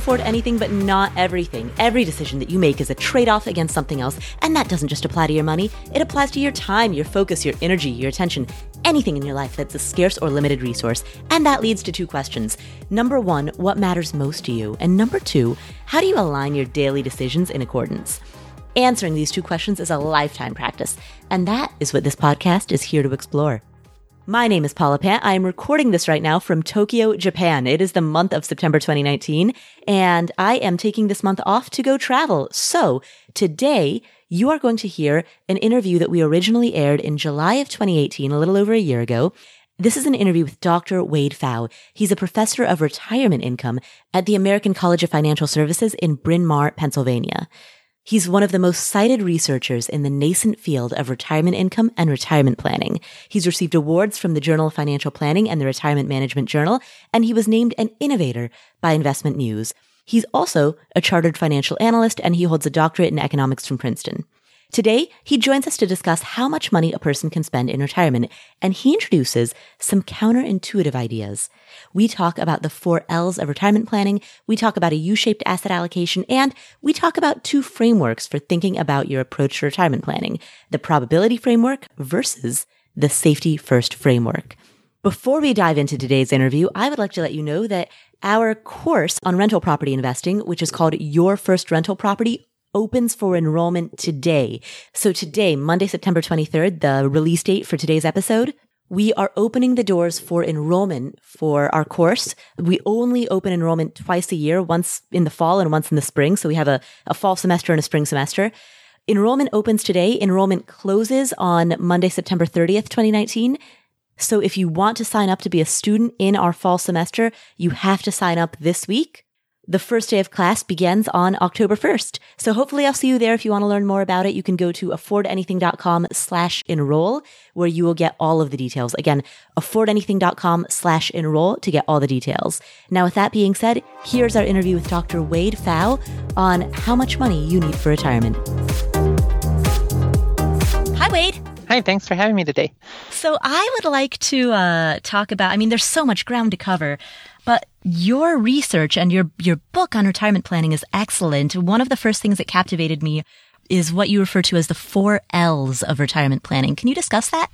afford 0.00 0.20
anything, 0.20 0.56
but 0.56 0.72
not 0.72 1.12
everything. 1.14 1.70
Every 1.78 2.04
decision 2.04 2.38
that 2.38 2.48
you 2.48 2.58
make 2.58 2.80
is 2.80 2.88
a 2.88 2.94
trade 2.94 3.28
off 3.28 3.46
against 3.46 3.74
something 3.74 4.00
else, 4.00 4.18
and 4.40 4.56
that 4.56 4.68
doesn't 4.68 4.88
just 4.88 5.04
apply 5.04 5.26
to 5.26 5.32
your 5.32 5.44
money, 5.44 5.70
it 5.94 6.00
applies 6.00 6.30
to 6.32 6.40
your 6.40 6.52
time, 6.52 6.94
your 6.94 7.04
focus, 7.04 7.44
your 7.44 7.54
energy, 7.60 7.90
your 7.90 8.08
attention, 8.08 8.46
anything 8.84 9.16
in 9.16 9.24
your 9.24 9.34
life 9.34 9.56
that's 9.56 9.74
a 9.74 9.78
scarce 9.78 10.16
or 10.18 10.30
limited 10.30 10.62
resource. 10.62 11.04
And 11.30 11.44
that 11.44 11.60
leads 11.60 11.82
to 11.82 11.92
two 11.92 12.06
questions. 12.06 12.56
Number 12.88 13.20
one, 13.20 13.48
what 13.56 13.78
matters 13.78 14.14
most 14.14 14.44
to 14.46 14.52
you? 14.52 14.76
And 14.80 14.96
number 14.96 15.20
two, 15.20 15.56
how 15.84 16.00
do 16.00 16.06
you 16.06 16.18
align 16.18 16.54
your 16.54 16.64
daily 16.64 17.02
decisions 17.02 17.50
in 17.50 17.60
accordance? 17.60 18.20
Answering 18.76 19.14
these 19.14 19.30
two 19.30 19.42
questions 19.42 19.80
is 19.80 19.90
a 19.90 19.98
lifetime 19.98 20.54
practice, 20.54 20.96
and 21.28 21.46
that 21.46 21.72
is 21.78 21.92
what 21.92 22.04
this 22.04 22.16
podcast 22.16 22.72
is 22.72 22.82
here 22.82 23.02
to 23.02 23.12
explore. 23.12 23.62
My 24.30 24.46
name 24.46 24.64
is 24.64 24.72
Paula 24.72 25.00
Pant. 25.00 25.24
I 25.24 25.34
am 25.34 25.44
recording 25.44 25.90
this 25.90 26.06
right 26.06 26.22
now 26.22 26.38
from 26.38 26.62
Tokyo, 26.62 27.16
Japan. 27.16 27.66
It 27.66 27.80
is 27.80 27.90
the 27.90 28.00
month 28.00 28.32
of 28.32 28.44
September 28.44 28.78
2019, 28.78 29.52
and 29.88 30.30
I 30.38 30.54
am 30.58 30.76
taking 30.76 31.08
this 31.08 31.24
month 31.24 31.40
off 31.44 31.68
to 31.70 31.82
go 31.82 31.98
travel. 31.98 32.46
So 32.52 33.02
today, 33.34 34.02
you 34.28 34.48
are 34.48 34.60
going 34.60 34.76
to 34.76 34.86
hear 34.86 35.24
an 35.48 35.56
interview 35.56 35.98
that 35.98 36.10
we 36.10 36.22
originally 36.22 36.76
aired 36.76 37.00
in 37.00 37.16
July 37.16 37.54
of 37.54 37.68
2018, 37.70 38.30
a 38.30 38.38
little 38.38 38.56
over 38.56 38.72
a 38.72 38.78
year 38.78 39.00
ago. 39.00 39.32
This 39.80 39.96
is 39.96 40.06
an 40.06 40.14
interview 40.14 40.44
with 40.44 40.60
Dr. 40.60 41.02
Wade 41.02 41.32
Pfau. 41.32 41.68
He's 41.92 42.12
a 42.12 42.16
professor 42.16 42.62
of 42.62 42.80
retirement 42.80 43.42
income 43.42 43.80
at 44.14 44.26
the 44.26 44.36
American 44.36 44.74
College 44.74 45.02
of 45.02 45.10
Financial 45.10 45.48
Services 45.48 45.94
in 45.94 46.14
Bryn 46.14 46.46
Mawr, 46.46 46.70
Pennsylvania. 46.70 47.48
He's 48.02 48.28
one 48.28 48.42
of 48.42 48.50
the 48.50 48.58
most 48.58 48.88
cited 48.88 49.22
researchers 49.22 49.88
in 49.88 50.02
the 50.02 50.10
nascent 50.10 50.58
field 50.58 50.92
of 50.94 51.10
retirement 51.10 51.56
income 51.56 51.92
and 51.96 52.08
retirement 52.08 52.58
planning. 52.58 52.98
He's 53.28 53.46
received 53.46 53.74
awards 53.74 54.18
from 54.18 54.34
the 54.34 54.40
Journal 54.40 54.68
of 54.68 54.74
Financial 54.74 55.10
Planning 55.10 55.50
and 55.50 55.60
the 55.60 55.66
Retirement 55.66 56.08
Management 56.08 56.48
Journal, 56.48 56.80
and 57.12 57.24
he 57.24 57.34
was 57.34 57.46
named 57.46 57.74
an 57.76 57.90
innovator 58.00 58.50
by 58.80 58.92
Investment 58.92 59.36
News. 59.36 59.74
He's 60.06 60.24
also 60.32 60.76
a 60.96 61.00
chartered 61.00 61.36
financial 61.36 61.76
analyst 61.78 62.20
and 62.24 62.34
he 62.34 62.44
holds 62.44 62.66
a 62.66 62.70
doctorate 62.70 63.12
in 63.12 63.18
economics 63.18 63.66
from 63.66 63.78
Princeton. 63.78 64.24
Today, 64.70 65.08
he 65.24 65.36
joins 65.36 65.66
us 65.66 65.76
to 65.78 65.86
discuss 65.86 66.22
how 66.22 66.48
much 66.48 66.70
money 66.70 66.92
a 66.92 66.98
person 67.00 67.28
can 67.28 67.42
spend 67.42 67.70
in 67.70 67.80
retirement, 67.80 68.30
and 68.62 68.72
he 68.72 68.92
introduces 68.92 69.52
some 69.80 70.02
counterintuitive 70.02 70.94
ideas. 70.94 71.50
We 71.92 72.06
talk 72.06 72.38
about 72.38 72.62
the 72.62 72.70
four 72.70 73.04
L's 73.08 73.36
of 73.36 73.48
retirement 73.48 73.88
planning, 73.88 74.20
we 74.46 74.54
talk 74.54 74.76
about 74.76 74.92
a 74.92 74.96
U-shaped 74.96 75.42
asset 75.44 75.72
allocation, 75.72 76.24
and 76.28 76.54
we 76.82 76.92
talk 76.92 77.16
about 77.16 77.42
two 77.42 77.62
frameworks 77.62 78.28
for 78.28 78.38
thinking 78.38 78.78
about 78.78 79.08
your 79.08 79.20
approach 79.20 79.58
to 79.58 79.66
retirement 79.66 80.04
planning, 80.04 80.38
the 80.70 80.78
probability 80.78 81.36
framework 81.36 81.86
versus 81.98 82.66
the 82.94 83.08
safety 83.08 83.56
first 83.56 83.92
framework. 83.94 84.54
Before 85.02 85.40
we 85.40 85.52
dive 85.52 85.78
into 85.78 85.98
today's 85.98 86.32
interview, 86.32 86.68
I 86.76 86.90
would 86.90 86.98
like 86.98 87.12
to 87.12 87.22
let 87.22 87.34
you 87.34 87.42
know 87.42 87.66
that 87.66 87.88
our 88.22 88.54
course 88.54 89.18
on 89.24 89.36
rental 89.36 89.60
property 89.60 89.94
investing, 89.94 90.40
which 90.40 90.62
is 90.62 90.70
called 90.70 90.94
Your 91.00 91.36
First 91.36 91.70
Rental 91.70 91.96
Property, 91.96 92.49
opens 92.74 93.14
for 93.14 93.36
enrollment 93.36 93.98
today. 93.98 94.60
So 94.92 95.12
today, 95.12 95.56
Monday, 95.56 95.86
September 95.86 96.20
23rd, 96.20 96.80
the 96.80 97.08
release 97.08 97.42
date 97.42 97.66
for 97.66 97.76
today's 97.76 98.04
episode, 98.04 98.54
we 98.90 99.12
are 99.14 99.30
opening 99.36 99.76
the 99.76 99.84
doors 99.84 100.18
for 100.18 100.44
enrollment 100.44 101.20
for 101.22 101.72
our 101.72 101.84
course. 101.84 102.34
We 102.58 102.80
only 102.84 103.28
open 103.28 103.52
enrollment 103.52 103.94
twice 103.94 104.32
a 104.32 104.36
year, 104.36 104.60
once 104.60 105.02
in 105.12 105.22
the 105.22 105.30
fall 105.30 105.60
and 105.60 105.70
once 105.70 105.92
in 105.92 105.94
the 105.94 106.02
spring. 106.02 106.36
So 106.36 106.48
we 106.48 106.56
have 106.56 106.66
a, 106.66 106.80
a 107.06 107.14
fall 107.14 107.36
semester 107.36 107.72
and 107.72 107.78
a 107.78 107.82
spring 107.82 108.04
semester. 108.04 108.50
Enrollment 109.06 109.50
opens 109.52 109.84
today. 109.84 110.18
Enrollment 110.20 110.66
closes 110.66 111.32
on 111.38 111.76
Monday, 111.78 112.08
September 112.08 112.46
30th, 112.46 112.88
2019. 112.88 113.58
So 114.16 114.40
if 114.40 114.56
you 114.56 114.68
want 114.68 114.96
to 114.96 115.04
sign 115.04 115.28
up 115.28 115.40
to 115.42 115.48
be 115.48 115.60
a 115.60 115.64
student 115.64 116.12
in 116.18 116.34
our 116.34 116.52
fall 116.52 116.76
semester, 116.76 117.30
you 117.56 117.70
have 117.70 118.02
to 118.02 118.12
sign 118.12 118.38
up 118.38 118.56
this 118.58 118.88
week. 118.88 119.24
The 119.68 119.78
first 119.78 120.10
day 120.10 120.18
of 120.18 120.30
class 120.30 120.62
begins 120.62 121.06
on 121.08 121.36
October 121.40 121.76
1st. 121.76 122.18
So 122.38 122.52
hopefully 122.52 122.86
I'll 122.86 122.94
see 122.94 123.08
you 123.08 123.18
there. 123.18 123.34
If 123.34 123.44
you 123.44 123.50
want 123.50 123.62
to 123.62 123.66
learn 123.66 123.86
more 123.86 124.00
about 124.00 124.26
it, 124.26 124.34
you 124.34 124.42
can 124.42 124.56
go 124.56 124.72
to 124.72 124.88
affordanything.com 124.88 126.08
slash 126.12 126.64
enroll 126.66 127.22
where 127.54 127.68
you 127.68 127.84
will 127.84 127.94
get 127.94 128.16
all 128.18 128.40
of 128.40 128.50
the 128.50 128.56
details. 128.56 128.94
Again, 128.94 129.22
affordanything.com 129.58 130.66
slash 130.70 131.10
enroll 131.10 131.56
to 131.56 131.70
get 131.70 131.84
all 131.86 132.00
the 132.00 132.06
details. 132.06 132.60
Now, 132.90 133.04
with 133.04 133.14
that 133.14 133.32
being 133.32 133.54
said, 133.54 133.84
here's 134.04 134.34
our 134.34 134.44
interview 134.44 134.76
with 134.76 134.88
Dr. 134.88 135.22
Wade 135.22 135.54
Pfau 135.54 136.00
on 136.36 136.72
how 136.72 136.96
much 136.96 137.18
money 137.18 137.44
you 137.46 137.60
need 137.60 137.76
for 137.76 137.90
retirement. 137.90 138.36
Hi, 141.70 141.80
thanks 141.82 142.08
for 142.08 142.16
having 142.16 142.34
me 142.34 142.42
today. 142.42 142.72
So 143.10 143.38
I 143.40 143.70
would 143.74 143.88
like 143.88 144.18
to 144.18 144.50
uh, 144.50 144.98
talk 145.04 145.30
about, 145.30 145.52
I 145.52 145.56
mean, 145.56 145.68
there's 145.68 145.84
so 145.84 146.04
much 146.04 146.24
ground 146.24 146.50
to 146.50 146.56
cover. 146.56 146.98
But 147.44 147.66
your 147.84 148.36
research 148.36 148.98
and 148.98 149.12
your, 149.12 149.30
your 149.38 149.54
book 149.70 149.94
on 149.94 150.04
retirement 150.04 150.44
planning 150.44 150.72
is 150.72 150.84
excellent. 150.92 151.54
One 151.54 151.80
of 151.80 151.88
the 151.88 151.96
first 151.96 152.20
things 152.20 152.38
that 152.38 152.48
captivated 152.48 153.04
me 153.04 153.22
is 153.68 153.92
what 153.92 154.10
you 154.10 154.18
refer 154.18 154.42
to 154.42 154.56
as 154.56 154.66
the 154.66 154.74
four 154.74 155.20
L's 155.32 155.84
of 155.84 156.00
retirement 156.00 156.42
planning. 156.42 156.74
Can 156.74 156.88
you 156.88 156.94
discuss 156.94 157.30
that? 157.30 157.50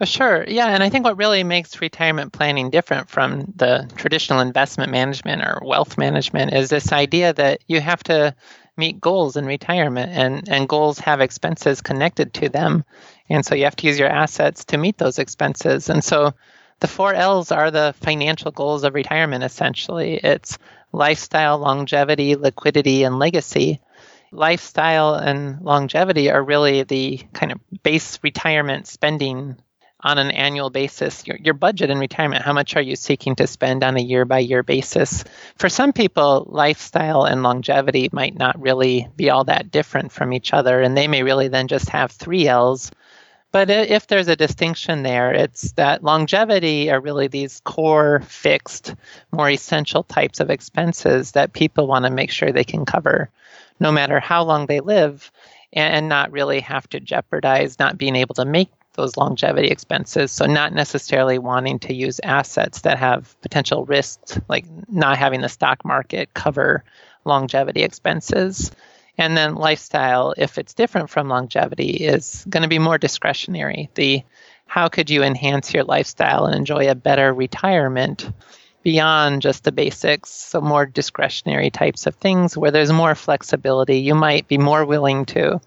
Uh, 0.00 0.04
sure. 0.04 0.44
Yeah. 0.46 0.68
And 0.68 0.84
I 0.84 0.88
think 0.88 1.04
what 1.04 1.16
really 1.16 1.42
makes 1.42 1.80
retirement 1.80 2.32
planning 2.32 2.70
different 2.70 3.10
from 3.10 3.52
the 3.56 3.90
traditional 3.96 4.38
investment 4.38 4.92
management 4.92 5.42
or 5.42 5.60
wealth 5.64 5.98
management 5.98 6.52
is 6.52 6.70
this 6.70 6.92
idea 6.92 7.32
that 7.32 7.62
you 7.66 7.80
have 7.80 8.04
to 8.04 8.36
meet 8.76 9.00
goals 9.00 9.36
in 9.36 9.44
retirement 9.44 10.12
and, 10.12 10.48
and 10.48 10.68
goals 10.68 11.00
have 11.00 11.20
expenses 11.20 11.82
connected 11.82 12.32
to 12.34 12.48
them. 12.48 12.84
And 13.30 13.44
so 13.44 13.54
you 13.54 13.64
have 13.64 13.76
to 13.76 13.86
use 13.86 13.98
your 13.98 14.08
assets 14.08 14.64
to 14.66 14.78
meet 14.78 14.98
those 14.98 15.18
expenses. 15.18 15.88
And 15.88 16.02
so 16.02 16.34
the 16.80 16.88
four 16.88 17.12
L's 17.14 17.50
are 17.52 17.70
the 17.70 17.94
financial 18.00 18.50
goals 18.50 18.84
of 18.84 18.94
retirement, 18.94 19.44
essentially. 19.44 20.14
It's 20.14 20.58
lifestyle, 20.92 21.58
longevity, 21.58 22.36
liquidity, 22.36 23.02
and 23.02 23.18
legacy. 23.18 23.80
Lifestyle 24.30 25.14
and 25.14 25.60
longevity 25.62 26.30
are 26.30 26.42
really 26.42 26.82
the 26.82 27.18
kind 27.32 27.52
of 27.52 27.60
base 27.82 28.18
retirement 28.22 28.86
spending 28.86 29.56
on 30.00 30.18
an 30.18 30.30
annual 30.30 30.70
basis. 30.70 31.26
Your, 31.26 31.36
your 31.38 31.54
budget 31.54 31.90
in 31.90 31.98
retirement, 31.98 32.44
how 32.44 32.52
much 32.52 32.76
are 32.76 32.82
you 32.82 32.94
seeking 32.94 33.34
to 33.36 33.46
spend 33.46 33.82
on 33.82 33.96
a 33.96 34.02
year 34.02 34.24
by 34.24 34.38
year 34.38 34.62
basis? 34.62 35.24
For 35.56 35.68
some 35.68 35.92
people, 35.92 36.46
lifestyle 36.48 37.24
and 37.24 37.42
longevity 37.42 38.08
might 38.12 38.36
not 38.36 38.60
really 38.60 39.08
be 39.16 39.30
all 39.30 39.44
that 39.44 39.70
different 39.70 40.12
from 40.12 40.32
each 40.32 40.52
other, 40.52 40.80
and 40.80 40.96
they 40.96 41.08
may 41.08 41.22
really 41.22 41.48
then 41.48 41.66
just 41.66 41.88
have 41.88 42.12
three 42.12 42.46
L's 42.46 42.92
but 43.50 43.70
if 43.70 44.06
there's 44.06 44.28
a 44.28 44.36
distinction 44.36 45.02
there, 45.02 45.32
it's 45.32 45.72
that 45.72 46.04
longevity 46.04 46.90
are 46.90 47.00
really 47.00 47.28
these 47.28 47.60
core, 47.64 48.20
fixed, 48.20 48.94
more 49.32 49.48
essential 49.48 50.02
types 50.02 50.40
of 50.40 50.50
expenses 50.50 51.32
that 51.32 51.54
people 51.54 51.86
want 51.86 52.04
to 52.04 52.10
make 52.10 52.30
sure 52.30 52.52
they 52.52 52.64
can 52.64 52.84
cover 52.84 53.30
no 53.80 53.92
matter 53.92 54.20
how 54.20 54.44
long 54.44 54.66
they 54.66 54.80
live 54.80 55.30
and 55.72 56.08
not 56.08 56.32
really 56.32 56.60
have 56.60 56.88
to 56.90 57.00
jeopardize 57.00 57.78
not 57.78 57.98
being 57.98 58.16
able 58.16 58.34
to 58.34 58.44
make 58.44 58.70
those 58.94 59.16
longevity 59.16 59.68
expenses. 59.68 60.32
So, 60.32 60.46
not 60.46 60.72
necessarily 60.72 61.38
wanting 61.38 61.78
to 61.80 61.94
use 61.94 62.20
assets 62.24 62.80
that 62.80 62.98
have 62.98 63.40
potential 63.42 63.84
risks, 63.84 64.38
like 64.48 64.66
not 64.88 65.16
having 65.16 65.40
the 65.40 65.48
stock 65.48 65.84
market 65.84 66.34
cover 66.34 66.82
longevity 67.24 67.82
expenses. 67.82 68.72
And 69.18 69.36
then 69.36 69.56
lifestyle, 69.56 70.32
if 70.38 70.58
it's 70.58 70.74
different 70.74 71.10
from 71.10 71.28
longevity, 71.28 71.90
is 71.90 72.46
going 72.48 72.62
to 72.62 72.68
be 72.68 72.78
more 72.78 72.98
discretionary. 72.98 73.90
The 73.94 74.22
how 74.66 74.88
could 74.88 75.10
you 75.10 75.24
enhance 75.24 75.74
your 75.74 75.84
lifestyle 75.84 76.46
and 76.46 76.54
enjoy 76.54 76.88
a 76.88 76.94
better 76.94 77.34
retirement 77.34 78.30
beyond 78.84 79.42
just 79.42 79.64
the 79.64 79.72
basics? 79.72 80.30
So, 80.30 80.60
more 80.60 80.86
discretionary 80.86 81.70
types 81.70 82.06
of 82.06 82.14
things 82.14 82.56
where 82.56 82.70
there's 82.70 82.92
more 82.92 83.16
flexibility. 83.16 83.98
You 83.98 84.14
might 84.14 84.46
be 84.46 84.58
more 84.58 84.84
willing 84.84 85.24
to 85.26 85.60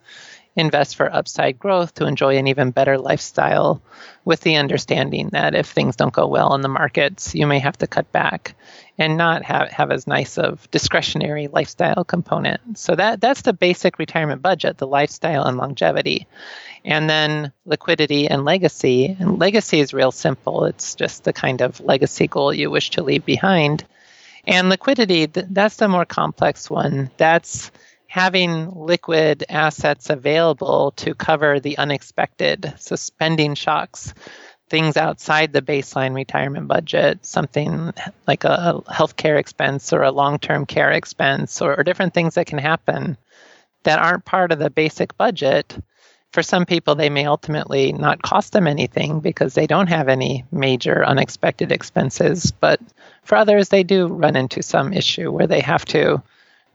invest 0.56 0.96
for 0.96 1.14
upside 1.14 1.58
growth 1.58 1.94
to 1.94 2.06
enjoy 2.06 2.38
an 2.38 2.48
even 2.48 2.72
better 2.72 2.98
lifestyle 2.98 3.82
with 4.26 4.42
the 4.42 4.58
understanding 4.58 5.30
that 5.30 5.56
if 5.56 5.68
things 5.68 5.96
don't 5.96 6.14
go 6.14 6.28
well 6.28 6.54
in 6.56 6.62
the 6.62 6.68
markets, 6.68 7.34
you 7.34 7.48
may 7.48 7.60
have 7.60 7.78
to 7.78 7.88
cut 7.88 8.12
back 8.12 8.56
and 8.98 9.18
not 9.18 9.44
have, 9.44 9.70
have 9.70 9.92
as 9.92 10.08
nice 10.08 10.38
of 10.38 10.70
discretionary 10.72 11.48
lifestyle 11.48 12.04
component. 12.04 12.78
So 12.78 12.96
that 12.96 13.22
that's 13.22 13.42
the 13.42 13.54
basic 13.54 13.98
retirement 13.98 14.42
budget, 14.42 14.78
the 14.78 14.88
lifestyle 14.88 15.46
and 15.46 15.58
longevity. 15.58 16.28
And 16.84 17.10
then 17.10 17.54
liquidity 17.66 18.28
and 18.28 18.44
legacy. 18.44 19.16
And 19.20 19.40
legacy 19.40 19.80
is 19.80 19.94
real 19.94 20.12
simple. 20.12 20.66
It's 20.66 20.96
just 20.96 21.24
the 21.24 21.34
kind 21.34 21.62
of 21.62 21.80
legacy 21.80 22.28
goal 22.28 22.54
you 22.54 22.70
wish 22.70 22.92
to 22.92 23.04
leave 23.04 23.26
behind. 23.26 23.86
And 24.46 24.70
liquidity, 24.70 25.28
that's 25.28 25.76
the 25.76 25.88
more 25.88 26.06
complex 26.06 26.70
one. 26.70 27.12
That's 27.18 27.72
having 28.12 28.70
liquid 28.76 29.46
assets 29.48 30.10
available 30.10 30.92
to 30.98 31.16
cover 31.16 31.62
the 31.62 31.78
unexpected, 31.78 32.74
so 32.78 32.94
spending 32.98 33.56
shocks, 33.56 34.14
things 34.70 34.98
outside 34.98 35.54
the 35.54 35.62
baseline 35.62 36.14
retirement 36.14 36.68
budget, 36.68 37.26
something 37.26 37.94
like 38.28 38.44
a 38.44 38.82
healthcare 38.90 39.40
expense 39.40 39.94
or 39.94 40.04
a 40.04 40.12
long 40.12 40.38
term 40.40 40.66
care 40.66 40.92
expense, 40.92 41.62
or, 41.62 41.80
or 41.80 41.86
different 41.86 42.14
things 42.14 42.36
that 42.36 42.48
can 42.48 42.58
happen 42.58 43.16
that 43.84 44.00
aren't 44.00 44.26
part 44.26 44.52
of 44.52 44.60
the 44.60 44.70
basic 44.70 45.18
budget 45.18 45.78
for 46.34 46.44
some 46.44 46.66
people, 46.66 46.96
they 46.96 47.10
may 47.10 47.26
ultimately 47.26 47.94
not 47.94 48.22
cost 48.22 48.52
them 48.52 48.68
anything 48.68 49.22
because 49.22 49.54
they 49.54 49.68
don't 49.68 49.88
have 49.88 50.10
any 50.10 50.46
major 50.52 51.06
unexpected 51.06 51.72
expenses. 51.72 52.52
But 52.52 52.82
for 53.24 53.38
others, 53.38 53.70
they 53.70 53.84
do 53.84 54.08
run 54.08 54.36
into 54.36 54.64
some 54.64 54.94
issue 54.94 55.32
where 55.32 55.48
they 55.48 55.62
have 55.62 55.86
to 55.86 56.22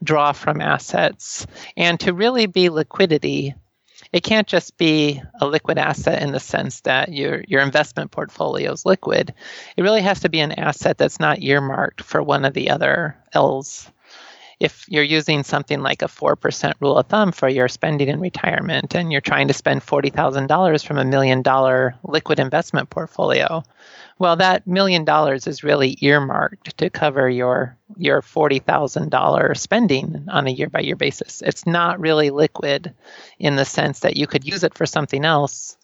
draw 0.03 0.31
from 0.31 0.61
assets. 0.61 1.45
And 1.75 1.99
to 2.01 2.13
really 2.13 2.45
be 2.45 2.69
liquidity, 2.69 3.55
it 4.11 4.23
can't 4.23 4.47
just 4.47 4.77
be 4.77 5.21
a 5.39 5.47
liquid 5.47 5.77
asset 5.77 6.21
in 6.21 6.31
the 6.31 6.39
sense 6.39 6.81
that 6.81 7.11
your 7.11 7.43
your 7.47 7.61
investment 7.61 8.11
portfolio 8.11 8.71
is 8.71 8.85
liquid. 8.85 9.33
It 9.75 9.81
really 9.81 10.01
has 10.01 10.21
to 10.21 10.29
be 10.29 10.39
an 10.39 10.53
asset 10.53 10.97
that's 10.97 11.19
not 11.19 11.41
earmarked 11.41 12.01
for 12.01 12.21
one 12.23 12.45
of 12.45 12.53
the 12.53 12.69
other 12.69 13.17
L's 13.33 13.91
if 14.59 14.85
you're 14.89 15.03
using 15.03 15.43
something 15.43 15.81
like 15.81 16.01
a 16.01 16.07
4% 16.07 16.73
rule 16.79 16.97
of 16.97 17.05
thumb 17.05 17.31
for 17.31 17.47
your 17.47 17.67
spending 17.67 18.07
in 18.07 18.19
retirement 18.19 18.95
and 18.95 19.11
you're 19.11 19.21
trying 19.21 19.47
to 19.49 19.53
spend 19.53 19.85
$40,000 19.85 20.85
from 20.85 20.97
a 20.97 21.05
million 21.05 21.43
dollar 21.43 21.95
liquid 22.03 22.39
investment 22.39 22.89
portfolio, 22.89 23.63
well, 24.19 24.35
that 24.37 24.65
million 24.65 25.05
dollars 25.05 25.45
is 25.45 25.63
really 25.63 25.97
earmarked 26.01 26.75
to 26.77 26.89
cover 26.89 27.29
your 27.29 27.77
your 27.97 28.21
forty 28.21 28.59
thousand 28.59 29.09
dollar 29.09 29.53
spending 29.53 30.25
on 30.29 30.47
a 30.47 30.51
year 30.51 30.69
by 30.69 30.79
year 30.79 30.95
basis. 30.95 31.43
It's 31.45 31.67
not 31.67 31.99
really 31.99 32.31
liquid 32.31 32.93
in 33.37 33.55
the 33.55 33.65
sense 33.65 33.99
that 33.99 34.17
you 34.17 34.25
could 34.25 34.45
use 34.45 34.63
it 34.63 34.73
for 34.73 34.87
something 34.87 35.23
else 35.23 35.77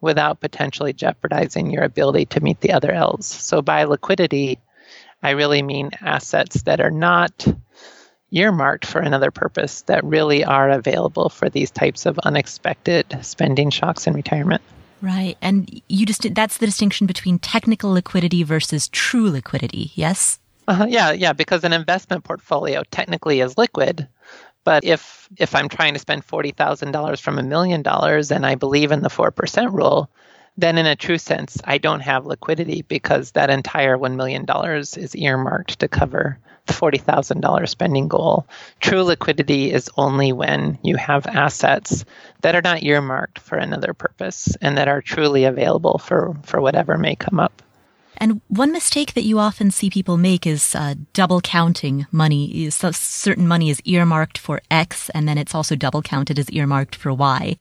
without 0.00 0.40
potentially 0.40 0.94
jeopardizing 0.94 1.70
your 1.70 1.82
ability 1.82 2.26
to 2.26 2.40
meet 2.40 2.60
the 2.60 2.72
other 2.72 2.90
L's. 2.90 3.26
So 3.26 3.60
by 3.60 3.84
liquidity, 3.84 4.58
I 5.22 5.30
really 5.30 5.62
mean 5.62 5.90
assets 6.00 6.62
that 6.62 6.80
are 6.80 6.90
not 6.90 7.46
earmarked 8.34 8.84
for 8.84 9.00
another 9.00 9.30
purpose 9.30 9.82
that 9.82 10.04
really 10.04 10.44
are 10.44 10.70
available 10.70 11.28
for 11.28 11.48
these 11.48 11.70
types 11.70 12.06
of 12.06 12.18
unexpected 12.20 13.18
spending 13.22 13.70
shocks 13.70 14.06
in 14.06 14.14
retirement. 14.14 14.62
Right. 15.00 15.36
And 15.42 15.82
you 15.88 16.06
just 16.06 16.34
that's 16.34 16.58
the 16.58 16.66
distinction 16.66 17.06
between 17.06 17.38
technical 17.38 17.92
liquidity 17.92 18.42
versus 18.42 18.88
true 18.88 19.30
liquidity, 19.30 19.92
yes? 19.94 20.38
Uh, 20.66 20.86
yeah, 20.88 21.12
yeah, 21.12 21.34
because 21.34 21.62
an 21.62 21.74
investment 21.74 22.24
portfolio 22.24 22.82
technically 22.90 23.40
is 23.40 23.58
liquid, 23.58 24.08
but 24.64 24.82
if 24.82 25.28
if 25.36 25.54
I'm 25.54 25.68
trying 25.68 25.92
to 25.92 26.00
spend 26.00 26.26
$40,000 26.26 27.20
from 27.20 27.38
a 27.38 27.42
million 27.42 27.82
dollars 27.82 28.30
and 28.30 28.46
I 28.46 28.54
believe 28.54 28.92
in 28.92 29.02
the 29.02 29.10
4% 29.10 29.72
rule, 29.72 30.10
then 30.56 30.78
in 30.78 30.86
a 30.86 30.96
true 30.96 31.18
sense, 31.18 31.58
I 31.64 31.78
don't 31.78 32.00
have 32.00 32.26
liquidity 32.26 32.82
because 32.82 33.32
that 33.32 33.50
entire 33.50 33.98
$1 33.98 34.16
million 34.16 34.46
is 34.48 35.16
earmarked 35.16 35.80
to 35.80 35.88
cover 35.88 36.38
the 36.66 36.72
$40,000 36.72 37.68
spending 37.68 38.08
goal. 38.08 38.46
True 38.80 39.02
liquidity 39.02 39.72
is 39.72 39.90
only 39.96 40.32
when 40.32 40.78
you 40.82 40.96
have 40.96 41.26
assets 41.26 42.04
that 42.40 42.54
are 42.54 42.62
not 42.62 42.82
earmarked 42.82 43.38
for 43.38 43.56
another 43.56 43.94
purpose 43.94 44.56
and 44.60 44.78
that 44.78 44.88
are 44.88 45.02
truly 45.02 45.44
available 45.44 45.98
for, 45.98 46.34
for 46.42 46.60
whatever 46.60 46.96
may 46.96 47.16
come 47.16 47.40
up. 47.40 47.62
And 48.16 48.40
one 48.48 48.72
mistake 48.72 49.14
that 49.14 49.24
you 49.24 49.38
often 49.38 49.70
see 49.70 49.90
people 49.90 50.16
make 50.16 50.46
is 50.46 50.74
uh, 50.74 50.94
double 51.12 51.40
counting 51.40 52.06
money. 52.12 52.70
So 52.70 52.92
certain 52.92 53.48
money 53.48 53.70
is 53.70 53.82
earmarked 53.84 54.38
for 54.38 54.62
X, 54.70 55.10
and 55.10 55.28
then 55.28 55.36
it's 55.36 55.54
also 55.54 55.74
double 55.74 56.00
counted 56.00 56.38
as 56.38 56.48
earmarked 56.50 56.94
for 56.94 57.12
Y. 57.12 57.58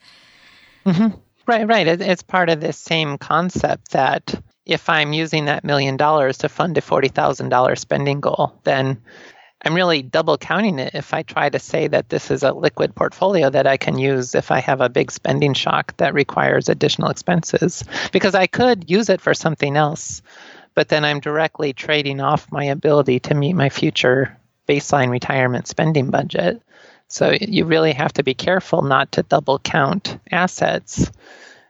Mm-hmm. 0.86 1.18
Right, 1.48 1.68
right. 1.68 1.88
It's 1.88 2.24
part 2.24 2.50
of 2.50 2.62
this 2.62 2.78
same 2.78 3.18
concept 3.18 3.92
that 3.92 4.42
if 4.65 4.89
I'm 4.89 5.13
using 5.13 5.45
that 5.45 5.63
million 5.63 5.98
dollars 5.98 6.38
to 6.39 6.50
fund 6.50 6.77
a 6.77 6.81
$40,000 6.81 7.77
spending 7.77 8.21
goal, 8.21 8.54
then 8.63 9.01
I'm 9.65 9.75
really 9.75 10.01
double 10.01 10.38
counting 10.38 10.80
it 10.80 10.94
if 10.94 11.13
I 11.13 11.24
try 11.24 11.50
to 11.50 11.60
say 11.60 11.88
that 11.88 12.10
this 12.10 12.31
is 12.31 12.44
a 12.44 12.51
liquid 12.51 12.95
portfolio 12.95 13.50
that 13.50 13.65
I 13.65 13.77
can 13.77 13.98
use 13.98 14.36
if 14.36 14.51
I 14.51 14.60
have 14.60 14.81
a 14.81 14.89
big 14.89 15.10
spending 15.12 15.54
shock 15.54 15.95
that 15.98 16.13
requires 16.13 16.68
additional 16.68 17.10
expenses. 17.10 17.83
Because 18.12 18.36
I 18.36 18.48
could 18.48 18.89
use 18.89 19.10
it 19.10 19.21
for 19.21 19.33
something 19.33 19.77
else, 19.77 20.21
but 20.75 20.89
then 20.89 21.06
I'm 21.06 21.21
directly 21.21 21.71
trading 21.71 22.19
off 22.19 22.51
my 22.51 22.65
ability 22.65 23.21
to 23.21 23.36
meet 23.36 23.54
my 23.54 23.69
future 23.69 24.38
baseline 24.68 25.10
retirement 25.10 25.68
spending 25.68 26.10
budget. 26.10 26.62
So 27.07 27.31
you 27.39 27.65
really 27.65 27.94
have 27.94 28.13
to 28.13 28.24
be 28.24 28.33
careful 28.33 28.81
not 28.81 29.13
to 29.13 29.24
double 29.24 29.60
count 29.60 30.18
assets 30.31 31.12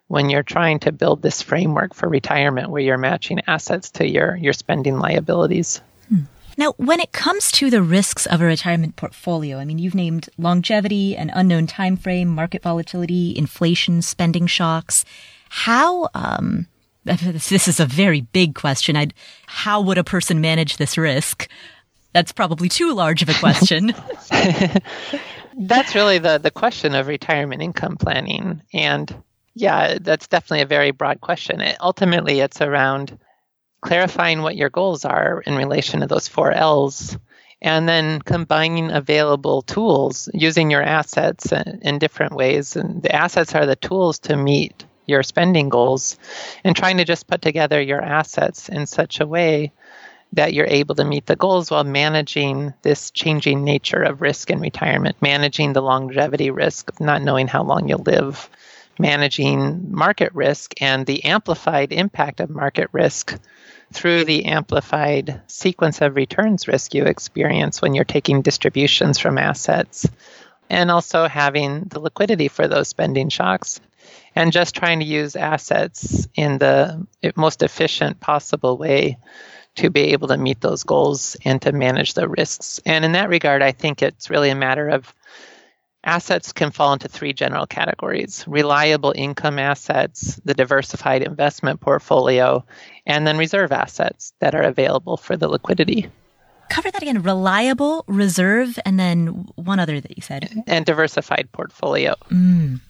when 0.07 0.29
you're 0.29 0.43
trying 0.43 0.79
to 0.79 0.91
build 0.91 1.21
this 1.21 1.41
framework 1.41 1.93
for 1.93 2.07
retirement 2.09 2.69
where 2.69 2.81
you're 2.81 2.97
matching 2.97 3.41
assets 3.47 3.91
to 3.91 4.07
your, 4.07 4.35
your 4.35 4.53
spending 4.53 4.99
liabilities. 4.99 5.81
Hmm. 6.09 6.23
Now, 6.57 6.73
when 6.77 6.99
it 6.99 7.11
comes 7.11 7.51
to 7.53 7.69
the 7.69 7.81
risks 7.81 8.25
of 8.27 8.41
a 8.41 8.45
retirement 8.45 8.95
portfolio, 8.95 9.57
I 9.57 9.65
mean, 9.65 9.79
you've 9.79 9.95
named 9.95 10.29
longevity, 10.37 11.17
an 11.17 11.31
unknown 11.33 11.67
time 11.67 11.97
frame, 11.97 12.27
market 12.27 12.61
volatility, 12.61 13.35
inflation, 13.35 14.01
spending 14.01 14.45
shocks. 14.45 15.03
How, 15.49 16.09
um, 16.13 16.67
this 17.05 17.67
is 17.67 17.79
a 17.79 17.85
very 17.85 18.21
big 18.21 18.55
question. 18.55 18.95
I'd, 18.95 19.13
how 19.47 19.81
would 19.81 19.97
a 19.97 20.03
person 20.03 20.41
manage 20.41 20.77
this 20.77 20.97
risk? 20.97 21.47
That's 22.13 22.31
probably 22.31 22.69
too 22.69 22.93
large 22.93 23.23
of 23.23 23.29
a 23.29 23.33
question. 23.33 23.93
That's 25.57 25.95
really 25.95 26.19
the, 26.19 26.37
the 26.37 26.51
question 26.51 26.93
of 26.93 27.07
retirement 27.07 27.61
income 27.61 27.97
planning. 27.97 28.61
And 28.73 29.23
yeah, 29.55 29.97
that's 29.99 30.27
definitely 30.27 30.61
a 30.61 30.67
very 30.67 30.91
broad 30.91 31.21
question. 31.21 31.61
It, 31.61 31.77
ultimately, 31.79 32.39
it's 32.39 32.61
around 32.61 33.17
clarifying 33.81 34.41
what 34.41 34.55
your 34.55 34.69
goals 34.69 35.05
are 35.05 35.41
in 35.45 35.55
relation 35.55 35.99
to 35.99 36.07
those 36.07 36.27
four 36.27 36.51
L's 36.51 37.17
and 37.61 37.87
then 37.87 38.21
combining 38.21 38.91
available 38.91 39.61
tools 39.61 40.27
using 40.33 40.69
your 40.69 40.83
assets 40.83 41.51
in, 41.51 41.97
different 41.97 42.33
ways. 42.35 42.75
And 42.75 43.01
the 43.01 43.15
assets 43.15 43.55
are 43.55 43.65
the 43.65 43.77
tools 43.77 44.19
to 44.19 44.35
meet 44.35 44.85
your 45.05 45.23
spending 45.23 45.69
goals 45.69 46.17
and 46.63 46.75
trying 46.75 46.97
to 46.97 47.05
just 47.05 47.27
put 47.27 47.41
together 47.41 47.81
your 47.81 48.01
assets 48.01 48.69
in 48.69 48.85
such 48.85 49.19
a 49.19 49.27
way 49.27 49.71
that 50.33 50.53
you're 50.53 50.65
able 50.65 50.95
to 50.95 51.05
meet 51.05 51.25
the 51.27 51.35
goals 51.35 51.69
while 51.69 51.83
managing 51.83 52.73
this 52.81 53.11
changing 53.11 53.63
nature 53.63 54.01
of 54.01 54.21
risk 54.21 54.49
in 54.49 54.59
retirement, 54.59 55.15
managing 55.21 55.73
the 55.73 55.81
longevity 55.81 56.49
risk 56.49 56.89
of 56.89 56.99
not 56.99 57.21
knowing 57.21 57.47
how 57.47 57.63
long 57.63 57.87
you'll 57.87 57.99
live, 57.99 58.49
managing 58.99 59.93
market 59.93 60.33
risk 60.33 60.81
and 60.81 61.05
the 61.05 61.25
amplified 61.25 61.91
impact 61.91 62.39
of 62.39 62.49
market 62.49 62.89
risk 62.91 63.37
through 63.91 64.25
the 64.25 64.45
amplified 64.45 65.41
sequence 65.47 66.01
of 66.01 66.15
returns 66.15 66.67
risk 66.67 66.93
you 66.93 67.05
experience 67.05 67.81
when 67.81 67.93
you're 67.93 68.03
taking 68.03 68.41
distributions 68.41 69.19
from 69.19 69.37
assets, 69.37 70.07
and 70.69 70.89
also 70.89 71.27
having 71.27 71.81
the 71.83 71.99
liquidity 71.99 72.47
for 72.47 72.67
those 72.67 72.87
spending 72.87 73.29
shocks, 73.29 73.79
and 74.35 74.51
just 74.51 74.75
trying 74.75 74.99
to 74.99 75.05
use 75.05 75.35
assets 75.35 76.27
in 76.35 76.57
the 76.57 77.05
most 77.35 77.61
efficient 77.61 78.19
possible 78.19 78.77
way 78.77 79.17
to 79.75 79.89
be 79.89 80.13
able 80.13 80.27
to 80.27 80.37
meet 80.37 80.61
those 80.61 80.83
goals 80.83 81.35
and 81.45 81.61
to 81.61 81.71
manage 81.71 82.13
the 82.13 82.27
risks. 82.27 82.79
And 82.85 83.03
in 83.03 83.13
that 83.13 83.29
regard, 83.29 83.61
I 83.61 83.71
think 83.71 84.01
it's 84.01 84.29
really 84.29 84.49
a 84.49 84.55
matter 84.55 84.87
of 84.89 85.13
Assets 86.05 86.51
can 86.51 86.71
fall 86.71 86.91
into 86.93 87.07
three 87.07 87.31
general 87.31 87.65
categories 87.65 88.45
reliable 88.47 89.13
income 89.15 89.57
assets, 89.57 90.39
the 90.43 90.53
diversified 90.53 91.23
investment 91.23 91.79
portfolio, 91.79 92.65
and 93.05 93.25
then 93.25 93.37
reserve 93.37 93.71
assets 93.71 94.33
that 94.39 94.53
are 94.53 94.63
available 94.63 95.15
for 95.15 95.37
the 95.37 95.47
liquidity. 95.47 96.09
Cover 96.69 96.91
that 96.91 97.01
again 97.01 97.21
reliable, 97.21 98.03
reserve, 98.07 98.77
and 98.85 98.99
then 98.99 99.47
one 99.55 99.79
other 99.79 100.01
that 100.01 100.17
you 100.17 100.21
said. 100.21 100.49
And 100.67 100.85
diversified 100.85 101.51
portfolio. 101.51 102.15
Mm. 102.29 102.81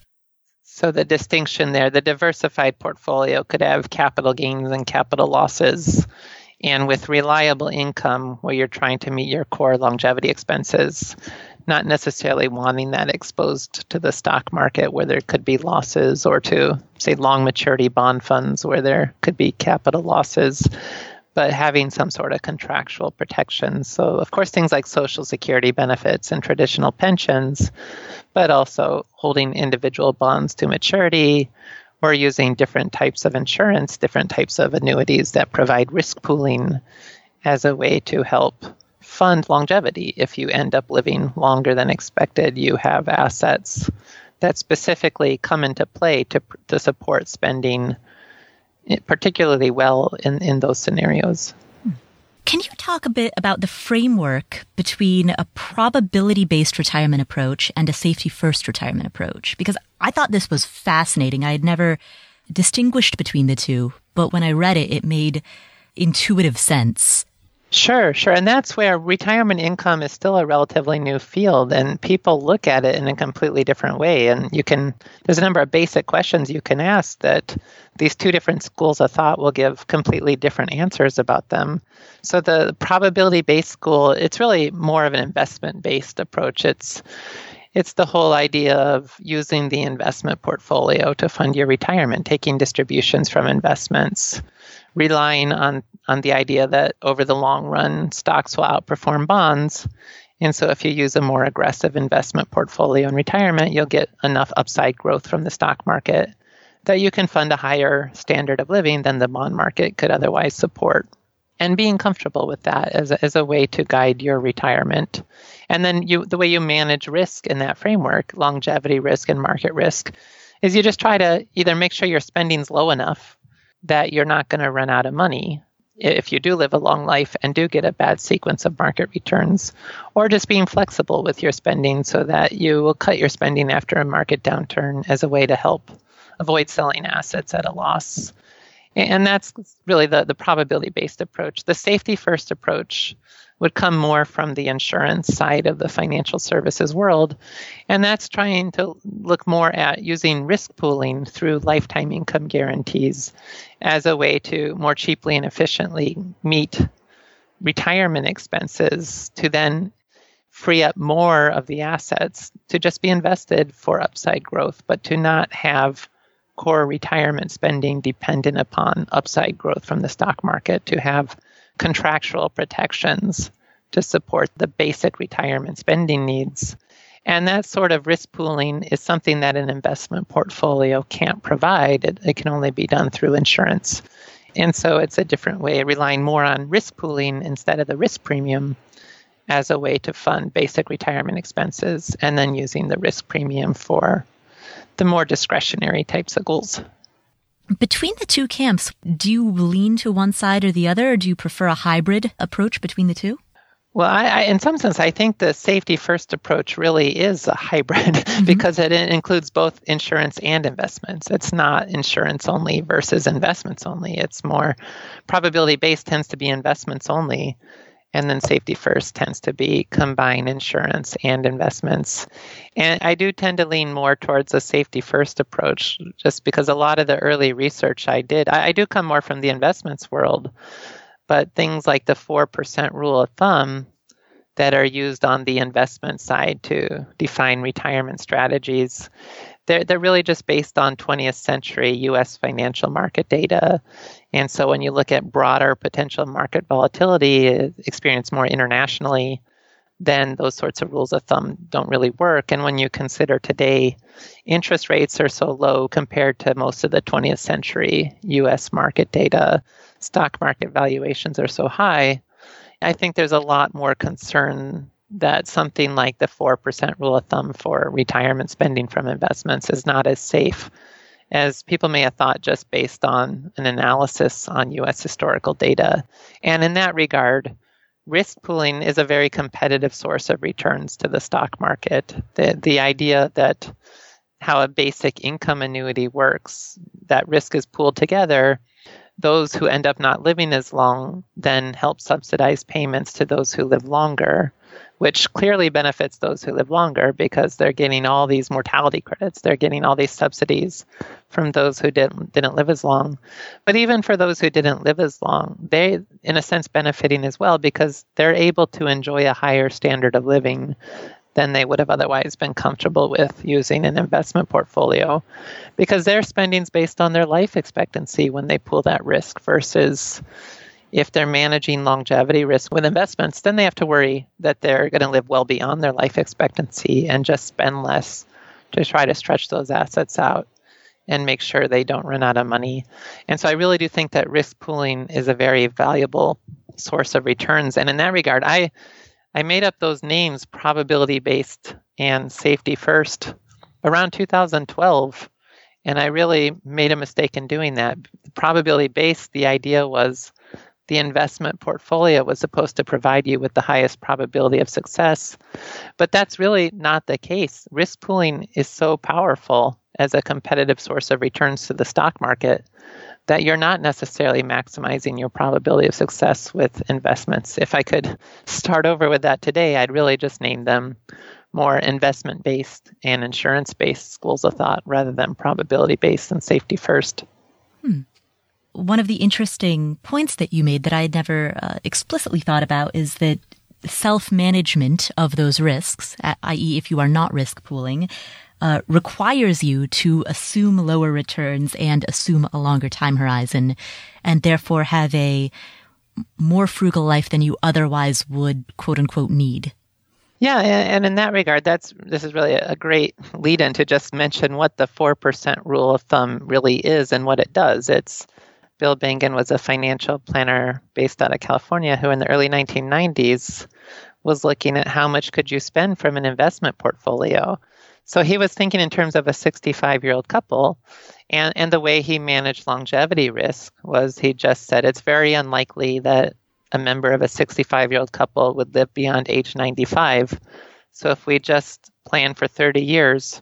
So 0.62 0.90
the 0.90 1.04
distinction 1.04 1.70
there 1.70 1.90
the 1.90 2.00
diversified 2.00 2.80
portfolio 2.80 3.44
could 3.44 3.62
have 3.62 3.90
capital 3.90 4.34
gains 4.34 4.72
and 4.72 4.84
capital 4.84 5.28
losses. 5.28 6.04
And 6.64 6.88
with 6.88 7.10
reliable 7.10 7.68
income, 7.68 8.38
where 8.40 8.54
you're 8.54 8.68
trying 8.68 8.98
to 9.00 9.10
meet 9.10 9.28
your 9.28 9.44
core 9.44 9.76
longevity 9.76 10.30
expenses, 10.30 11.14
not 11.66 11.84
necessarily 11.84 12.48
wanting 12.48 12.92
that 12.92 13.14
exposed 13.14 13.90
to 13.90 13.98
the 13.98 14.12
stock 14.12 14.50
market 14.50 14.90
where 14.90 15.04
there 15.04 15.20
could 15.20 15.44
be 15.44 15.58
losses 15.58 16.24
or 16.24 16.40
to, 16.40 16.80
say, 16.98 17.16
long 17.16 17.44
maturity 17.44 17.88
bond 17.88 18.22
funds 18.22 18.64
where 18.64 18.80
there 18.80 19.14
could 19.20 19.36
be 19.36 19.52
capital 19.52 20.02
losses, 20.02 20.66
but 21.34 21.52
having 21.52 21.90
some 21.90 22.10
sort 22.10 22.32
of 22.32 22.40
contractual 22.40 23.10
protection. 23.10 23.84
So, 23.84 24.16
of 24.16 24.30
course, 24.30 24.50
things 24.50 24.72
like 24.72 24.86
Social 24.86 25.26
Security 25.26 25.70
benefits 25.70 26.32
and 26.32 26.42
traditional 26.42 26.92
pensions, 26.92 27.70
but 28.32 28.50
also 28.50 29.04
holding 29.12 29.52
individual 29.52 30.14
bonds 30.14 30.54
to 30.56 30.66
maturity 30.66 31.50
or 32.04 32.12
using 32.12 32.54
different 32.54 32.92
types 32.92 33.24
of 33.24 33.34
insurance, 33.34 33.96
different 33.96 34.28
types 34.28 34.58
of 34.58 34.74
annuities 34.74 35.32
that 35.32 35.50
provide 35.50 35.90
risk 35.90 36.20
pooling 36.20 36.78
as 37.46 37.64
a 37.64 37.74
way 37.74 37.98
to 38.00 38.22
help 38.22 38.66
fund 39.00 39.48
longevity. 39.48 40.12
If 40.14 40.36
you 40.36 40.50
end 40.50 40.74
up 40.74 40.90
living 40.90 41.32
longer 41.34 41.74
than 41.74 41.88
expected, 41.88 42.58
you 42.58 42.76
have 42.76 43.08
assets 43.08 43.88
that 44.40 44.58
specifically 44.58 45.38
come 45.38 45.64
into 45.64 45.86
play 45.86 46.24
to, 46.24 46.42
to 46.68 46.78
support 46.78 47.26
spending 47.26 47.96
eh, 48.86 48.98
particularly 49.06 49.70
well 49.70 50.14
in, 50.22 50.42
in 50.42 50.60
those 50.60 50.78
scenarios. 50.78 51.54
Can 52.44 52.60
you 52.60 52.68
talk 52.76 53.06
a 53.06 53.10
bit 53.10 53.32
about 53.38 53.62
the 53.62 53.66
framework 53.66 54.66
between 54.76 55.30
a 55.30 55.46
probability 55.54 56.44
based 56.44 56.76
retirement 56.76 57.22
approach 57.22 57.72
and 57.74 57.88
a 57.88 57.94
safety 57.94 58.28
first 58.28 58.68
retirement 58.68 59.06
approach? 59.06 59.56
Because 59.56 59.78
I 60.04 60.10
thought 60.10 60.30
this 60.30 60.50
was 60.50 60.66
fascinating. 60.66 61.44
I 61.44 61.52
had 61.52 61.64
never 61.64 61.98
distinguished 62.52 63.16
between 63.16 63.46
the 63.46 63.56
two, 63.56 63.94
but 64.14 64.34
when 64.34 64.42
I 64.42 64.52
read 64.52 64.76
it, 64.76 64.92
it 64.92 65.02
made 65.02 65.42
intuitive 65.96 66.58
sense. 66.58 67.24
Sure, 67.70 68.12
sure. 68.12 68.34
And 68.34 68.46
that's 68.46 68.76
where 68.76 68.98
retirement 68.98 69.60
income 69.60 70.02
is 70.02 70.12
still 70.12 70.36
a 70.36 70.44
relatively 70.44 70.98
new 70.98 71.18
field 71.18 71.72
and 71.72 71.98
people 71.98 72.42
look 72.42 72.68
at 72.68 72.84
it 72.84 72.96
in 72.96 73.08
a 73.08 73.16
completely 73.16 73.64
different 73.64 73.98
way. 73.98 74.28
And 74.28 74.54
you 74.54 74.62
can, 74.62 74.92
there's 75.24 75.38
a 75.38 75.40
number 75.40 75.60
of 75.60 75.70
basic 75.70 76.04
questions 76.06 76.50
you 76.50 76.60
can 76.60 76.80
ask 76.80 77.18
that 77.20 77.56
these 77.96 78.14
two 78.14 78.30
different 78.30 78.62
schools 78.62 79.00
of 79.00 79.10
thought 79.10 79.38
will 79.38 79.52
give 79.52 79.86
completely 79.86 80.36
different 80.36 80.74
answers 80.74 81.18
about 81.18 81.48
them. 81.48 81.80
So 82.22 82.42
the 82.42 82.76
probability 82.78 83.40
based 83.40 83.70
school, 83.70 84.10
it's 84.10 84.38
really 84.38 84.70
more 84.70 85.06
of 85.06 85.14
an 85.14 85.20
investment 85.20 85.82
based 85.82 86.20
approach. 86.20 86.66
It's, 86.66 87.02
it's 87.74 87.94
the 87.94 88.06
whole 88.06 88.32
idea 88.32 88.76
of 88.76 89.14
using 89.18 89.68
the 89.68 89.82
investment 89.82 90.40
portfolio 90.42 91.12
to 91.14 91.28
fund 91.28 91.56
your 91.56 91.66
retirement, 91.66 92.24
taking 92.24 92.56
distributions 92.56 93.28
from 93.28 93.46
investments, 93.46 94.40
relying 94.94 95.52
on 95.52 95.82
on 96.06 96.20
the 96.20 96.34
idea 96.34 96.66
that 96.66 96.94
over 97.02 97.24
the 97.24 97.34
long 97.34 97.64
run, 97.64 98.12
stocks 98.12 98.56
will 98.56 98.64
outperform 98.64 99.26
bonds. 99.26 99.88
And 100.40 100.54
so, 100.54 100.68
if 100.70 100.84
you 100.84 100.90
use 100.90 101.16
a 101.16 101.20
more 101.20 101.44
aggressive 101.44 101.96
investment 101.96 102.50
portfolio 102.50 103.08
in 103.08 103.14
retirement, 103.14 103.72
you'll 103.72 103.86
get 103.86 104.10
enough 104.22 104.52
upside 104.56 104.96
growth 104.96 105.26
from 105.26 105.42
the 105.42 105.50
stock 105.50 105.86
market 105.86 106.30
that 106.84 107.00
you 107.00 107.10
can 107.10 107.26
fund 107.26 107.52
a 107.52 107.56
higher 107.56 108.10
standard 108.14 108.60
of 108.60 108.70
living 108.70 109.02
than 109.02 109.18
the 109.18 109.28
bond 109.28 109.56
market 109.56 109.96
could 109.96 110.10
otherwise 110.10 110.54
support. 110.54 111.08
And 111.60 111.76
being 111.76 111.98
comfortable 111.98 112.46
with 112.46 112.64
that 112.64 112.88
as 112.92 113.10
a, 113.10 113.24
as 113.24 113.36
a 113.36 113.44
way 113.44 113.66
to 113.68 113.84
guide 113.84 114.22
your 114.22 114.40
retirement. 114.40 115.22
And 115.68 115.84
then 115.84 116.02
you, 116.02 116.24
the 116.24 116.36
way 116.36 116.48
you 116.48 116.60
manage 116.60 117.06
risk 117.06 117.46
in 117.46 117.60
that 117.60 117.78
framework, 117.78 118.32
longevity 118.34 118.98
risk 118.98 119.28
and 119.28 119.40
market 119.40 119.72
risk, 119.72 120.12
is 120.62 120.74
you 120.74 120.82
just 120.82 121.00
try 121.00 121.16
to 121.16 121.46
either 121.54 121.74
make 121.74 121.92
sure 121.92 122.08
your 122.08 122.20
spending's 122.20 122.70
low 122.70 122.90
enough 122.90 123.36
that 123.84 124.12
you're 124.12 124.24
not 124.24 124.48
going 124.48 124.62
to 124.62 124.70
run 124.70 124.90
out 124.90 125.06
of 125.06 125.14
money 125.14 125.62
if 125.96 126.32
you 126.32 126.40
do 126.40 126.56
live 126.56 126.74
a 126.74 126.78
long 126.78 127.06
life 127.06 127.36
and 127.42 127.54
do 127.54 127.68
get 127.68 127.84
a 127.84 127.92
bad 127.92 128.20
sequence 128.20 128.64
of 128.64 128.78
market 128.78 129.10
returns, 129.14 129.72
or 130.14 130.28
just 130.28 130.48
being 130.48 130.66
flexible 130.66 131.22
with 131.22 131.42
your 131.42 131.52
spending 131.52 132.02
so 132.02 132.24
that 132.24 132.52
you 132.52 132.82
will 132.82 132.94
cut 132.94 133.18
your 133.18 133.28
spending 133.28 133.70
after 133.70 133.96
a 133.96 134.04
market 134.04 134.42
downturn 134.42 135.08
as 135.08 135.22
a 135.22 135.28
way 135.28 135.46
to 135.46 135.54
help 135.54 135.90
avoid 136.40 136.68
selling 136.68 137.06
assets 137.06 137.54
at 137.54 137.66
a 137.66 137.72
loss. 137.72 138.32
And 138.96 139.26
that's 139.26 139.52
really 139.86 140.06
the, 140.06 140.24
the 140.24 140.34
probability 140.34 140.90
based 140.90 141.20
approach. 141.20 141.64
The 141.64 141.74
safety 141.74 142.16
first 142.16 142.50
approach 142.50 143.16
would 143.58 143.74
come 143.74 143.96
more 143.96 144.24
from 144.24 144.54
the 144.54 144.68
insurance 144.68 145.28
side 145.34 145.66
of 145.66 145.78
the 145.78 145.88
financial 145.88 146.38
services 146.38 146.94
world. 146.94 147.36
And 147.88 148.02
that's 148.02 148.28
trying 148.28 148.72
to 148.72 148.96
look 149.04 149.46
more 149.46 149.74
at 149.74 150.02
using 150.02 150.44
risk 150.44 150.74
pooling 150.76 151.24
through 151.24 151.60
lifetime 151.60 152.12
income 152.12 152.48
guarantees 152.48 153.32
as 153.80 154.06
a 154.06 154.16
way 154.16 154.38
to 154.40 154.74
more 154.74 154.94
cheaply 154.94 155.36
and 155.36 155.46
efficiently 155.46 156.16
meet 156.42 156.80
retirement 157.60 158.26
expenses 158.26 159.30
to 159.36 159.48
then 159.48 159.92
free 160.50 160.82
up 160.82 160.96
more 160.96 161.48
of 161.48 161.66
the 161.66 161.80
assets 161.80 162.52
to 162.68 162.78
just 162.78 163.02
be 163.02 163.08
invested 163.08 163.74
for 163.74 164.00
upside 164.00 164.44
growth, 164.44 164.82
but 164.86 165.02
to 165.04 165.16
not 165.16 165.52
have 165.52 166.08
core 166.56 166.86
retirement 166.86 167.50
spending 167.50 168.00
dependent 168.00 168.58
upon 168.58 169.06
upside 169.10 169.58
growth 169.58 169.84
from 169.84 170.00
the 170.00 170.08
stock 170.08 170.44
market, 170.44 170.86
to 170.86 171.00
have 171.00 171.36
contractual 171.78 172.48
protections 172.48 173.50
to 173.92 174.02
support 174.02 174.50
the 174.56 174.66
basic 174.66 175.18
retirement 175.18 175.78
spending 175.78 176.24
needs. 176.24 176.76
And 177.26 177.48
that 177.48 177.64
sort 177.64 177.92
of 177.92 178.06
risk 178.06 178.32
pooling 178.32 178.82
is 178.82 179.00
something 179.00 179.40
that 179.40 179.56
an 179.56 179.70
investment 179.70 180.28
portfolio 180.28 181.02
can't 181.02 181.42
provide. 181.42 182.04
It, 182.04 182.18
it, 182.24 182.36
can 182.36 182.48
only 182.48 182.70
be 182.70 182.86
done 182.86 183.10
through 183.10 183.34
insurance. 183.34 184.02
And 184.54 184.74
so 184.74 184.98
it's 184.98 185.18
a 185.18 185.24
different 185.24 185.60
way, 185.60 185.82
relying 185.84 186.22
more 186.22 186.44
on 186.44 186.68
risk 186.68 186.96
pooling 186.96 187.42
instead 187.42 187.80
of 187.80 187.86
the 187.86 187.96
risk 187.96 188.22
premium 188.22 188.76
as 189.48 189.70
a 189.70 189.78
way 189.78 189.98
to 189.98 190.12
fund 190.12 190.52
basic 190.52 190.90
retirement 190.90 191.38
expenses 191.38 192.16
and 192.20 192.36
then 192.36 192.54
using 192.54 192.88
the 192.88 192.98
risk 192.98 193.26
premium 193.26 193.74
for 193.74 194.24
the 194.96 195.04
more 195.04 195.24
discretionary 195.24 196.04
types 196.04 196.36
of 196.36 196.44
goals. 196.44 196.80
Between 197.78 198.12
the 198.20 198.26
two 198.26 198.46
camps, 198.46 198.92
do 199.16 199.32
you 199.32 199.50
lean 199.50 199.96
to 199.98 200.12
one 200.12 200.32
side 200.32 200.64
or 200.64 200.72
the 200.72 200.86
other, 200.86 201.12
or 201.12 201.16
do 201.16 201.28
you 201.28 201.36
prefer 201.36 201.66
a 201.66 201.74
hybrid 201.74 202.32
approach 202.38 202.80
between 202.80 203.06
the 203.06 203.14
two? 203.14 203.38
Well, 203.94 204.10
I, 204.10 204.24
I, 204.24 204.40
in 204.42 204.58
some 204.58 204.76
sense, 204.76 204.98
I 204.98 205.12
think 205.12 205.38
the 205.38 205.54
safety 205.54 205.96
first 205.96 206.32
approach 206.32 206.76
really 206.76 207.16
is 207.16 207.46
a 207.46 207.54
hybrid 207.54 208.00
mm-hmm. 208.14 208.44
because 208.44 208.80
it 208.80 208.90
includes 208.90 209.50
both 209.50 209.80
insurance 209.84 210.38
and 210.38 210.66
investments. 210.66 211.30
It's 211.30 211.52
not 211.52 211.88
insurance 211.88 212.48
only 212.48 212.80
versus 212.80 213.28
investments 213.28 213.86
only. 213.86 214.18
It's 214.18 214.42
more 214.42 214.76
probability 215.28 215.76
based 215.76 216.08
tends 216.08 216.28
to 216.28 216.36
be 216.36 216.48
investments 216.48 217.08
only. 217.08 217.56
And 218.14 218.30
then 218.30 218.40
safety 218.40 218.74
first 218.74 219.14
tends 219.14 219.40
to 219.40 219.52
be 219.52 219.86
combine 219.90 220.48
insurance 220.48 221.16
and 221.22 221.44
investments. 221.44 222.26
And 222.76 223.02
I 223.02 223.14
do 223.14 223.32
tend 223.32 223.58
to 223.58 223.66
lean 223.66 223.92
more 223.92 224.16
towards 224.16 224.54
a 224.54 224.60
safety 224.60 225.00
first 225.00 225.40
approach 225.40 225.98
just 226.16 226.44
because 226.44 226.68
a 226.68 226.74
lot 226.74 226.98
of 226.98 227.06
the 227.06 227.18
early 227.18 227.52
research 227.52 228.08
I 228.08 228.22
did, 228.22 228.48
I, 228.48 228.66
I 228.68 228.72
do 228.72 228.86
come 228.86 229.06
more 229.06 229.20
from 229.20 229.40
the 229.40 229.50
investments 229.50 230.10
world, 230.10 230.50
but 231.26 231.52
things 231.54 231.86
like 231.86 232.06
the 232.06 232.14
4% 232.14 232.92
rule 232.92 233.20
of 233.20 233.30
thumb 233.30 233.88
that 234.56 234.74
are 234.74 234.84
used 234.84 235.24
on 235.24 235.44
the 235.44 235.58
investment 235.58 236.20
side 236.20 236.62
to 236.62 237.06
define 237.18 237.60
retirement 237.60 238.20
strategies 238.20 239.10
they're, 239.66 239.84
they're 239.84 239.98
really 239.98 240.22
just 240.22 240.46
based 240.46 240.78
on 240.78 240.96
20th 240.96 241.34
century 241.34 241.90
US 241.90 242.36
financial 242.36 242.90
market 242.90 243.28
data 243.28 243.80
and 244.34 244.50
so 244.50 244.68
when 244.68 244.82
you 244.82 244.90
look 244.90 245.12
at 245.12 245.30
broader 245.30 245.76
potential 245.76 246.26
market 246.26 246.66
volatility 246.66 247.46
experienced 247.86 248.32
more 248.32 248.48
internationally, 248.48 249.40
then 250.00 250.34
those 250.34 250.56
sorts 250.56 250.82
of 250.82 250.92
rules 250.92 251.12
of 251.12 251.22
thumb 251.22 251.56
don't 251.68 251.88
really 251.88 252.10
work. 252.10 252.50
And 252.50 252.64
when 252.64 252.76
you 252.76 252.90
consider 252.90 253.38
today, 253.38 253.96
interest 254.44 254.90
rates 254.90 255.20
are 255.20 255.28
so 255.28 255.52
low 255.52 255.86
compared 255.86 256.40
to 256.40 256.56
most 256.56 256.82
of 256.82 256.90
the 256.90 257.00
20th 257.00 257.38
century 257.38 258.12
US 258.22 258.72
market 258.72 259.12
data, 259.12 259.62
stock 260.00 260.36
market 260.40 260.72
valuations 260.72 261.38
are 261.38 261.46
so 261.46 261.68
high. 261.68 262.20
I 262.82 262.92
think 262.92 263.14
there's 263.14 263.30
a 263.30 263.38
lot 263.38 263.72
more 263.72 263.94
concern 263.94 264.90
that 265.10 265.46
something 265.46 265.94
like 265.94 266.18
the 266.18 266.26
4% 266.26 266.94
rule 266.98 267.16
of 267.16 267.24
thumb 267.26 267.52
for 267.52 267.90
retirement 267.92 268.50
spending 268.50 268.88
from 268.88 269.06
investments 269.06 269.70
is 269.70 269.86
not 269.86 270.06
as 270.06 270.18
safe 270.18 270.70
as 271.30 271.62
people 271.62 271.88
may 271.88 272.02
have 272.02 272.14
thought 272.14 272.40
just 272.40 272.70
based 272.70 273.04
on 273.04 273.52
an 273.56 273.66
analysis 273.66 274.48
on 274.48 274.72
US 274.72 275.02
historical 275.02 275.54
data. 275.54 276.04
And 276.42 276.62
in 276.62 276.74
that 276.74 276.94
regard, 276.94 277.54
risk 278.06 278.40
pooling 278.42 278.82
is 278.82 278.98
a 278.98 279.04
very 279.04 279.30
competitive 279.30 279.94
source 279.94 280.30
of 280.30 280.42
returns 280.42 280.96
to 280.98 281.08
the 281.08 281.20
stock 281.20 281.58
market. 281.60 282.14
The, 282.34 282.58
the 282.60 282.80
idea 282.80 283.32
that 283.34 283.70
how 284.40 284.62
a 284.62 284.68
basic 284.68 285.24
income 285.24 285.62
annuity 285.62 286.06
works, 286.06 286.78
that 287.06 287.26
risk 287.28 287.54
is 287.54 287.66
pooled 287.66 287.96
together. 287.96 288.60
Those 289.18 289.54
who 289.54 289.66
end 289.66 289.86
up 289.86 290.00
not 290.00 290.22
living 290.22 290.52
as 290.52 290.72
long 290.72 291.24
then 291.36 291.74
help 291.74 292.00
subsidize 292.00 292.64
payments 292.64 293.14
to 293.14 293.24
those 293.24 293.52
who 293.52 293.64
live 293.64 293.84
longer 293.84 294.52
which 294.98 295.32
clearly 295.32 295.68
benefits 295.68 296.18
those 296.18 296.42
who 296.42 296.52
live 296.52 296.70
longer 296.70 297.12
because 297.12 297.56
they're 297.56 297.72
getting 297.72 298.06
all 298.06 298.26
these 298.26 298.50
mortality 298.50 299.00
credits. 299.00 299.40
They're 299.40 299.56
getting 299.56 299.84
all 299.84 299.96
these 299.96 300.10
subsidies 300.10 300.86
from 301.28 301.52
those 301.52 301.78
who 301.78 301.90
didn't 301.90 302.32
didn't 302.32 302.54
live 302.54 302.70
as 302.70 302.84
long. 302.84 303.18
But 303.64 303.76
even 303.76 304.02
for 304.02 304.16
those 304.16 304.40
who 304.40 304.50
didn't 304.50 304.84
live 304.84 305.00
as 305.00 305.20
long, 305.20 305.58
they 305.70 306.00
in 306.22 306.36
a 306.36 306.42
sense 306.42 306.68
benefiting 306.68 307.24
as 307.24 307.38
well 307.38 307.58
because 307.58 308.04
they're 308.14 308.34
able 308.34 308.68
to 308.68 308.86
enjoy 308.86 309.28
a 309.28 309.34
higher 309.34 309.68
standard 309.68 310.14
of 310.14 310.24
living 310.24 310.76
than 311.34 311.52
they 311.52 311.64
would 311.64 311.78
have 311.78 311.90
otherwise 311.90 312.36
been 312.36 312.54
comfortable 312.54 313.10
with 313.10 313.44
using 313.44 313.84
an 313.84 313.98
investment 313.98 314.48
portfolio 314.48 315.22
because 315.76 316.04
their 316.04 316.22
spending's 316.22 316.70
based 316.70 317.00
on 317.00 317.12
their 317.12 317.26
life 317.26 317.56
expectancy 317.56 318.30
when 318.30 318.46
they 318.46 318.58
pull 318.58 318.82
that 318.82 319.04
risk 319.04 319.40
versus 319.40 320.22
if 320.92 321.10
they're 321.10 321.26
managing 321.26 321.82
longevity 321.82 322.44
risk 322.44 322.72
with 322.72 322.84
investments, 322.84 323.40
then 323.40 323.56
they 323.56 323.64
have 323.64 323.74
to 323.74 323.86
worry 323.86 324.28
that 324.38 324.60
they're 324.60 324.90
going 324.90 325.00
to 325.00 325.10
live 325.10 325.28
well 325.28 325.44
beyond 325.44 325.82
their 325.82 325.92
life 325.92 326.18
expectancy 326.18 327.08
and 327.08 327.24
just 327.24 327.46
spend 327.46 327.82
less 327.82 328.24
to 328.70 328.84
try 328.84 329.04
to 329.04 329.14
stretch 329.14 329.48
those 329.48 329.72
assets 329.72 330.20
out 330.20 330.46
and 331.08 331.26
make 331.26 331.40
sure 331.40 331.66
they 331.66 331.84
don't 331.84 332.06
run 332.06 332.22
out 332.22 332.36
of 332.36 332.46
money. 332.46 332.84
And 333.26 333.38
so 333.40 333.48
I 333.48 333.52
really 333.52 333.76
do 333.76 333.88
think 333.88 334.12
that 334.12 334.30
risk 334.30 334.58
pooling 334.60 335.08
is 335.08 335.26
a 335.26 335.34
very 335.34 335.66
valuable 335.66 336.38
source 336.76 337.14
of 337.14 337.26
returns. 337.26 337.76
And 337.76 337.90
in 337.90 337.96
that 337.98 338.12
regard, 338.12 338.44
I 338.44 338.70
I 339.34 339.42
made 339.42 339.64
up 339.64 339.74
those 339.78 340.02
names 340.02 340.44
probability 340.44 341.18
based 341.18 341.76
and 341.98 342.30
safety 342.30 342.74
first 342.76 343.34
around 343.82 344.12
2012. 344.12 345.28
And 345.84 345.98
I 345.98 346.06
really 346.06 346.52
made 346.64 346.92
a 346.92 346.96
mistake 346.96 347.36
in 347.36 347.46
doing 347.46 347.74
that. 347.74 347.98
Probability 348.34 348.88
based, 348.88 349.32
the 349.32 349.46
idea 349.46 349.86
was 349.86 350.32
the 350.88 350.98
investment 350.98 351.60
portfolio 351.60 352.22
was 352.24 352.38
supposed 352.38 352.76
to 352.76 352.84
provide 352.84 353.26
you 353.26 353.40
with 353.40 353.54
the 353.54 353.60
highest 353.60 354.00
probability 354.00 354.58
of 354.58 354.68
success. 354.68 355.36
But 355.96 356.12
that's 356.12 356.38
really 356.38 356.70
not 356.74 357.06
the 357.06 357.18
case. 357.18 357.66
Risk 357.70 358.00
pooling 358.00 358.48
is 358.54 358.68
so 358.68 358.96
powerful 358.96 359.78
as 359.98 360.14
a 360.14 360.22
competitive 360.22 360.80
source 360.80 361.10
of 361.10 361.20
returns 361.20 361.66
to 361.66 361.74
the 361.74 361.84
stock 361.84 362.20
market 362.20 362.64
that 363.26 363.42
you're 363.42 363.56
not 363.56 363.80
necessarily 363.80 364.42
maximizing 364.42 365.18
your 365.18 365.28
probability 365.28 365.88
of 365.88 365.94
success 365.94 366.52
with 366.52 366.82
investments. 366.90 367.56
If 367.58 367.74
I 367.74 367.82
could 367.82 368.18
start 368.46 368.86
over 368.86 369.08
with 369.08 369.22
that 369.22 369.42
today, 369.42 369.76
I'd 369.76 369.90
really 369.90 370.16
just 370.16 370.40
name 370.40 370.64
them 370.64 370.96
more 371.52 371.78
investment 371.78 372.42
based 372.42 372.90
and 373.04 373.22
insurance 373.22 373.72
based 373.72 374.12
schools 374.12 374.44
of 374.44 374.54
thought 374.54 374.82
rather 374.84 375.12
than 375.12 375.34
probability 375.34 375.96
based 375.96 376.32
and 376.32 376.42
safety 376.42 376.76
first. 376.76 377.24
Hmm. 377.82 378.00
One 378.72 378.98
of 378.98 379.06
the 379.06 379.16
interesting 379.16 379.96
points 380.02 380.34
that 380.36 380.52
you 380.52 380.64
made 380.64 380.82
that 380.82 380.92
I 380.92 381.02
had 381.02 381.14
never 381.14 381.56
uh, 381.62 381.78
explicitly 381.84 382.40
thought 382.40 382.64
about 382.64 382.90
is 382.92 383.14
that 383.16 383.38
self 383.84 384.32
management 384.32 385.10
of 385.16 385.36
those 385.36 385.60
risks, 385.60 386.16
i.e., 386.42 386.76
if 386.76 386.90
you 386.90 386.98
are 386.98 387.08
not 387.08 387.32
risk 387.32 387.62
pooling, 387.62 388.08
uh, 388.64 388.80
requires 388.88 389.62
you 389.62 389.86
to 389.86 390.24
assume 390.26 390.78
lower 390.78 391.12
returns 391.12 391.74
and 391.74 392.02
assume 392.08 392.48
a 392.50 392.58
longer 392.58 392.88
time 392.88 393.16
horizon, 393.16 393.76
and 394.24 394.40
therefore 394.40 394.84
have 394.84 395.14
a 395.14 395.50
more 396.38 396.66
frugal 396.66 397.04
life 397.04 397.28
than 397.28 397.42
you 397.42 397.58
otherwise 397.62 398.26
would, 398.26 398.64
quote 398.78 398.98
unquote, 398.98 399.28
need. 399.28 399.74
Yeah, 400.38 400.60
and 400.60 401.04
in 401.04 401.16
that 401.16 401.34
regard, 401.34 401.64
that's 401.64 401.92
this 402.06 402.24
is 402.24 402.32
really 402.32 402.54
a 402.54 402.74
great 402.74 403.14
lead-in 403.34 403.74
to 403.74 403.84
just 403.84 404.14
mention 404.14 404.56
what 404.56 404.78
the 404.78 404.86
four 404.86 405.14
percent 405.14 405.58
rule 405.66 405.94
of 405.94 406.00
thumb 406.02 406.40
really 406.42 406.76
is 406.76 407.12
and 407.12 407.26
what 407.26 407.40
it 407.40 407.52
does. 407.52 407.90
It's 407.90 408.26
Bill 408.78 408.96
Bengen 408.96 409.34
was 409.34 409.50
a 409.50 409.58
financial 409.58 410.18
planner 410.18 410.82
based 410.94 411.20
out 411.20 411.34
of 411.34 411.40
California 411.40 411.96
who, 411.96 412.08
in 412.08 412.18
the 412.18 412.30
early 412.30 412.48
1990s, 412.48 413.66
was 414.22 414.42
looking 414.42 414.78
at 414.78 414.88
how 414.88 415.06
much 415.06 415.32
could 415.32 415.50
you 415.50 415.60
spend 415.60 415.98
from 415.98 416.16
an 416.16 416.24
investment 416.24 416.78
portfolio. 416.78 417.58
So 418.04 418.22
he 418.22 418.38
was 418.38 418.52
thinking 418.52 418.80
in 418.80 418.90
terms 418.90 419.14
of 419.16 419.26
a 419.26 419.32
65 419.32 420.04
year 420.04 420.12
old 420.12 420.28
couple, 420.28 420.78
and, 421.30 421.52
and 421.56 421.72
the 421.72 421.80
way 421.80 422.02
he 422.02 422.18
managed 422.18 422.66
longevity 422.66 423.30
risk 423.30 423.72
was 423.82 424.18
he 424.18 424.34
just 424.34 424.66
said 424.66 424.84
it's 424.84 425.00
very 425.00 425.34
unlikely 425.34 426.00
that 426.00 426.34
a 426.72 426.78
member 426.78 427.12
of 427.12 427.22
a 427.22 427.28
65 427.28 427.90
year 427.90 428.00
old 428.00 428.12
couple 428.12 428.54
would 428.54 428.74
live 428.74 428.92
beyond 428.92 429.30
age 429.30 429.56
95. 429.56 430.38
So 430.92 431.10
if 431.10 431.26
we 431.26 431.38
just 431.38 431.90
plan 432.04 432.34
for 432.34 432.46
30 432.46 432.82
years, 432.82 433.40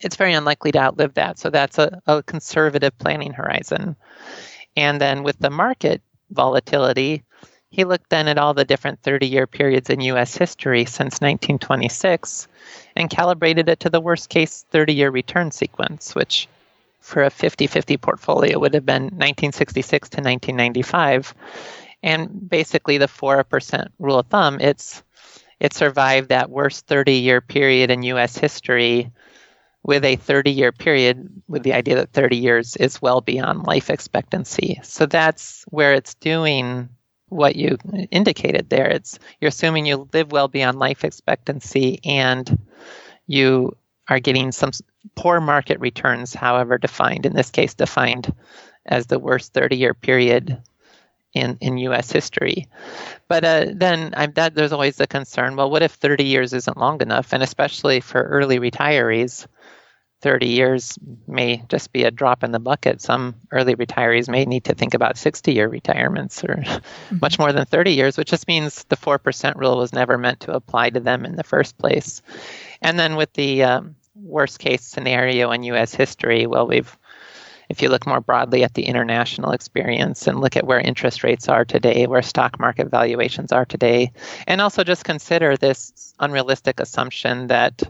it's 0.00 0.16
very 0.16 0.34
unlikely 0.34 0.72
to 0.72 0.78
outlive 0.78 1.14
that. 1.14 1.38
So 1.38 1.50
that's 1.50 1.78
a, 1.78 2.00
a 2.06 2.22
conservative 2.22 2.96
planning 2.98 3.32
horizon. 3.32 3.96
And 4.76 5.00
then 5.00 5.22
with 5.22 5.38
the 5.38 5.50
market 5.50 6.02
volatility, 6.30 7.24
he 7.70 7.84
looked 7.84 8.10
then 8.10 8.28
at 8.28 8.38
all 8.38 8.54
the 8.54 8.64
different 8.64 9.02
30 9.02 9.26
year 9.26 9.46
periods 9.46 9.90
in 9.90 10.00
US 10.00 10.36
history 10.36 10.84
since 10.84 11.20
1926 11.20 12.48
and 12.94 13.10
calibrated 13.10 13.68
it 13.68 13.80
to 13.80 13.90
the 13.90 14.00
worst 14.00 14.28
case 14.28 14.64
30 14.70 14.94
year 14.94 15.10
return 15.10 15.50
sequence, 15.50 16.14
which 16.14 16.48
for 17.00 17.22
a 17.22 17.30
50 17.30 17.66
50 17.66 17.96
portfolio 17.98 18.58
would 18.58 18.74
have 18.74 18.86
been 18.86 19.04
1966 19.04 20.08
to 20.10 20.16
1995 20.16 21.34
and 22.02 22.48
basically 22.48 22.98
the 22.98 23.06
4% 23.06 23.88
rule 23.98 24.18
of 24.18 24.26
thumb 24.26 24.58
it's 24.60 25.02
it 25.60 25.72
survived 25.72 26.28
that 26.28 26.50
worst 26.50 26.86
30 26.86 27.12
year 27.12 27.40
period 27.40 27.90
in 27.90 28.02
US 28.02 28.36
history 28.36 29.10
with 29.82 30.04
a 30.04 30.16
30 30.16 30.50
year 30.50 30.72
period 30.72 31.28
with 31.46 31.62
the 31.62 31.72
idea 31.72 31.94
that 31.94 32.10
30 32.12 32.36
years 32.36 32.76
is 32.76 33.00
well 33.00 33.20
beyond 33.20 33.62
life 33.62 33.88
expectancy. 33.88 34.80
So 34.82 35.06
that's 35.06 35.64
where 35.68 35.94
it's 35.94 36.14
doing 36.14 36.88
what 37.28 37.56
you 37.56 37.76
indicated 38.10 38.68
there. 38.70 38.88
It's 38.88 39.18
you're 39.40 39.48
assuming 39.48 39.86
you 39.86 40.08
live 40.12 40.32
well 40.32 40.48
beyond 40.48 40.78
life 40.78 41.04
expectancy 41.04 42.00
and 42.04 42.66
you 43.26 43.76
are 44.08 44.20
getting 44.20 44.52
some 44.52 44.70
poor 45.14 45.40
market 45.40 45.80
returns, 45.80 46.32
however 46.32 46.78
defined, 46.78 47.26
in 47.26 47.34
this 47.34 47.50
case 47.50 47.74
defined 47.74 48.32
as 48.84 49.06
the 49.06 49.18
worst 49.18 49.52
30 49.52 49.76
year 49.76 49.94
period 49.94 50.62
in, 51.34 51.58
in 51.60 51.78
U.S. 51.78 52.10
history. 52.10 52.68
But 53.28 53.44
uh, 53.44 53.66
then 53.74 54.10
that, 54.34 54.54
there's 54.54 54.72
always 54.72 54.96
the 54.96 55.06
concern 55.06 55.56
well, 55.56 55.70
what 55.70 55.82
if 55.82 55.92
30 55.92 56.24
years 56.24 56.52
isn't 56.52 56.78
long 56.78 57.02
enough? 57.02 57.32
And 57.32 57.42
especially 57.42 58.00
for 58.00 58.22
early 58.22 58.58
retirees, 58.58 59.46
30 60.26 60.48
years 60.48 60.98
may 61.28 61.62
just 61.68 61.92
be 61.92 62.02
a 62.02 62.10
drop 62.10 62.42
in 62.42 62.50
the 62.50 62.58
bucket. 62.58 63.00
Some 63.00 63.36
early 63.52 63.76
retirees 63.76 64.28
may 64.28 64.44
need 64.44 64.64
to 64.64 64.74
think 64.74 64.92
about 64.92 65.16
60 65.16 65.52
year 65.52 65.68
retirements 65.68 66.42
or 66.42 66.56
mm-hmm. 66.56 67.18
much 67.22 67.38
more 67.38 67.52
than 67.52 67.64
30 67.64 67.92
years, 67.92 68.18
which 68.18 68.30
just 68.30 68.48
means 68.48 68.82
the 68.88 68.96
4% 68.96 69.54
rule 69.54 69.78
was 69.78 69.92
never 69.92 70.18
meant 70.18 70.40
to 70.40 70.52
apply 70.52 70.90
to 70.90 70.98
them 70.98 71.24
in 71.24 71.36
the 71.36 71.44
first 71.44 71.78
place. 71.78 72.22
And 72.82 72.98
then 72.98 73.14
with 73.14 73.32
the 73.34 73.62
um, 73.62 73.94
worst 74.16 74.58
case 74.58 74.82
scenario 74.82 75.52
in 75.52 75.62
U.S. 75.62 75.94
history, 75.94 76.48
well, 76.48 76.66
we've 76.66 76.98
if 77.68 77.80
you 77.80 77.88
look 77.88 78.04
more 78.04 78.20
broadly 78.20 78.64
at 78.64 78.74
the 78.74 78.86
international 78.86 79.52
experience 79.52 80.26
and 80.26 80.40
look 80.40 80.56
at 80.56 80.66
where 80.66 80.80
interest 80.80 81.22
rates 81.22 81.48
are 81.48 81.64
today, 81.64 82.08
where 82.08 82.22
stock 82.22 82.58
market 82.58 82.90
valuations 82.90 83.52
are 83.52 83.64
today, 83.64 84.10
and 84.48 84.60
also 84.60 84.82
just 84.82 85.04
consider 85.04 85.56
this 85.56 86.14
unrealistic 86.18 86.80
assumption 86.80 87.46
that 87.46 87.82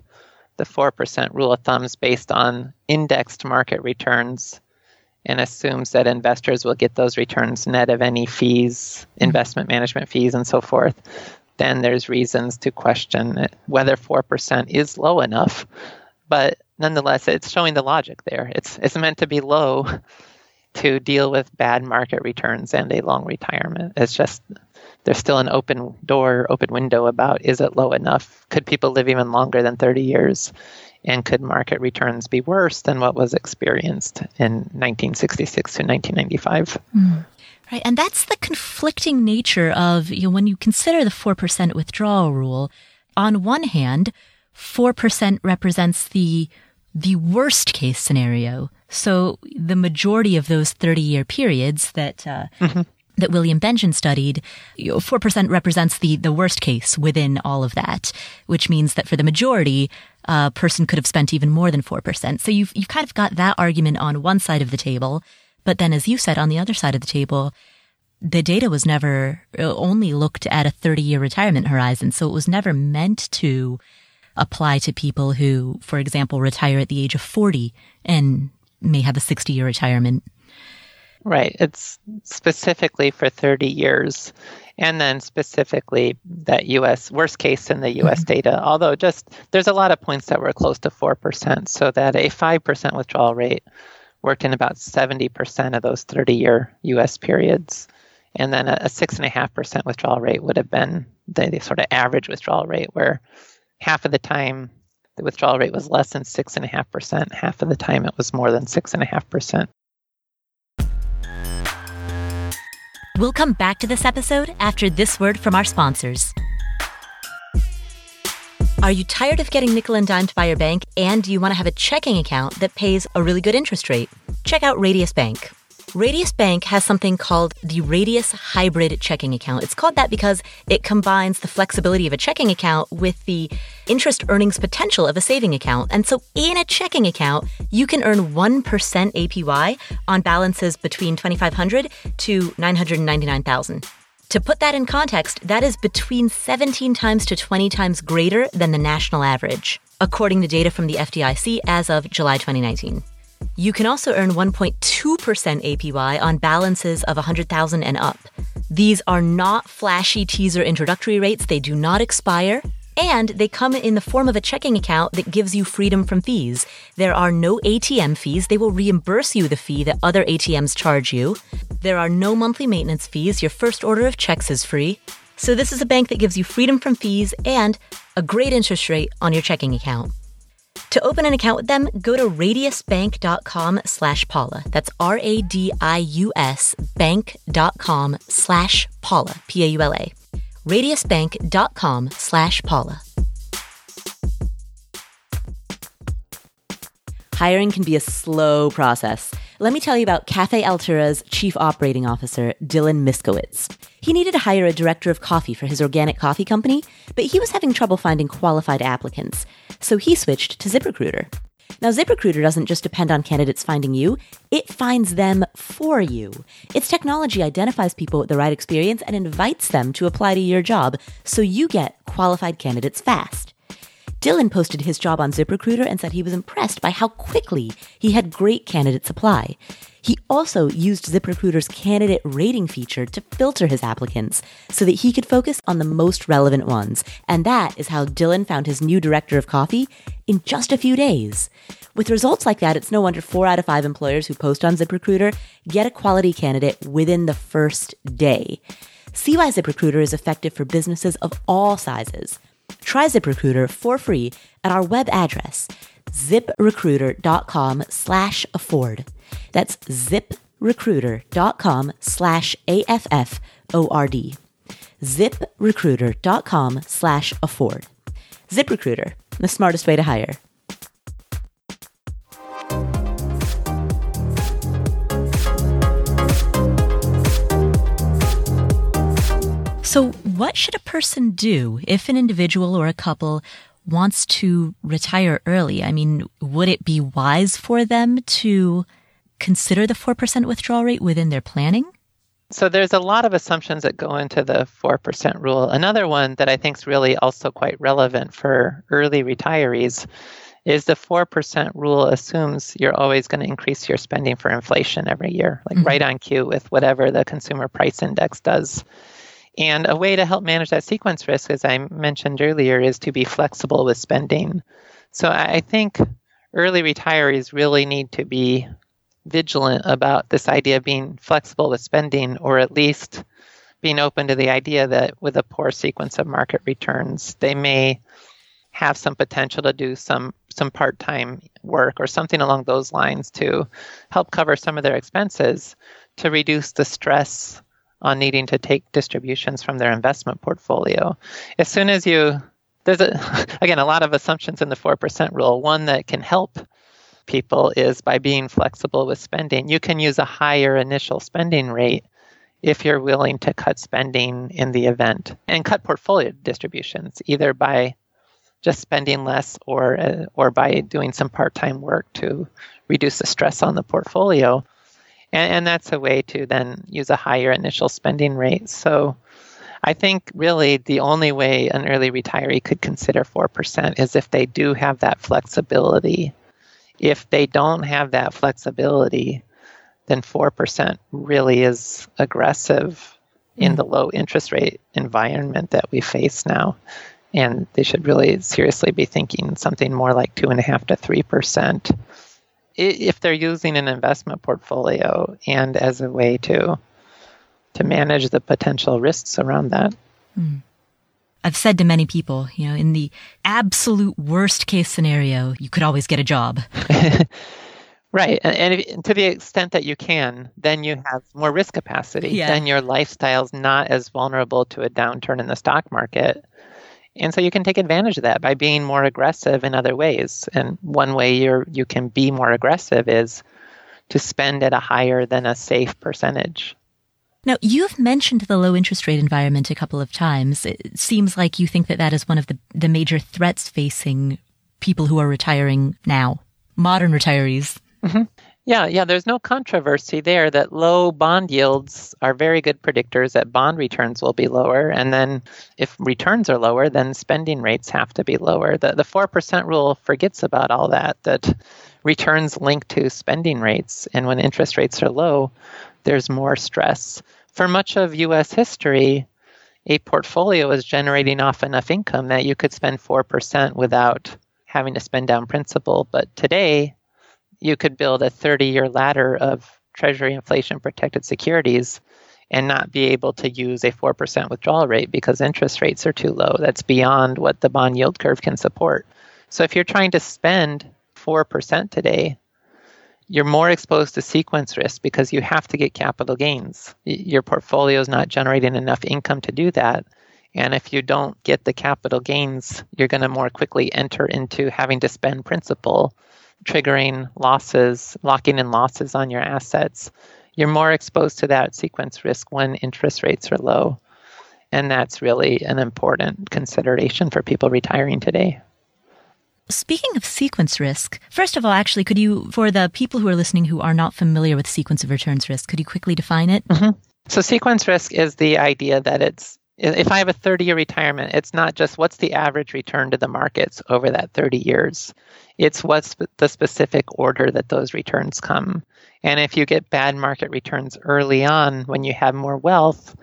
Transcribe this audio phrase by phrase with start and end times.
[0.56, 4.60] the 4% rule of thumb is based on indexed market returns
[5.24, 9.24] and assumes that investors will get those returns net of any fees, mm-hmm.
[9.24, 10.94] investment management fees, and so forth,
[11.58, 15.66] then there's reasons to question whether 4% is low enough.
[16.28, 18.50] But nonetheless, it's showing the logic there.
[18.54, 19.86] It's, it's meant to be low
[20.76, 23.94] to deal with bad market returns and a long retirement.
[23.96, 24.42] It's just
[25.04, 28.46] there's still an open door, open window about is it low enough?
[28.50, 30.52] Could people live even longer than 30 years?
[31.04, 36.78] And could market returns be worse than what was experienced in 1966 to 1995?
[36.96, 37.24] Mm.
[37.70, 37.82] Right.
[37.84, 42.70] And that's the conflicting nature of you know, when you consider the 4% withdrawal rule.
[43.16, 44.12] On one hand,
[44.54, 46.48] 4% represents the
[46.94, 48.70] the worst case scenario.
[48.88, 52.82] So the majority of those 30 year periods that uh, mm-hmm
[53.16, 54.42] that William Bengen studied,
[54.78, 58.12] 4% represents the, the worst case within all of that,
[58.46, 59.90] which means that for the majority,
[60.26, 62.40] a person could have spent even more than 4%.
[62.40, 65.22] So you've, you've kind of got that argument on one side of the table.
[65.64, 67.52] But then, as you said, on the other side of the table,
[68.20, 72.12] the data was never uh, only looked at a 30 year retirement horizon.
[72.12, 73.78] So it was never meant to
[74.36, 77.72] apply to people who, for example, retire at the age of 40
[78.04, 78.50] and
[78.86, 80.22] may have a 60 year retirement
[81.26, 81.56] Right.
[81.58, 84.32] It's specifically for 30 years.
[84.78, 88.34] And then specifically that US, worst case in the US mm-hmm.
[88.34, 92.14] data, although just there's a lot of points that were close to 4%, so that
[92.14, 93.64] a 5% withdrawal rate
[94.22, 97.88] worked in about 70% of those 30 year US periods.
[98.36, 102.28] And then a, a 6.5% withdrawal rate would have been the, the sort of average
[102.28, 103.20] withdrawal rate, where
[103.80, 104.70] half of the time
[105.16, 108.66] the withdrawal rate was less than 6.5%, half of the time it was more than
[108.66, 109.68] 6.5%.
[113.18, 116.34] We'll come back to this episode after this word from our sponsors.
[118.82, 121.56] Are you tired of getting nickel and dimed by your bank and you want to
[121.56, 124.10] have a checking account that pays a really good interest rate?
[124.44, 125.50] Check out Radius Bank.
[125.96, 129.64] Radius Bank has something called the Radius Hybrid Checking Account.
[129.64, 133.50] It's called that because it combines the flexibility of a checking account with the
[133.86, 135.90] interest earnings potential of a saving account.
[135.90, 141.90] And so in a checking account, you can earn 1% APY on balances between 2500
[142.18, 143.86] to 999,000.
[144.28, 148.70] To put that in context, that is between 17 times to 20 times greater than
[148.70, 153.02] the national average, according to data from the FDIC as of July 2019.
[153.56, 158.18] You can also earn 1.2% APY on balances of 100,000 and up.
[158.70, 162.62] These are not flashy teaser introductory rates, they do not expire,
[162.96, 166.22] and they come in the form of a checking account that gives you freedom from
[166.22, 166.66] fees.
[166.96, 168.46] There are no ATM fees.
[168.46, 171.36] They will reimburse you the fee that other ATMs charge you.
[171.82, 173.42] There are no monthly maintenance fees.
[173.42, 174.98] Your first order of checks is free.
[175.36, 177.78] So this is a bank that gives you freedom from fees and
[178.16, 180.12] a great interest rate on your checking account.
[180.90, 184.62] To open an account with them, go to radiusbank.com slash Paula.
[184.70, 190.12] That's R-A-D-I-U-S bank.com slash Paula, P-A-U-L-A
[190.66, 193.00] radiusbank.com slash Paula.
[197.34, 199.34] Hiring can be a slow process.
[199.58, 203.74] Let me tell you about Cafe Altura's chief operating officer, Dylan Miskowitz.
[204.00, 206.82] He needed to hire a director of coffee for his organic coffee company,
[207.14, 209.44] but he was having trouble finding qualified applicants,
[209.80, 211.32] so he switched to ZipRecruiter.
[211.82, 214.16] Now, ZipRecruiter doesn't just depend on candidates finding you,
[214.50, 216.32] it finds them for you.
[216.74, 220.62] Its technology identifies people with the right experience and invites them to apply to your
[220.62, 223.52] job so you get qualified candidates fast.
[224.26, 228.10] Dylan posted his job on ZipRecruiter and said he was impressed by how quickly he
[228.10, 229.56] had great candidates apply.
[230.02, 235.26] He also used ZipRecruiter's candidate rating feature to filter his applicants so that he could
[235.26, 237.04] focus on the most relevant ones.
[237.28, 239.86] And that is how Dylan found his new director of coffee
[240.26, 241.48] in just a few days.
[241.94, 244.74] With results like that, it's no wonder four out of five employers who post on
[244.74, 245.36] ZipRecruiter
[245.68, 248.60] get a quality candidate within the first day.
[249.12, 252.40] See why ZipRecruiter is effective for businesses of all sizes.
[252.86, 255.66] Try ZipRecruiter for free at our web address,
[256.12, 259.04] ziprecruiter.com slash afford.
[259.50, 264.34] That's ziprecruiter.com slash A-F-F-O-R-D.
[265.02, 267.86] ziprecruiter.com slash afford.
[268.48, 270.36] ZipRecruiter, the smartest way to hire.
[279.96, 283.40] So, what should a person do if an individual or a couple
[283.86, 285.82] wants to retire early?
[285.82, 288.84] I mean, would it be wise for them to
[289.38, 291.86] consider the 4% withdrawal rate within their planning?
[292.50, 295.70] So there's a lot of assumptions that go into the 4% rule.
[295.70, 300.06] Another one that I think is really also quite relevant for early retirees
[300.66, 305.32] is the 4% rule assumes you're always going to increase your spending for inflation every
[305.32, 305.86] year, like mm-hmm.
[305.86, 308.84] right on cue with whatever the consumer price index does.
[309.58, 313.12] And a way to help manage that sequence risk, as I mentioned earlier, is to
[313.12, 314.62] be flexible with spending.
[315.12, 315.98] So I think
[316.52, 318.68] early retirees really need to be
[319.24, 323.24] vigilant about this idea of being flexible with spending, or at least
[323.80, 328.00] being open to the idea that with a poor sequence of market returns, they may
[328.70, 333.66] have some potential to do some some part-time work or something along those lines to
[334.10, 335.76] help cover some of their expenses
[336.16, 337.62] to reduce the stress
[338.02, 341.16] on needing to take distributions from their investment portfolio.
[341.58, 342.40] As soon as you
[342.84, 343.18] there's a
[343.60, 345.60] again a lot of assumptions in the 4% rule.
[345.60, 346.58] One that can help
[347.26, 349.68] people is by being flexible with spending.
[349.68, 352.04] You can use a higher initial spending rate
[352.62, 357.94] if you're willing to cut spending in the event and cut portfolio distributions, either by
[358.62, 362.48] just spending less or uh, or by doing some part-time work to
[362.88, 364.64] reduce the stress on the portfolio.
[365.32, 368.68] And, and that's a way to then use a higher initial spending rate.
[368.68, 369.16] So
[369.82, 374.46] I think really the only way an early retiree could consider 4% is if they
[374.46, 376.32] do have that flexibility
[376.98, 379.42] if they don't have that flexibility,
[380.06, 383.18] then 4% really is aggressive
[383.56, 383.76] in mm.
[383.76, 386.76] the low interest rate environment that we face now.
[387.34, 390.96] And they should really seriously be thinking something more like two and a half to
[390.96, 391.90] three percent
[392.76, 396.78] if they're using an investment portfolio and as a way to
[397.74, 399.94] to manage the potential risks around that.
[400.38, 400.62] Mm.
[401.44, 403.10] I've said to many people, you know, in the
[403.44, 406.58] absolute worst case scenario, you could always get a job.
[408.12, 408.40] right.
[408.42, 412.30] And, and if, to the extent that you can, then you have more risk capacity.
[412.30, 412.48] Yeah.
[412.48, 416.44] Then your lifestyle's not as vulnerable to a downturn in the stock market.
[417.18, 420.48] And so you can take advantage of that by being more aggressive in other ways.
[420.52, 423.42] And one way you're you can be more aggressive is
[424.10, 426.76] to spend at a higher than a safe percentage.
[427.44, 430.66] Now, you've mentioned the low interest rate environment a couple of times.
[430.66, 434.38] It seems like you think that that is one of the, the major threats facing
[434.80, 436.40] people who are retiring now,
[436.74, 437.78] modern retirees.
[438.02, 438.22] Mm-hmm.
[438.68, 443.52] Yeah, yeah, there's no controversy there that low bond yields are very good predictors that
[443.52, 444.90] bond returns will be lower.
[444.90, 445.42] And then
[445.78, 448.76] if returns are lower, then spending rates have to be lower.
[448.76, 451.56] The, the 4% rule forgets about all that, that
[452.02, 454.08] returns link to spending rates.
[454.12, 455.52] And when interest rates are low,
[456.02, 457.22] there's more stress.
[457.52, 459.28] For much of US history,
[459.86, 465.00] a portfolio is generating off enough income that you could spend 4% without having to
[465.00, 466.08] spend down principal.
[466.10, 466.95] But today,
[467.66, 472.00] you could build a 30 year ladder of Treasury inflation protected securities
[472.50, 476.30] and not be able to use a 4% withdrawal rate because interest rates are too
[476.30, 476.56] low.
[476.58, 479.06] That's beyond what the bond yield curve can support.
[479.48, 482.38] So if you're trying to spend 4% today,
[483.28, 486.94] you're more exposed to sequence risk because you have to get capital gains.
[487.04, 490.06] Your portfolio is not generating enough income to do that.
[490.54, 494.70] And if you don't get the capital gains, you're going to more quickly enter into
[494.70, 496.14] having to spend principal
[496.64, 500.10] triggering losses, locking in losses on your assets,
[500.54, 503.98] you're more exposed to that sequence risk when interest rates are low.
[504.72, 508.60] And that's really an important consideration for people retiring today.
[509.68, 513.34] Speaking of sequence risk, first of all, actually, could you, for the people who are
[513.34, 516.66] listening who are not familiar with sequence of returns risk, could you quickly define it?
[516.68, 516.90] Mm-hmm.
[517.28, 521.34] So, sequence risk is the idea that it's if I have a 30 year retirement,
[521.34, 525.12] it's not just what's the average return to the markets over that 30 years.
[525.58, 528.82] It's what's the specific order that those returns come.
[529.22, 533.16] And if you get bad market returns early on when you have more wealth,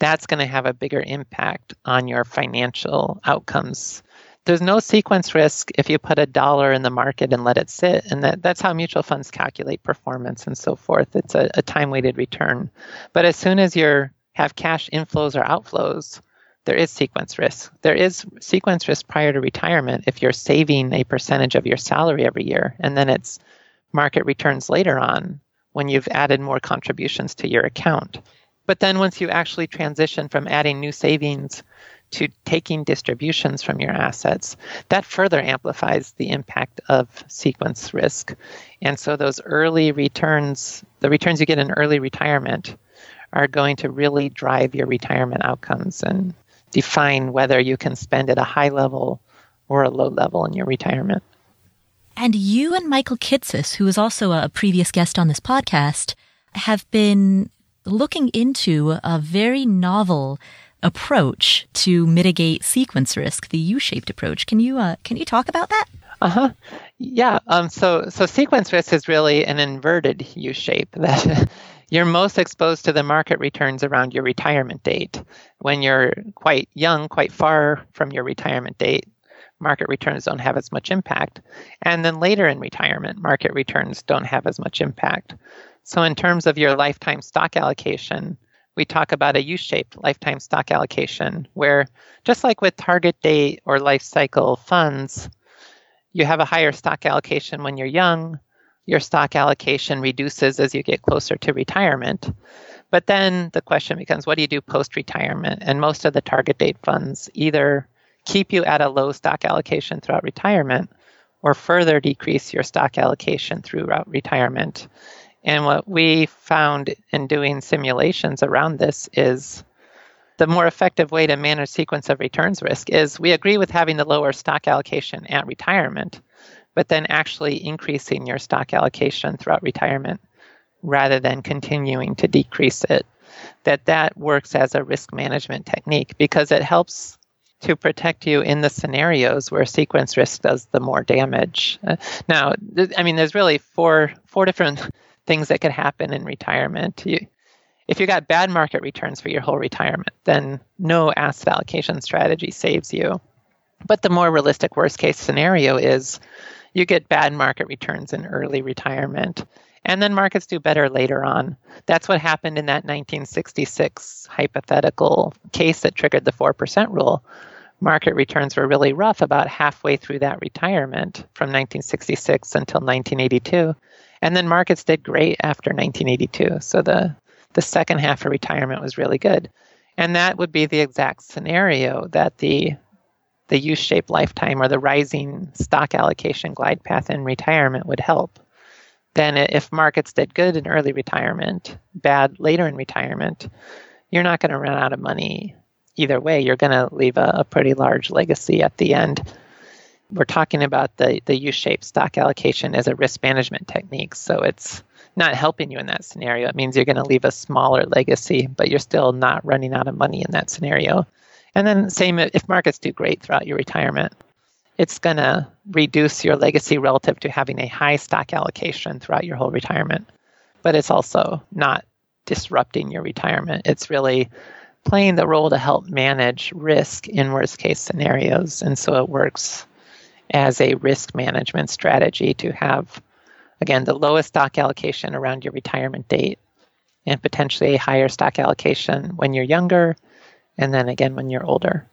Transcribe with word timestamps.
that's 0.00 0.26
going 0.26 0.40
to 0.40 0.46
have 0.46 0.66
a 0.66 0.72
bigger 0.72 1.02
impact 1.06 1.74
on 1.84 2.08
your 2.08 2.24
financial 2.24 3.20
outcomes. 3.24 4.02
There's 4.46 4.60
no 4.60 4.78
sequence 4.78 5.34
risk 5.34 5.70
if 5.76 5.88
you 5.88 5.98
put 5.98 6.18
a 6.18 6.26
dollar 6.26 6.72
in 6.72 6.82
the 6.82 6.90
market 6.90 7.32
and 7.32 7.44
let 7.44 7.56
it 7.56 7.70
sit. 7.70 8.04
And 8.10 8.22
that, 8.22 8.42
that's 8.42 8.60
how 8.60 8.74
mutual 8.74 9.02
funds 9.02 9.30
calculate 9.30 9.82
performance 9.82 10.46
and 10.46 10.56
so 10.56 10.76
forth. 10.76 11.16
It's 11.16 11.34
a, 11.34 11.50
a 11.54 11.62
time 11.62 11.90
weighted 11.90 12.18
return. 12.18 12.70
But 13.14 13.24
as 13.24 13.36
soon 13.36 13.58
as 13.58 13.74
you 13.74 14.10
have 14.34 14.54
cash 14.54 14.90
inflows 14.92 15.34
or 15.34 15.44
outflows, 15.44 16.20
there 16.64 16.76
is 16.76 16.90
sequence 16.90 17.38
risk. 17.38 17.72
There 17.82 17.94
is 17.94 18.24
sequence 18.40 18.88
risk 18.88 19.06
prior 19.06 19.32
to 19.32 19.40
retirement 19.40 20.04
if 20.06 20.22
you're 20.22 20.32
saving 20.32 20.92
a 20.92 21.04
percentage 21.04 21.54
of 21.54 21.66
your 21.66 21.76
salary 21.76 22.24
every 22.24 22.44
year, 22.44 22.74
and 22.78 22.96
then 22.96 23.08
it's 23.08 23.38
market 23.92 24.24
returns 24.24 24.70
later 24.70 24.98
on 24.98 25.40
when 25.72 25.88
you've 25.88 26.08
added 26.08 26.40
more 26.40 26.60
contributions 26.60 27.34
to 27.36 27.48
your 27.48 27.64
account. 27.64 28.20
But 28.66 28.80
then 28.80 28.98
once 28.98 29.20
you 29.20 29.28
actually 29.28 29.66
transition 29.66 30.28
from 30.28 30.48
adding 30.48 30.80
new 30.80 30.92
savings 30.92 31.62
to 32.12 32.28
taking 32.44 32.84
distributions 32.84 33.62
from 33.62 33.80
your 33.80 33.90
assets, 33.90 34.56
that 34.88 35.04
further 35.04 35.40
amplifies 35.40 36.12
the 36.12 36.30
impact 36.30 36.80
of 36.88 37.24
sequence 37.28 37.92
risk. 37.92 38.34
And 38.80 38.98
so 38.98 39.16
those 39.16 39.40
early 39.42 39.92
returns, 39.92 40.82
the 41.00 41.10
returns 41.10 41.40
you 41.40 41.46
get 41.46 41.58
in 41.58 41.72
early 41.72 41.98
retirement, 41.98 42.76
are 43.34 43.46
going 43.46 43.76
to 43.76 43.90
really 43.90 44.30
drive 44.30 44.74
your 44.74 44.86
retirement 44.86 45.44
outcomes. 45.44 46.02
And 46.02 46.34
define 46.74 47.32
whether 47.32 47.58
you 47.58 47.78
can 47.78 47.96
spend 47.96 48.28
at 48.28 48.36
a 48.36 48.44
high 48.44 48.68
level 48.68 49.20
or 49.68 49.84
a 49.84 49.90
low 49.90 50.08
level 50.08 50.44
in 50.44 50.52
your 50.52 50.66
retirement. 50.66 51.22
And 52.16 52.34
you 52.34 52.74
and 52.74 52.88
Michael 52.88 53.16
Kitces, 53.16 53.76
who 53.76 53.86
is 53.86 53.96
also 53.96 54.32
a 54.32 54.48
previous 54.48 54.90
guest 54.90 55.18
on 55.18 55.28
this 55.28 55.40
podcast, 55.40 56.14
have 56.54 56.88
been 56.90 57.48
looking 57.86 58.28
into 58.28 58.98
a 59.02 59.18
very 59.18 59.64
novel 59.64 60.38
approach 60.82 61.66
to 61.72 62.06
mitigate 62.06 62.62
sequence 62.62 63.16
risk, 63.16 63.48
the 63.48 63.58
U-shaped 63.58 64.10
approach. 64.10 64.46
Can 64.46 64.60
you 64.60 64.78
uh, 64.78 64.96
can 65.04 65.16
you 65.16 65.24
talk 65.24 65.48
about 65.48 65.70
that? 65.70 65.86
Uh 66.20 66.28
huh. 66.28 66.50
Yeah. 66.98 67.38
Um. 67.46 67.68
So 67.68 68.08
so 68.10 68.26
sequence 68.26 68.72
risk 68.72 68.92
is 68.92 69.08
really 69.08 69.44
an 69.44 69.58
inverted 69.58 70.26
U 70.36 70.52
shape 70.52 70.90
that 70.92 71.48
you're 71.94 72.04
most 72.04 72.38
exposed 72.38 72.84
to 72.84 72.92
the 72.92 73.02
market 73.02 73.38
returns 73.38 73.84
around 73.84 74.14
your 74.14 74.22
retirement 74.22 74.82
date. 74.82 75.22
When 75.58 75.80
you're 75.80 76.12
quite 76.34 76.68
young, 76.74 77.08
quite 77.08 77.30
far 77.30 77.86
from 77.92 78.10
your 78.10 78.24
retirement 78.24 78.78
date, 78.78 79.06
market 79.60 79.88
returns 79.88 80.24
don't 80.24 80.40
have 80.40 80.56
as 80.56 80.72
much 80.72 80.90
impact. 80.90 81.40
And 81.82 82.04
then 82.04 82.20
later 82.20 82.48
in 82.48 82.58
retirement, 82.58 83.20
market 83.20 83.52
returns 83.52 84.02
don't 84.02 84.24
have 84.24 84.46
as 84.46 84.58
much 84.58 84.80
impact. 84.80 85.36
So, 85.84 86.02
in 86.02 86.14
terms 86.14 86.46
of 86.46 86.58
your 86.58 86.74
lifetime 86.74 87.22
stock 87.22 87.56
allocation, 87.56 88.38
we 88.76 88.84
talk 88.84 89.12
about 89.12 89.36
a 89.36 89.44
U 89.44 89.56
shaped 89.56 90.02
lifetime 90.02 90.40
stock 90.40 90.70
allocation, 90.70 91.46
where 91.54 91.86
just 92.24 92.42
like 92.42 92.60
with 92.60 92.76
target 92.76 93.20
date 93.22 93.60
or 93.66 93.78
life 93.78 94.02
cycle 94.02 94.56
funds, 94.56 95.28
you 96.12 96.24
have 96.24 96.40
a 96.40 96.44
higher 96.44 96.72
stock 96.72 97.06
allocation 97.06 97.62
when 97.62 97.76
you're 97.76 97.86
young, 97.86 98.40
your 98.86 99.00
stock 99.00 99.34
allocation 99.34 100.00
reduces 100.00 100.60
as 100.60 100.74
you 100.74 100.82
get 100.82 101.02
closer 101.02 101.36
to 101.36 101.52
retirement. 101.52 102.30
But 102.90 103.06
then 103.06 103.50
the 103.52 103.62
question 103.62 103.98
becomes 103.98 104.26
what 104.26 104.36
do 104.36 104.42
you 104.42 104.48
do 104.48 104.60
post 104.60 104.96
retirement? 104.96 105.62
And 105.64 105.80
most 105.80 106.04
of 106.04 106.12
the 106.12 106.20
target 106.20 106.58
date 106.58 106.76
funds 106.82 107.30
either 107.34 107.88
keep 108.24 108.52
you 108.52 108.64
at 108.64 108.80
a 108.80 108.88
low 108.88 109.12
stock 109.12 109.44
allocation 109.44 110.00
throughout 110.00 110.22
retirement 110.22 110.90
or 111.42 111.54
further 111.54 112.00
decrease 112.00 112.52
your 112.52 112.62
stock 112.62 112.96
allocation 112.96 113.62
throughout 113.62 114.08
retirement. 114.08 114.88
And 115.42 115.64
what 115.64 115.88
we 115.88 116.26
found 116.26 116.94
in 117.10 117.26
doing 117.26 117.60
simulations 117.60 118.42
around 118.42 118.78
this 118.78 119.10
is 119.12 119.62
the 120.38 120.46
more 120.46 120.66
effective 120.66 121.12
way 121.12 121.26
to 121.26 121.36
manage 121.36 121.68
sequence 121.68 122.08
of 122.08 122.18
returns 122.18 122.62
risk 122.62 122.90
is 122.90 123.20
we 123.20 123.32
agree 123.32 123.58
with 123.58 123.70
having 123.70 123.96
the 123.96 124.04
lower 124.04 124.32
stock 124.32 124.66
allocation 124.66 125.26
at 125.26 125.46
retirement 125.46 126.20
but 126.74 126.88
then 126.88 127.06
actually 127.06 127.64
increasing 127.64 128.26
your 128.26 128.38
stock 128.38 128.74
allocation 128.74 129.36
throughout 129.36 129.62
retirement 129.62 130.20
rather 130.82 131.20
than 131.20 131.42
continuing 131.42 132.14
to 132.14 132.28
decrease 132.28 132.84
it 132.84 133.06
that 133.64 133.84
that 133.86 134.16
works 134.16 134.54
as 134.54 134.74
a 134.74 134.84
risk 134.84 135.12
management 135.12 135.66
technique 135.66 136.16
because 136.18 136.52
it 136.52 136.62
helps 136.62 137.18
to 137.60 137.76
protect 137.76 138.26
you 138.26 138.42
in 138.42 138.60
the 138.60 138.68
scenarios 138.68 139.50
where 139.50 139.64
sequence 139.64 140.16
risk 140.16 140.42
does 140.42 140.66
the 140.66 140.80
more 140.80 141.02
damage. 141.02 141.78
Uh, 141.86 141.96
now, 142.28 142.52
th- 142.76 142.92
I 142.96 143.02
mean, 143.02 143.16
there's 143.16 143.34
really 143.34 143.58
four 143.58 144.12
four 144.26 144.44
different 144.44 144.80
things 145.26 145.48
that 145.48 145.60
could 145.60 145.70
happen 145.70 146.12
in 146.12 146.24
retirement. 146.24 147.02
You, 147.06 147.26
if 147.88 148.00
you 148.00 148.06
got 148.06 148.28
bad 148.28 148.50
market 148.50 148.82
returns 148.82 149.20
for 149.20 149.30
your 149.30 149.40
whole 149.40 149.58
retirement, 149.58 150.10
then 150.24 150.60
no 150.78 151.12
asset 151.12 151.48
allocation 151.48 152.00
strategy 152.00 152.50
saves 152.50 152.92
you. 152.92 153.20
But 153.86 154.02
the 154.02 154.10
more 154.10 154.30
realistic 154.30 154.76
worst 154.76 154.98
case 154.98 155.18
scenario 155.18 155.76
is 155.76 156.20
you 156.74 156.84
get 156.84 157.08
bad 157.08 157.32
market 157.32 157.66
returns 157.68 158.12
in 158.12 158.26
early 158.26 158.60
retirement. 158.60 159.44
And 159.86 160.02
then 160.02 160.14
markets 160.14 160.46
do 160.46 160.58
better 160.58 160.88
later 160.90 161.24
on. 161.24 161.56
That's 161.86 162.08
what 162.08 162.20
happened 162.20 162.58
in 162.58 162.66
that 162.66 162.84
1966 162.84 164.26
hypothetical 164.30 165.34
case 165.52 165.80
that 165.80 165.94
triggered 165.94 166.24
the 166.24 166.32
4% 166.32 166.90
rule. 166.90 167.24
Market 167.80 168.14
returns 168.14 168.56
were 168.56 168.66
really 168.66 168.92
rough 168.92 169.20
about 169.20 169.46
halfway 169.46 169.96
through 169.96 170.20
that 170.20 170.40
retirement 170.40 171.18
from 171.34 171.48
1966 171.48 172.54
until 172.54 172.80
1982. 172.80 173.74
And 174.22 174.34
then 174.34 174.48
markets 174.48 174.84
did 174.84 175.02
great 175.02 175.36
after 175.42 175.70
1982. 175.70 176.60
So 176.60 176.80
the, 176.80 177.14
the 177.52 177.62
second 177.62 177.98
half 177.98 178.24
of 178.24 178.30
retirement 178.30 178.80
was 178.80 178.96
really 178.96 179.18
good. 179.18 179.50
And 179.98 180.16
that 180.16 180.38
would 180.38 180.50
be 180.50 180.66
the 180.66 180.80
exact 180.80 181.22
scenario 181.22 182.08
that 182.08 182.38
the 182.38 182.74
the 183.48 183.58
U-shaped 183.58 184.10
lifetime 184.10 184.60
or 184.62 184.68
the 184.68 184.78
rising 184.78 185.50
stock 185.54 185.94
allocation 185.94 186.54
glide 186.54 186.82
path 186.82 187.10
in 187.10 187.24
retirement 187.24 187.86
would 187.86 188.00
help. 188.00 188.38
then 189.14 189.36
if 189.36 189.70
markets 189.70 190.12
did 190.12 190.34
good 190.34 190.56
in 190.56 190.66
early 190.66 190.92
retirement, 190.92 191.78
bad 191.94 192.40
later 192.40 192.66
in 192.66 192.74
retirement, 192.74 193.48
you're 194.10 194.24
not 194.24 194.40
going 194.40 194.50
to 194.50 194.58
run 194.58 194.76
out 194.76 194.92
of 194.92 194.98
money 194.98 195.54
either 195.96 196.20
way. 196.20 196.40
You're 196.40 196.56
going 196.56 196.72
to 196.72 196.92
leave 196.92 197.16
a, 197.16 197.30
a, 197.34 197.44
pretty 197.44 197.74
large 197.74 198.10
legacy 198.10 198.62
at 198.62 198.76
the 198.76 198.94
end. 198.94 199.22
We're 200.10 200.24
talking 200.24 200.62
about 200.62 200.96
the, 200.96 201.20
the 201.24 201.36
U 201.36 201.52
shaped 201.52 201.84
stock 201.84 202.18
allocation 202.18 202.74
as 202.74 202.88
a 202.88 202.94
risk 202.94 203.22
management 203.22 203.68
technique. 203.68 204.14
So 204.14 204.40
it's 204.40 204.82
not 205.16 205.34
helping 205.34 205.70
you 205.70 205.78
in 205.78 205.86
that 205.86 206.04
scenario. 206.04 206.48
It 206.48 206.54
means 206.54 206.76
you're 206.76 206.84
going 206.84 206.96
to 206.96 207.04
leave 207.04 207.24
a 207.24 207.30
smaller 207.30 207.84
legacy, 207.86 208.46
but 208.46 208.68
you're 208.68 208.78
still 208.78 209.12
not 209.12 209.44
running 209.44 209.72
out 209.72 209.88
of 209.88 209.96
money 209.96 210.22
in 210.22 210.32
that 210.32 210.50
scenario. 210.50 211.06
And 211.54 211.66
then, 211.66 211.90
same 211.90 212.18
if 212.18 212.48
markets 212.48 212.78
do 212.78 212.92
great 212.92 213.22
throughout 213.22 213.46
your 213.46 213.56
retirement, 213.56 214.12
it's 214.76 214.98
going 214.98 215.18
to 215.18 215.46
reduce 215.70 216.24
your 216.24 216.36
legacy 216.36 216.78
relative 216.78 217.20
to 217.20 217.30
having 217.30 217.60
a 217.60 217.66
high 217.66 217.96
stock 217.96 218.32
allocation 218.32 218.98
throughout 218.98 219.24
your 219.24 219.36
whole 219.36 219.50
retirement. 219.50 220.08
But 220.62 220.74
it's 220.74 220.90
also 220.90 221.42
not 221.52 221.84
disrupting 222.26 222.90
your 222.90 223.02
retirement. 223.02 223.62
It's 223.66 223.90
really 223.90 224.30
playing 224.84 225.14
the 225.14 225.26
role 225.26 225.50
to 225.50 225.58
help 225.58 225.86
manage 225.88 226.52
risk 226.52 227.08
in 227.08 227.32
worst 227.32 227.58
case 227.58 227.80
scenarios. 227.80 228.62
And 228.62 228.78
so 228.78 228.94
it 228.96 229.08
works 229.08 229.66
as 230.30 230.60
a 230.60 230.74
risk 230.74 231.14
management 231.14 231.70
strategy 231.70 232.34
to 232.34 232.50
have, 232.52 233.00
again, 233.60 233.84
the 233.84 233.94
lowest 233.94 234.28
stock 234.28 234.58
allocation 234.58 235.14
around 235.14 235.44
your 235.44 235.52
retirement 235.52 236.08
date 236.08 236.38
and 237.06 237.22
potentially 237.22 237.74
a 237.74 237.78
higher 237.78 238.08
stock 238.08 238.38
allocation 238.38 239.10
when 239.16 239.34
you're 239.34 239.44
younger 239.44 239.96
and 240.58 240.72
then 240.72 240.88
again 240.88 241.14
when 241.14 241.30
you're 241.30 241.44
older. 241.44 241.86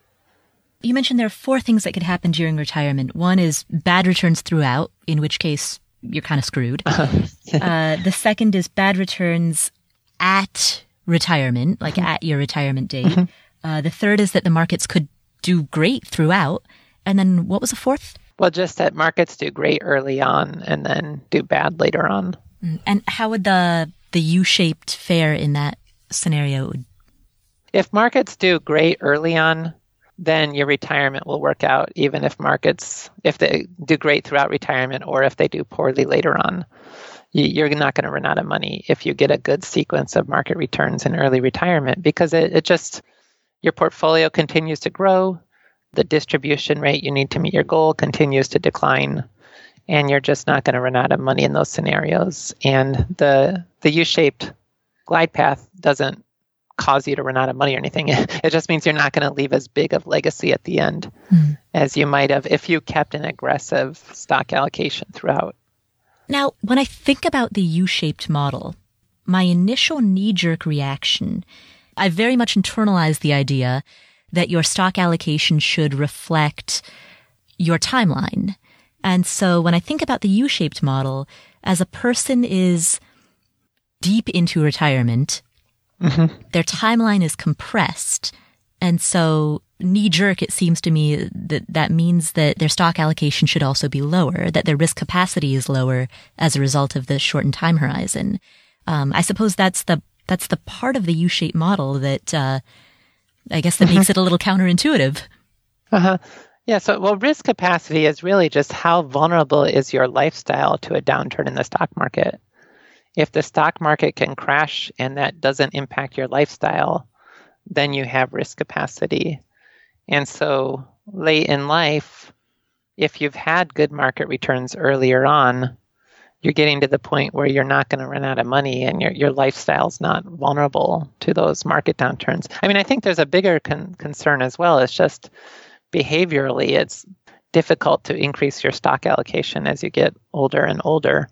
You 0.81 0.93
mentioned 0.93 1.19
there 1.19 1.27
are 1.27 1.29
four 1.29 1.59
things 1.59 1.83
that 1.83 1.93
could 1.93 2.03
happen 2.03 2.31
during 2.31 2.57
retirement. 2.57 3.15
One 3.15 3.37
is 3.37 3.63
bad 3.69 4.07
returns 4.07 4.41
throughout, 4.41 4.91
in 5.05 5.21
which 5.21 5.37
case 5.37 5.79
you're 6.01 6.23
kind 6.23 6.39
of 6.39 6.45
screwed. 6.45 6.81
uh, 6.85 7.97
the 7.97 8.11
second 8.11 8.55
is 8.55 8.67
bad 8.67 8.97
returns 8.97 9.71
at 10.19 10.83
retirement, 11.05 11.81
like 11.81 11.95
mm-hmm. 11.95 12.07
at 12.07 12.23
your 12.23 12.37
retirement 12.39 12.89
date. 12.89 13.05
Mm-hmm. 13.05 13.23
Uh, 13.63 13.81
the 13.81 13.91
third 13.91 14.19
is 14.19 14.31
that 14.31 14.43
the 14.43 14.49
markets 14.49 14.87
could 14.87 15.07
do 15.41 15.63
great 15.63 16.07
throughout. 16.07 16.63
And 17.05 17.17
then 17.17 17.47
what 17.47 17.61
was 17.61 17.69
the 17.69 17.75
fourth? 17.75 18.17
Well, 18.39 18.49
just 18.49 18.77
that 18.77 18.95
markets 18.95 19.37
do 19.37 19.51
great 19.51 19.81
early 19.83 20.21
on 20.21 20.63
and 20.65 20.85
then 20.85 21.21
do 21.29 21.43
bad 21.43 21.79
later 21.79 22.07
on. 22.07 22.35
Mm, 22.63 22.79
and 22.87 23.03
how 23.07 23.29
would 23.29 23.43
the 23.43 23.91
the 24.13 24.19
U-shaped 24.19 24.95
fare 24.95 25.33
in 25.33 25.53
that 25.53 25.77
scenario? 26.11 26.73
If 27.73 27.93
markets 27.93 28.35
do 28.35 28.59
great 28.59 28.97
early 29.01 29.37
on, 29.37 29.73
then 30.17 30.53
your 30.53 30.67
retirement 30.67 31.25
will 31.25 31.41
work 31.41 31.63
out 31.63 31.91
even 31.95 32.23
if 32.23 32.39
markets 32.39 33.09
if 33.23 33.37
they 33.37 33.65
do 33.83 33.97
great 33.97 34.25
throughout 34.25 34.49
retirement 34.49 35.03
or 35.07 35.23
if 35.23 35.35
they 35.35 35.47
do 35.47 35.63
poorly 35.63 36.05
later 36.05 36.37
on. 36.37 36.65
You're 37.31 37.69
not 37.69 37.95
going 37.95 38.03
to 38.03 38.11
run 38.11 38.25
out 38.25 38.37
of 38.37 38.45
money 38.45 38.83
if 38.89 39.05
you 39.05 39.13
get 39.13 39.31
a 39.31 39.37
good 39.37 39.63
sequence 39.63 40.15
of 40.17 40.27
market 40.27 40.57
returns 40.57 41.05
in 41.05 41.15
early 41.15 41.39
retirement 41.39 42.03
because 42.03 42.33
it, 42.33 42.53
it 42.53 42.65
just 42.65 43.01
your 43.61 43.71
portfolio 43.71 44.29
continues 44.29 44.81
to 44.81 44.89
grow. 44.89 45.39
The 45.93 46.03
distribution 46.03 46.79
rate 46.79 47.03
you 47.03 47.11
need 47.11 47.31
to 47.31 47.39
meet 47.39 47.53
your 47.53 47.63
goal 47.63 47.93
continues 47.93 48.49
to 48.49 48.59
decline 48.59 49.23
and 49.87 50.09
you're 50.09 50.19
just 50.19 50.45
not 50.45 50.63
going 50.65 50.75
to 50.75 50.81
run 50.81 50.95
out 50.95 51.11
of 51.11 51.19
money 51.19 51.43
in 51.43 51.53
those 51.53 51.69
scenarios. 51.69 52.53
And 52.63 53.15
the 53.17 53.65
the 53.81 53.91
u-shaped 53.91 54.53
glide 55.05 55.33
path 55.33 55.67
doesn't 55.79 56.23
cause 56.77 57.07
you 57.07 57.15
to 57.15 57.23
run 57.23 57.37
out 57.37 57.49
of 57.49 57.55
money 57.55 57.75
or 57.75 57.77
anything. 57.77 58.09
It 58.43 58.49
just 58.49 58.69
means 58.69 58.85
you're 58.85 58.93
not 58.93 59.13
going 59.13 59.27
to 59.27 59.33
leave 59.33 59.53
as 59.53 59.67
big 59.67 59.93
of 59.93 60.07
legacy 60.07 60.51
at 60.51 60.63
the 60.63 60.79
end 60.79 61.11
mm. 61.31 61.57
as 61.73 61.95
you 61.95 62.07
might 62.07 62.29
have 62.29 62.47
if 62.47 62.69
you 62.69 62.81
kept 62.81 63.13
an 63.13 63.23
aggressive 63.25 63.97
stock 64.13 64.51
allocation 64.53 65.07
throughout. 65.13 65.55
Now, 66.27 66.53
when 66.61 66.79
I 66.79 66.85
think 66.85 67.25
about 67.25 67.53
the 67.53 67.61
U-shaped 67.61 68.29
model, 68.29 68.75
my 69.25 69.43
initial 69.43 70.01
knee-jerk 70.01 70.65
reaction, 70.65 71.43
I 71.97 72.09
very 72.09 72.35
much 72.35 72.55
internalized 72.55 73.19
the 73.19 73.33
idea 73.33 73.83
that 74.31 74.49
your 74.49 74.63
stock 74.63 74.97
allocation 74.97 75.59
should 75.59 75.93
reflect 75.93 76.81
your 77.57 77.77
timeline. 77.77 78.55
And 79.03 79.25
so 79.25 79.61
when 79.61 79.73
I 79.73 79.79
think 79.79 80.01
about 80.01 80.21
the 80.21 80.29
U-shaped 80.29 80.81
model, 80.81 81.27
as 81.63 81.81
a 81.81 81.85
person 81.85 82.43
is 82.43 82.99
deep 84.01 84.29
into 84.29 84.61
retirement, 84.61 85.41
Mm-hmm. 86.01 86.35
Their 86.51 86.63
timeline 86.63 87.23
is 87.23 87.35
compressed. 87.35 88.33
And 88.81 88.99
so 88.99 89.61
knee 89.79 90.09
jerk, 90.09 90.41
it 90.41 90.51
seems 90.51 90.81
to 90.81 90.91
me 90.91 91.29
that 91.31 91.63
that 91.69 91.91
means 91.91 92.31
that 92.31 92.57
their 92.57 92.69
stock 92.69 92.99
allocation 92.99 93.45
should 93.45 93.63
also 93.63 93.87
be 93.87 94.01
lower, 94.01 94.49
that 94.49 94.65
their 94.65 94.77
risk 94.77 94.95
capacity 94.97 95.53
is 95.53 95.69
lower 95.69 96.07
as 96.37 96.55
a 96.55 96.59
result 96.59 96.95
of 96.95 97.05
the 97.05 97.19
shortened 97.19 97.53
time 97.53 97.77
horizon. 97.77 98.39
Um, 98.87 99.13
I 99.13 99.21
suppose 99.21 99.55
that's 99.55 99.83
the, 99.83 100.01
that's 100.27 100.47
the 100.47 100.57
part 100.57 100.95
of 100.95 101.05
the 101.05 101.13
U-shaped 101.13 101.55
model 101.55 101.99
that, 101.99 102.33
uh, 102.33 102.59
I 103.51 103.61
guess 103.61 103.77
that 103.77 103.85
mm-hmm. 103.85 103.97
makes 103.97 104.09
it 104.09 104.17
a 104.17 104.21
little 104.21 104.39
counterintuitive. 104.39 105.21
Uh 105.91 105.99
huh. 105.99 106.17
Yeah. 106.65 106.77
So, 106.77 106.99
well, 106.99 107.17
risk 107.17 107.45
capacity 107.45 108.05
is 108.05 108.23
really 108.23 108.49
just 108.49 108.71
how 108.71 109.01
vulnerable 109.01 109.63
is 109.63 109.93
your 109.93 110.07
lifestyle 110.07 110.77
to 110.79 110.93
a 110.93 111.01
downturn 111.01 111.47
in 111.47 111.55
the 111.55 111.63
stock 111.63 111.89
market 111.97 112.39
if 113.15 113.31
the 113.31 113.43
stock 113.43 113.81
market 113.81 114.15
can 114.15 114.35
crash 114.35 114.91
and 114.97 115.17
that 115.17 115.41
doesn't 115.41 115.75
impact 115.75 116.17
your 116.17 116.27
lifestyle, 116.27 117.07
then 117.69 117.93
you 117.93 118.05
have 118.05 118.33
risk 118.33 118.57
capacity. 118.57 119.39
And 120.07 120.27
so 120.27 120.85
late 121.11 121.47
in 121.47 121.67
life, 121.67 122.31
if 122.97 123.21
you've 123.21 123.35
had 123.35 123.73
good 123.73 123.91
market 123.91 124.27
returns 124.27 124.75
earlier 124.75 125.25
on, 125.25 125.77
you're 126.41 126.53
getting 126.53 126.81
to 126.81 126.87
the 126.87 126.99
point 126.99 127.33
where 127.33 127.45
you're 127.45 127.63
not 127.63 127.89
going 127.89 127.99
to 127.99 128.07
run 128.07 128.25
out 128.25 128.39
of 128.39 128.47
money 128.47 128.83
and 128.83 129.01
your, 129.01 129.11
your 129.11 129.31
lifestyle's 129.31 130.01
not 130.01 130.23
vulnerable 130.25 131.07
to 131.19 131.33
those 131.33 131.65
market 131.65 131.97
downturns. 131.97 132.47
I 132.63 132.67
mean, 132.67 132.77
I 132.77 132.83
think 132.83 133.03
there's 133.03 133.19
a 133.19 133.25
bigger 133.25 133.59
con- 133.59 133.95
concern 133.97 134.41
as 134.41 134.57
well. 134.57 134.79
It's 134.79 134.93
just 134.93 135.29
behaviorally, 135.91 136.69
it's 136.69 137.05
difficult 137.51 138.03
to 138.05 138.15
increase 138.15 138.63
your 138.63 138.71
stock 138.71 139.05
allocation 139.05 139.67
as 139.67 139.83
you 139.83 139.89
get 139.89 140.15
older 140.33 140.63
and 140.63 140.81
older 140.83 141.29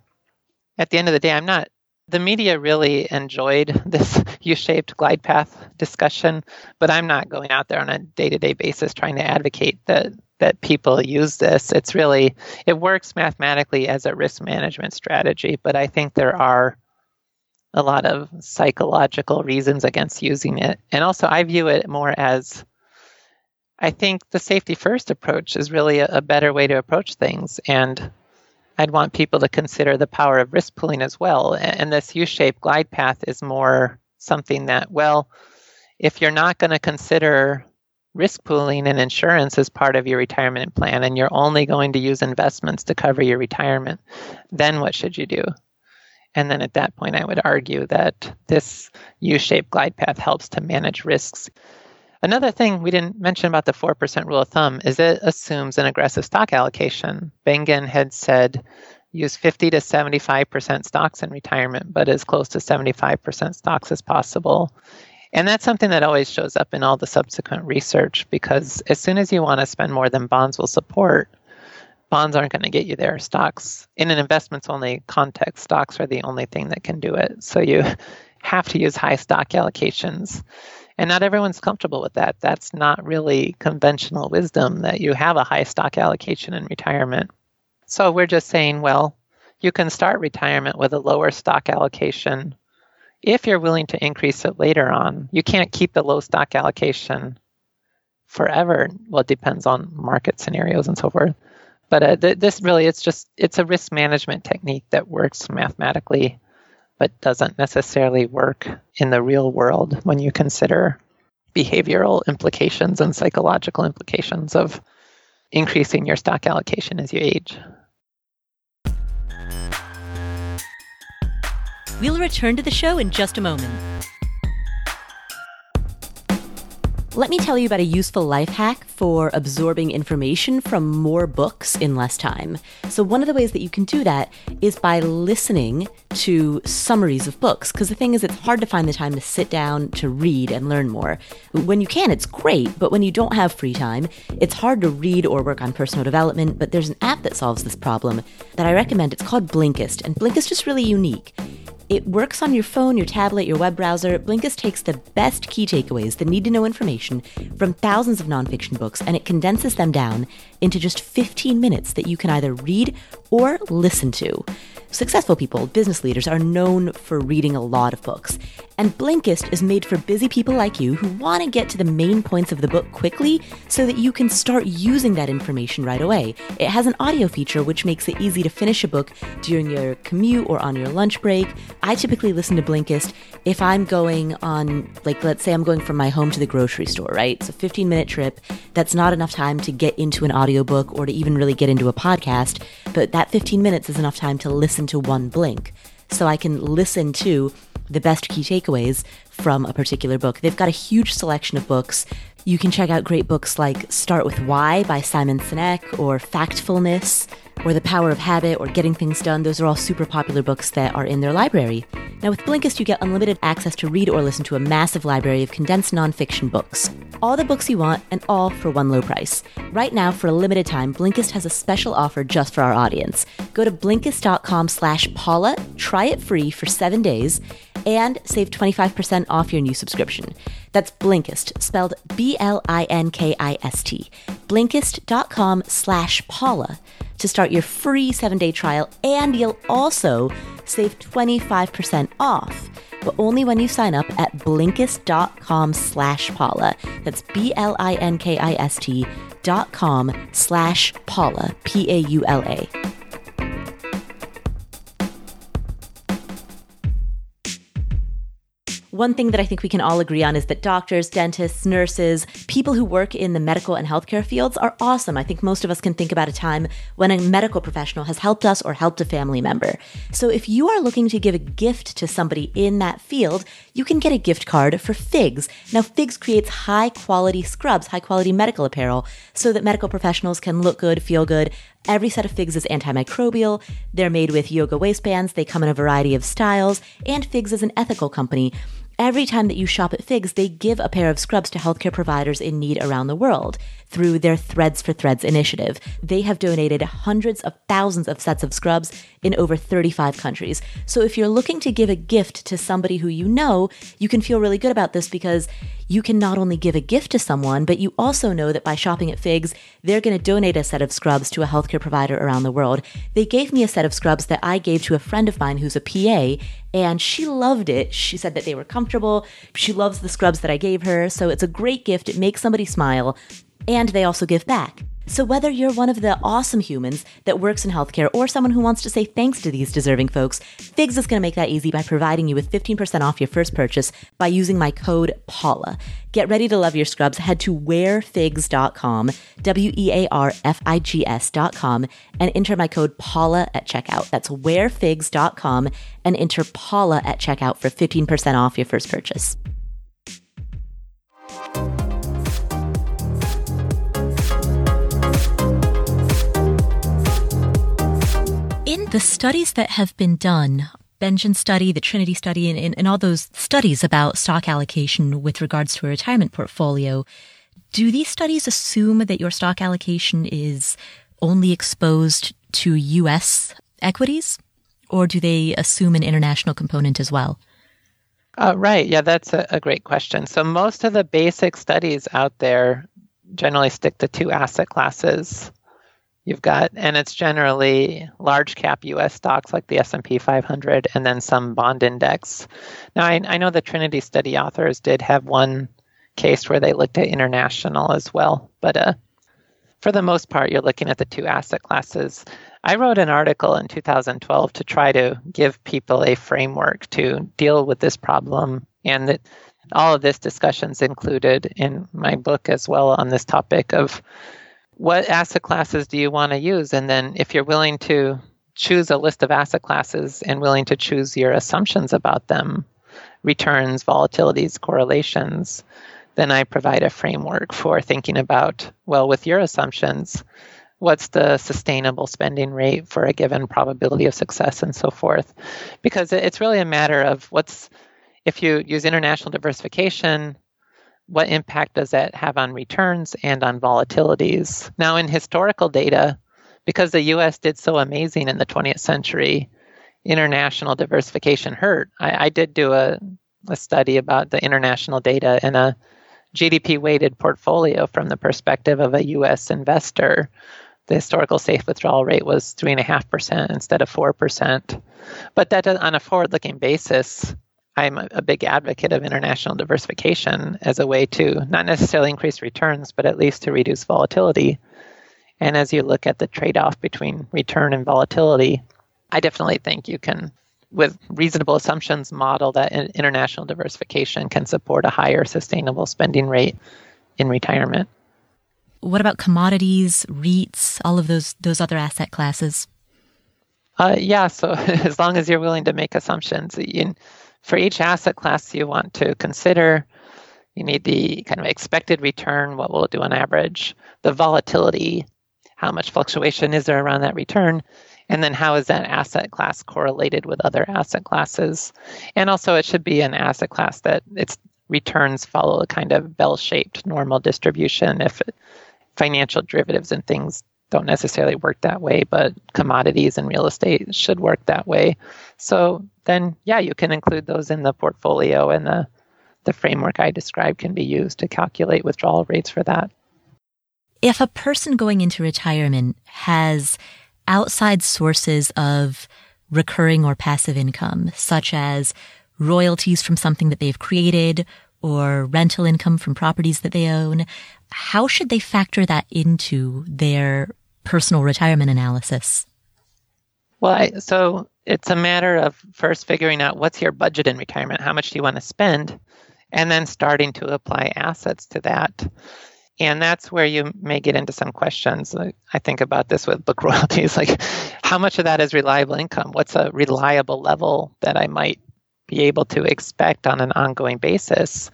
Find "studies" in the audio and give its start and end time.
358.99-359.53, 363.33-363.83, 368.07-368.47, 381.57-382.07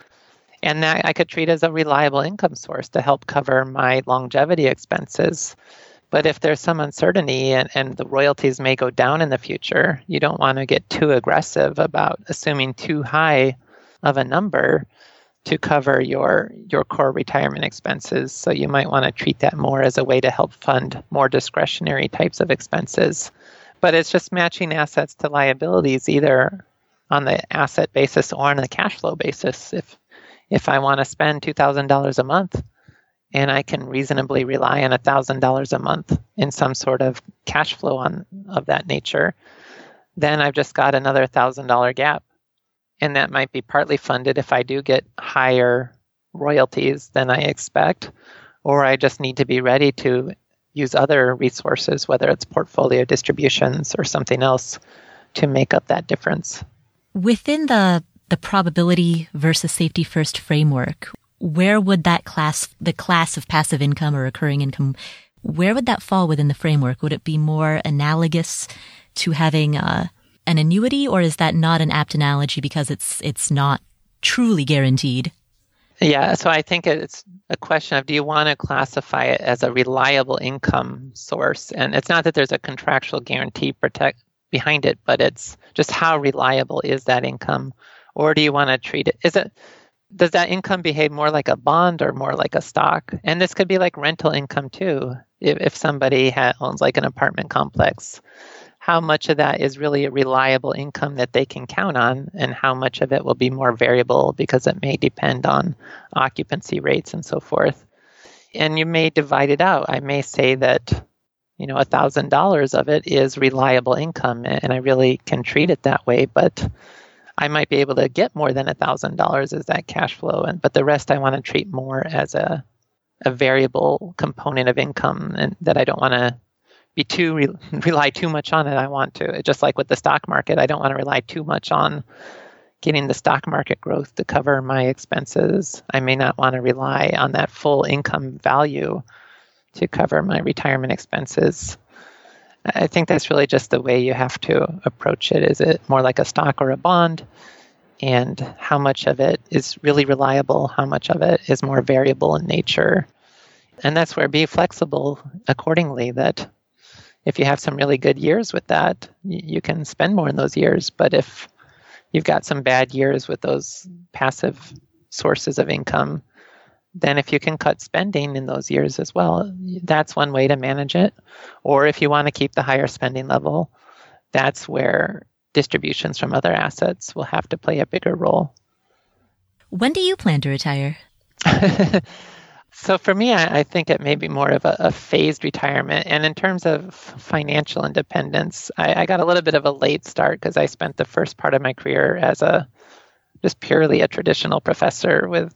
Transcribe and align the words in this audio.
And 0.62 0.84
that 0.84 1.06
I 1.06 1.14
could 1.14 1.30
treat 1.30 1.50
as 1.50 1.64
a 1.64 1.72
reliable 1.72 2.22
income 2.22 2.56
source 2.56 2.90
to 2.90 3.02
help 3.02 3.28
cover 3.28 3.66
my 3.66 4.02
longevity 4.06 4.68
expenses. 4.68 5.56
But 6.16 6.26
if 6.26 6.40
there's 6.40 6.62
some 6.62 6.80
uncertainty 6.80 7.52
and, 7.52 7.70
and 7.76 7.98
the 7.98 8.08
royalties 8.08 8.58
may 8.58 8.78
go 8.78 8.90
down 8.90 9.20
in 9.20 9.32
the 9.32 9.38
future, 9.38 10.02
you 10.08 10.22
don't 10.22 10.40
want 10.40 10.60
to 10.60 10.66
get 10.66 10.90
too 10.90 11.12
aggressive 11.12 11.78
about 11.78 12.22
assuming 12.30 12.74
too 12.74 13.04
high 13.04 13.58
of 14.02 14.16
a 14.16 14.24
number 14.24 14.88
to 15.44 15.58
cover 15.58 16.00
your 16.00 16.54
your 16.72 16.86
core 16.86 17.12
retirement 17.12 17.66
expenses. 17.66 18.32
So 18.32 18.52
you 18.52 18.70
might 18.70 18.90
want 18.90 19.04
to 19.04 19.12
treat 19.12 19.40
that 19.40 19.58
more 19.58 19.82
as 19.82 19.98
a 19.98 20.06
way 20.06 20.22
to 20.22 20.32
help 20.32 20.54
fund 20.54 21.04
more 21.10 21.28
discretionary 21.28 22.08
types 22.08 22.40
of 22.40 22.50
expenses. 22.50 23.30
But 23.82 23.94
it's 23.94 24.10
just 24.10 24.32
matching 24.32 24.72
assets 24.74 25.16
to 25.16 25.28
liabilities 25.28 26.08
either 26.08 26.66
on 27.12 27.26
the 27.26 27.42
asset 27.54 27.92
basis 27.92 28.32
or 28.32 28.52
on 28.52 28.56
the 28.56 28.70
cash 28.70 29.02
flow 29.02 29.18
basis. 29.18 29.74
If 29.74 29.98
if 30.50 30.70
I 30.70 30.80
want 30.80 31.00
to 31.00 31.06
spend 31.06 31.42
$2,000 31.42 32.20
a 32.20 32.24
month 32.24 32.64
and 33.36 33.52
I 33.52 33.64
can 33.64 33.86
reasonably 33.86 34.46
rely 34.46 34.82
on 34.84 34.92
$1,000 34.92 35.74
a 35.74 35.80
month 35.80 36.18
in 36.38 36.52
some 36.52 36.74
sort 36.74 37.02
of 37.02 37.22
cash 37.46 37.74
flow 37.76 37.98
on 37.98 38.26
of 38.48 38.68
that 38.68 38.88
nature, 38.88 39.36
then 40.16 40.42
I've 40.42 40.54
just 40.54 40.74
got 40.74 40.96
another 40.96 41.28
$1,000 41.28 41.96
gap 41.96 42.24
and 43.02 43.18
that 43.18 43.30
might 43.30 43.52
be 43.52 43.62
partly 43.62 43.98
funded 43.98 44.38
if 44.38 44.54
I 44.54 44.64
do 44.64 44.82
get 44.82 45.04
higher 45.20 45.92
royalties 46.32 47.10
than 47.10 47.30
I 47.30 47.40
expect, 47.40 48.10
or 48.64 48.86
I 48.86 48.96
just 48.96 49.20
need 49.20 49.36
to 49.38 49.46
be 49.46 49.60
ready 49.60 49.92
to 49.92 50.32
use 50.72 50.96
other 50.96 51.36
resources, 51.36 52.08
whether 52.08 52.30
it's 52.30 52.46
portfolio 52.46 53.04
distributions 53.04 53.96
or 53.98 54.06
something 54.06 54.44
else, 54.44 54.80
to 55.34 55.48
make 55.48 55.74
up 55.74 55.88
that 55.88 56.08
difference. 56.08 56.64
Within 57.14 57.66
the 57.66 58.04
the 58.30 58.38
probability 58.38 59.30
versus 59.34 59.72
safety 59.72 60.04
first 60.04 60.40
framework, 60.40 61.12
where 61.40 61.80
would 61.80 62.04
that 62.04 62.24
class, 62.24 62.68
the 62.80 62.94
class 62.94 63.38
of 63.38 63.48
passive 63.48 63.82
income 63.82 64.16
or 64.16 64.24
recurring 64.24 64.62
income, 64.62 64.96
where 65.42 65.76
would 65.76 65.86
that 65.86 66.02
fall 66.02 66.28
within 66.28 66.48
the 66.48 66.54
framework? 66.54 67.02
Would 67.02 67.14
it 67.14 67.24
be 67.24 67.38
more 67.38 67.82
analogous 67.86 68.68
to 69.16 69.32
having 69.32 69.76
a 69.76 70.12
an 70.48 70.58
annuity, 70.60 71.08
or 71.08 71.22
is 71.22 71.38
that 71.38 71.56
not 71.56 71.82
an 71.82 71.92
apt 71.92 72.14
analogy 72.14 72.62
because 72.62 72.92
it's 72.92 73.20
it's 73.22 73.50
not 73.50 73.82
truly 74.22 74.64
guaranteed? 74.64 75.32
Yeah, 76.02 76.34
so 76.34 76.50
I 76.50 76.62
think 76.62 76.86
it's 76.88 77.24
a 77.50 77.56
question 77.56 77.98
of 77.98 78.06
do 78.06 78.14
you 78.14 78.24
want 78.24 78.50
to 78.50 78.56
classify 78.56 79.26
it 79.26 79.42
as 79.42 79.64
a 79.64 79.72
reliable 79.72 80.38
income 80.42 81.12
source? 81.14 81.72
And 81.72 81.96
it's 81.96 82.10
not 82.10 82.26
that 82.26 82.34
there's 82.34 82.52
a 82.52 82.60
contractual 82.60 83.22
guarantee 83.22 83.72
protect 83.72 84.22
behind 84.52 84.86
it, 84.86 85.00
but 85.06 85.22
it's 85.22 85.58
just 85.74 85.92
how 85.92 86.18
reliable 86.18 86.82
is 86.84 87.06
that 87.06 87.24
income? 87.24 87.74
Or 88.14 88.34
do 88.34 88.42
you 88.42 88.52
want 88.52 88.70
to 88.70 88.78
treat 88.78 89.08
it? 89.08 89.18
Is 89.24 89.36
it 89.36 89.52
does 90.16 90.32
that 90.32 90.50
income 90.50 90.82
behave 90.82 91.12
more 91.12 91.30
like 91.30 91.48
a 91.48 91.58
bond 91.58 92.02
or 92.02 92.14
more 92.14 92.36
like 92.36 92.56
a 92.56 92.62
stock? 92.62 93.14
And 93.24 93.42
this 93.42 93.54
could 93.54 93.68
be 93.68 93.78
like 93.78 93.98
rental 93.98 94.32
income 94.32 94.70
too. 94.70 95.14
If, 95.42 95.58
if 95.60 95.76
somebody 95.76 96.30
ha- 96.30 96.54
owns 96.62 96.82
like 96.82 96.98
an 96.98 97.04
apartment 97.04 97.50
complex, 97.50 98.22
how 98.80 99.02
much 99.02 99.30
of 99.30 99.38
that 99.38 99.60
is 99.60 99.78
really 99.78 100.06
a 100.06 100.12
reliable 100.12 100.72
income 100.72 101.16
that 101.16 101.34
they 101.34 101.46
can 101.46 101.68
count 101.68 101.98
on 101.98 102.30
and 102.34 102.54
how 102.54 102.74
much 102.74 103.02
of 103.02 103.12
it 103.12 103.26
will 103.26 103.36
be 103.36 103.50
more 103.50 103.74
variable 103.74 104.32
because 104.34 104.68
it 104.68 104.82
may 104.82 104.96
depend 104.96 105.46
on 105.46 105.76
occupancy 106.14 106.80
rates 106.80 107.14
and 107.14 107.26
so 107.26 107.40
forth. 107.40 107.86
And 108.54 108.80
you 108.80 108.86
may 108.86 109.10
divide 109.10 109.50
it 109.50 109.60
out. 109.60 109.88
I 109.90 110.00
may 110.00 110.22
say 110.22 110.56
that, 110.56 111.06
you 111.58 111.68
know, 111.68 111.76
$1,000 111.76 112.80
of 112.80 112.88
it 112.88 113.08
is 113.08 113.38
reliable 113.38 113.96
income 113.96 114.46
and 114.46 114.72
I 114.72 114.78
really 114.78 115.20
can 115.26 115.44
treat 115.44 115.72
it 115.72 115.84
that 115.84 116.06
way, 116.08 116.26
but 116.26 116.70
I 117.38 117.48
might 117.48 117.70
be 117.70 117.78
able 117.78 117.96
to 117.96 118.10
get 118.10 118.36
more 118.36 118.54
than 118.54 118.68
$1,000 118.68 119.54
as 119.54 119.66
that 119.66 119.88
cash 119.88 120.16
flow 120.16 120.44
and 120.44 120.62
but 120.62 120.74
the 120.74 120.86
rest 120.86 121.12
I 121.12 121.18
want 121.18 121.36
to 121.36 121.42
treat 121.42 121.72
more 121.72 122.06
as 122.06 122.36
a 122.36 122.64
a 123.24 123.32
variable 123.32 124.14
component 124.18 124.68
of 124.70 124.78
income 124.78 125.36
and 125.38 125.56
that 125.62 125.78
I 125.78 125.86
don't 125.86 126.02
want 126.02 126.14
to 126.14 126.38
be 126.96 127.04
too 127.04 127.36
re- 127.36 127.48
rely 127.72 128.10
too 128.10 128.30
much 128.30 128.52
on 128.54 128.68
it. 128.68 128.76
I 128.76 128.88
want 128.88 129.16
to 129.16 129.42
just 129.44 129.62
like 129.62 129.78
with 129.78 129.88
the 129.88 129.96
stock 129.96 130.28
market, 130.28 130.60
I 130.60 130.66
don't 130.66 130.80
want 130.80 130.92
to 130.92 130.98
rely 130.98 131.22
too 131.22 131.44
much 131.44 131.72
on 131.72 132.04
getting 132.82 133.08
the 133.08 133.14
stock 133.14 133.48
market 133.48 133.82
growth 133.82 134.14
to 134.16 134.26
cover 134.26 134.62
my 134.62 134.88
expenses. 134.88 135.82
I 135.94 136.00
may 136.00 136.16
not 136.16 136.38
want 136.38 136.54
to 136.56 136.62
rely 136.62 137.14
on 137.18 137.32
that 137.34 137.50
full 137.50 137.84
income 137.84 138.38
value 138.38 139.02
to 139.76 139.88
cover 139.88 140.22
my 140.22 140.40
retirement 140.40 140.94
expenses. 140.94 141.78
I 142.66 142.88
think 142.88 143.08
that's 143.08 143.30
really 143.30 143.48
just 143.48 143.70
the 143.70 143.82
way 143.82 144.00
you 144.00 144.14
have 144.14 144.40
to 144.42 144.82
approach 144.86 145.32
it. 145.32 145.44
Is 145.44 145.62
it 145.62 145.82
more 145.88 146.02
like 146.02 146.20
a 146.20 146.26
stock 146.26 146.62
or 146.62 146.72
a 146.72 146.78
bond? 146.78 147.26
And 148.02 148.40
how 148.58 148.78
much 148.78 149.08
of 149.08 149.20
it 149.20 149.40
is 149.52 149.78
really 149.84 150.06
reliable? 150.06 150.68
How 150.68 150.86
much 150.86 151.10
of 151.10 151.22
it 151.22 151.42
is 151.48 151.64
more 151.64 151.82
variable 151.82 152.36
in 152.36 152.46
nature? 152.46 153.08
And 153.84 153.96
that's 153.96 154.16
where 154.16 154.28
be 154.28 154.46
flexible 154.46 155.20
accordingly. 155.48 156.12
That 156.12 156.50
if 157.26 157.40
you 157.40 157.46
have 157.46 157.60
some 157.60 157.76
really 157.76 157.98
good 157.98 158.18
years 158.18 158.52
with 158.52 158.68
that, 158.68 159.10
you 159.24 159.62
can 159.62 159.86
spend 159.86 160.16
more 160.16 160.30
in 160.30 160.36
those 160.36 160.58
years. 160.58 160.90
But 160.90 161.14
if 161.14 161.48
you've 162.12 162.24
got 162.24 162.46
some 162.46 162.64
bad 162.64 162.94
years 162.94 163.28
with 163.28 163.42
those 163.42 163.88
passive 164.12 164.74
sources 165.10 165.60
of 165.60 165.70
income, 165.70 166.24
then 166.96 167.18
if 167.18 167.34
you 167.34 167.40
can 167.40 167.58
cut 167.58 167.82
spending 167.82 168.38
in 168.38 168.46
those 168.46 168.72
years 168.72 169.00
as 169.00 169.14
well, 169.14 169.54
that's 169.84 170.16
one 170.16 170.32
way 170.32 170.48
to 170.48 170.56
manage 170.56 170.96
it. 170.96 171.14
Or 171.62 171.86
if 171.86 172.02
you 172.02 172.10
want 172.10 172.28
to 172.28 172.32
keep 172.32 172.56
the 172.56 172.64
higher 172.64 172.88
spending 172.88 173.28
level, 173.28 173.70
that's 174.32 174.68
where 174.68 175.24
distributions 175.54 176.18
from 176.18 176.34
other 176.34 176.54
assets 176.54 177.14
will 177.14 177.24
have 177.24 177.48
to 177.50 177.58
play 177.58 177.80
a 177.80 177.86
bigger 177.86 178.16
role. 178.16 178.54
When 179.70 179.92
do 179.92 180.00
you 180.00 180.16
plan 180.16 180.40
to 180.42 180.50
retire? 180.50 180.98
so 182.72 182.98
for 182.98 183.14
me, 183.14 183.34
I, 183.34 183.60
I, 183.60 183.64
think 183.64 183.90
it 183.90 184.00
may 184.00 184.16
be 184.16 184.30
more 184.30 184.50
of 184.50 184.64
a, 184.64 184.76
a, 184.80 184.92
phased 184.92 185.44
retirement. 185.44 186.08
And 186.08 186.26
in 186.26 186.34
terms 186.34 186.66
of 186.66 186.94
financial 186.94 187.86
independence, 187.86 188.72
I, 188.78 189.02
I 189.02 189.06
got 189.06 189.20
a 189.20 189.26
little 189.26 189.42
bit 189.42 189.54
of 189.54 189.66
a 189.66 189.72
late 189.72 190.06
start 190.06 190.40
because 190.40 190.56
I 190.56 190.66
spent 190.68 190.96
the 190.96 191.06
first 191.06 191.36
part 191.36 191.54
of 191.54 191.62
my 191.62 191.74
career 191.74 192.16
as 192.16 192.42
a 192.42 192.68
just 193.42 193.60
purely 193.60 194.02
a 194.02 194.08
traditional 194.08 194.62
professor 194.62 195.28
with 195.28 195.54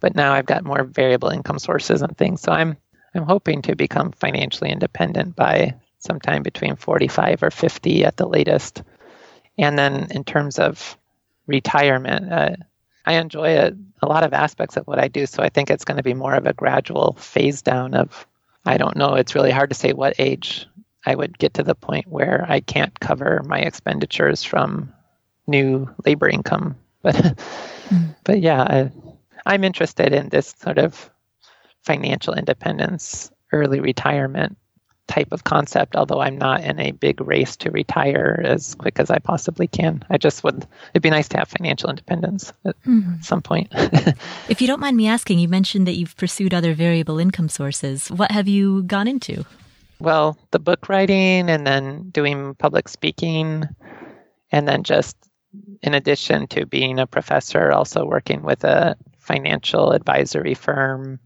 but 0.00 0.16
now 0.16 0.32
I've 0.32 0.46
got 0.46 0.64
more 0.64 0.84
variable 0.84 1.28
income 1.28 1.58
sources 1.58 2.02
and 2.02 2.16
things. 2.16 2.40
So 2.40 2.52
I'm 2.52 2.76
I'm 3.14 3.24
hoping 3.24 3.62
to 3.62 3.74
become 3.74 4.12
financially 4.12 4.70
independent 4.70 5.36
by 5.36 5.74
sometime 5.98 6.42
between 6.42 6.76
45 6.76 7.42
or 7.42 7.50
50 7.50 8.04
at 8.04 8.16
the 8.16 8.26
latest. 8.26 8.82
And 9.58 9.78
then 9.78 10.08
in 10.10 10.24
terms 10.24 10.58
of 10.58 10.96
retirement, 11.46 12.32
uh, 12.32 12.56
I 13.04 13.14
enjoy 13.14 13.56
a, 13.58 13.72
a 14.02 14.06
lot 14.06 14.22
of 14.22 14.32
aspects 14.32 14.76
of 14.76 14.86
what 14.86 14.98
I 14.98 15.08
do. 15.08 15.26
So 15.26 15.42
I 15.42 15.48
think 15.48 15.70
it's 15.70 15.84
going 15.84 15.96
to 15.96 16.02
be 16.02 16.14
more 16.14 16.34
of 16.34 16.46
a 16.46 16.52
gradual 16.52 17.14
phase 17.14 17.62
down 17.62 17.94
of, 17.94 18.26
I 18.64 18.76
don't 18.76 18.96
know, 18.96 19.14
it's 19.14 19.34
really 19.34 19.50
hard 19.50 19.70
to 19.70 19.76
say 19.76 19.92
what 19.92 20.14
age 20.18 20.66
I 21.04 21.14
would 21.14 21.38
get 21.38 21.54
to 21.54 21.62
the 21.62 21.74
point 21.74 22.06
where 22.06 22.46
I 22.48 22.60
can't 22.60 22.98
cover 23.00 23.42
my 23.46 23.58
expenditures 23.58 24.44
from 24.44 24.92
new 25.46 25.92
labor 26.06 26.28
income. 26.28 26.76
But, 27.02 27.14
mm. 27.88 28.14
but 28.24 28.40
yeah, 28.40 28.62
I, 28.62 28.90
I'm 29.46 29.64
interested 29.64 30.12
in 30.12 30.28
this 30.28 30.54
sort 30.58 30.78
of 30.78 31.10
financial 31.82 32.34
independence, 32.34 33.30
early 33.52 33.80
retirement 33.80 34.56
type 35.10 35.32
of 35.32 35.42
concept, 35.42 35.96
although 35.96 36.20
I'm 36.20 36.38
not 36.38 36.62
in 36.62 36.78
a 36.78 36.92
big 36.92 37.20
race 37.20 37.56
to 37.56 37.70
retire 37.70 38.40
as 38.44 38.76
quick 38.76 39.00
as 39.00 39.10
I 39.10 39.18
possibly 39.18 39.66
can. 39.66 40.04
I 40.08 40.18
just 40.18 40.44
would, 40.44 40.66
it'd 40.94 41.02
be 41.02 41.10
nice 41.10 41.28
to 41.30 41.38
have 41.38 41.48
financial 41.48 41.90
independence 41.90 42.52
at 42.64 42.80
mm-hmm. 42.84 43.20
some 43.20 43.42
point. 43.42 43.68
if 44.48 44.60
you 44.60 44.68
don't 44.68 44.78
mind 44.78 44.96
me 44.96 45.08
asking, 45.08 45.40
you 45.40 45.48
mentioned 45.48 45.88
that 45.88 45.96
you've 45.96 46.16
pursued 46.16 46.54
other 46.54 46.74
variable 46.74 47.18
income 47.18 47.48
sources. 47.48 48.08
What 48.08 48.30
have 48.30 48.46
you 48.46 48.84
gone 48.84 49.08
into? 49.08 49.44
Well, 49.98 50.38
the 50.52 50.60
book 50.60 50.88
writing 50.88 51.50
and 51.50 51.66
then 51.66 52.10
doing 52.10 52.54
public 52.54 52.88
speaking, 52.88 53.64
and 54.52 54.66
then 54.66 54.84
just 54.84 55.16
in 55.82 55.94
addition 55.94 56.46
to 56.48 56.66
being 56.66 56.98
a 56.98 57.06
professor, 57.06 57.72
also 57.72 58.04
working 58.04 58.42
with 58.42 58.62
a 58.64 58.96
financial 59.30 59.92
advisory 59.92 60.54
firm 60.54 61.20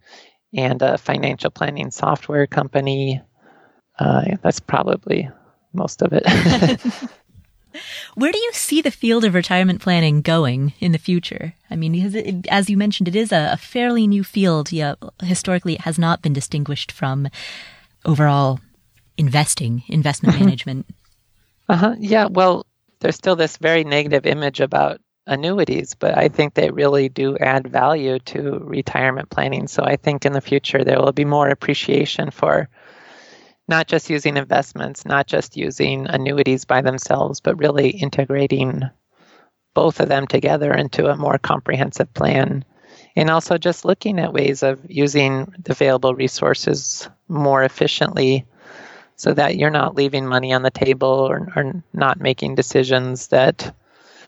and 0.53 0.83
a 0.83 0.99
financial 0.99 1.51
planning 1.51 1.91
software 1.91 2.47
company. 2.47 3.23
Uh, 3.99 4.37
that's 4.43 4.61
probably 4.61 5.31
most 5.73 6.03
of 6.03 6.13
it. 6.13 6.25
Where 8.15 8.31
do 8.31 8.39
you 8.39 8.51
see 8.53 8.83
the 8.83 8.91
field 8.91 9.25
of 9.25 9.35
retirement 9.35 9.81
planning 9.81 10.21
going 10.21 10.75
in 10.81 10.93
the 10.93 10.99
future? 10.99 11.55
I 11.71 11.77
mean, 11.77 11.95
it, 11.95 12.47
as 12.49 12.71
you 12.71 12.77
mentioned, 12.77 13.09
it 13.09 13.17
is 13.17 13.33
a, 13.33 13.53
a 13.53 13.57
fairly 13.57 14.07
new 14.07 14.23
field. 14.23 14.71
Yeah, 14.71 14.95
historically, 15.23 15.75
it 15.75 15.81
has 15.81 15.99
not 15.99 16.23
been 16.23 16.33
distinguished 16.33 16.93
from 16.93 17.29
overall 18.05 18.61
investing, 19.17 19.83
investment 19.89 20.39
management. 20.41 20.87
Uh 21.69 21.77
huh. 21.77 21.95
Yeah. 21.99 22.27
Well, 22.27 22.67
there's 23.01 23.17
still 23.17 23.35
this 23.35 23.57
very 23.57 23.83
negative 23.83 24.27
image 24.27 24.61
about 24.61 25.01
annuities, 25.27 25.95
but 25.95 26.17
I 26.17 26.29
think 26.29 26.55
they 26.55 26.71
really 26.71 27.09
do 27.09 27.37
add 27.39 27.69
value 27.69 28.19
to 28.21 28.59
retirement 28.61 29.31
planning. 29.31 29.67
So 29.67 29.83
I 29.83 29.97
think 29.97 30.25
in 30.25 30.33
the 30.33 30.41
future 30.41 30.85
there 30.85 31.01
will 31.01 31.13
be 31.13 31.25
more 31.25 31.49
appreciation 31.49 32.31
for 32.31 32.69
not 33.67 33.87
just 33.87 34.11
using 34.11 34.37
investments, 34.37 35.07
not 35.07 35.27
just 35.27 35.57
using 35.57 36.07
annuities 36.07 36.65
by 36.65 36.83
themselves, 36.83 37.41
but 37.41 37.59
really 37.59 37.91
integrating 37.91 38.83
both 39.73 40.01
of 40.01 40.09
them 40.09 40.27
together 40.27 40.73
into 40.73 41.07
a 41.07 41.17
more 41.17 41.39
comprehensive 41.39 42.13
plan. 42.15 42.65
And 43.17 43.31
also 43.31 43.59
just 43.59 43.85
looking 43.85 44.19
at 44.19 44.33
ways 44.33 44.63
of 44.63 44.81
using 44.89 45.53
the 45.65 45.73
available 45.73 46.15
resources 46.15 47.09
more 47.29 47.63
efficiently 47.63 48.45
so 49.17 49.33
that 49.33 49.57
you're 49.57 49.71
not 49.71 49.95
leaving 49.95 50.27
money 50.27 50.53
on 50.53 50.63
the 50.63 50.71
table 50.71 51.09
or, 51.09 51.53
or 51.57 51.83
not 51.93 52.21
making 52.21 52.57
decisions 52.57 53.29
that 53.29 53.75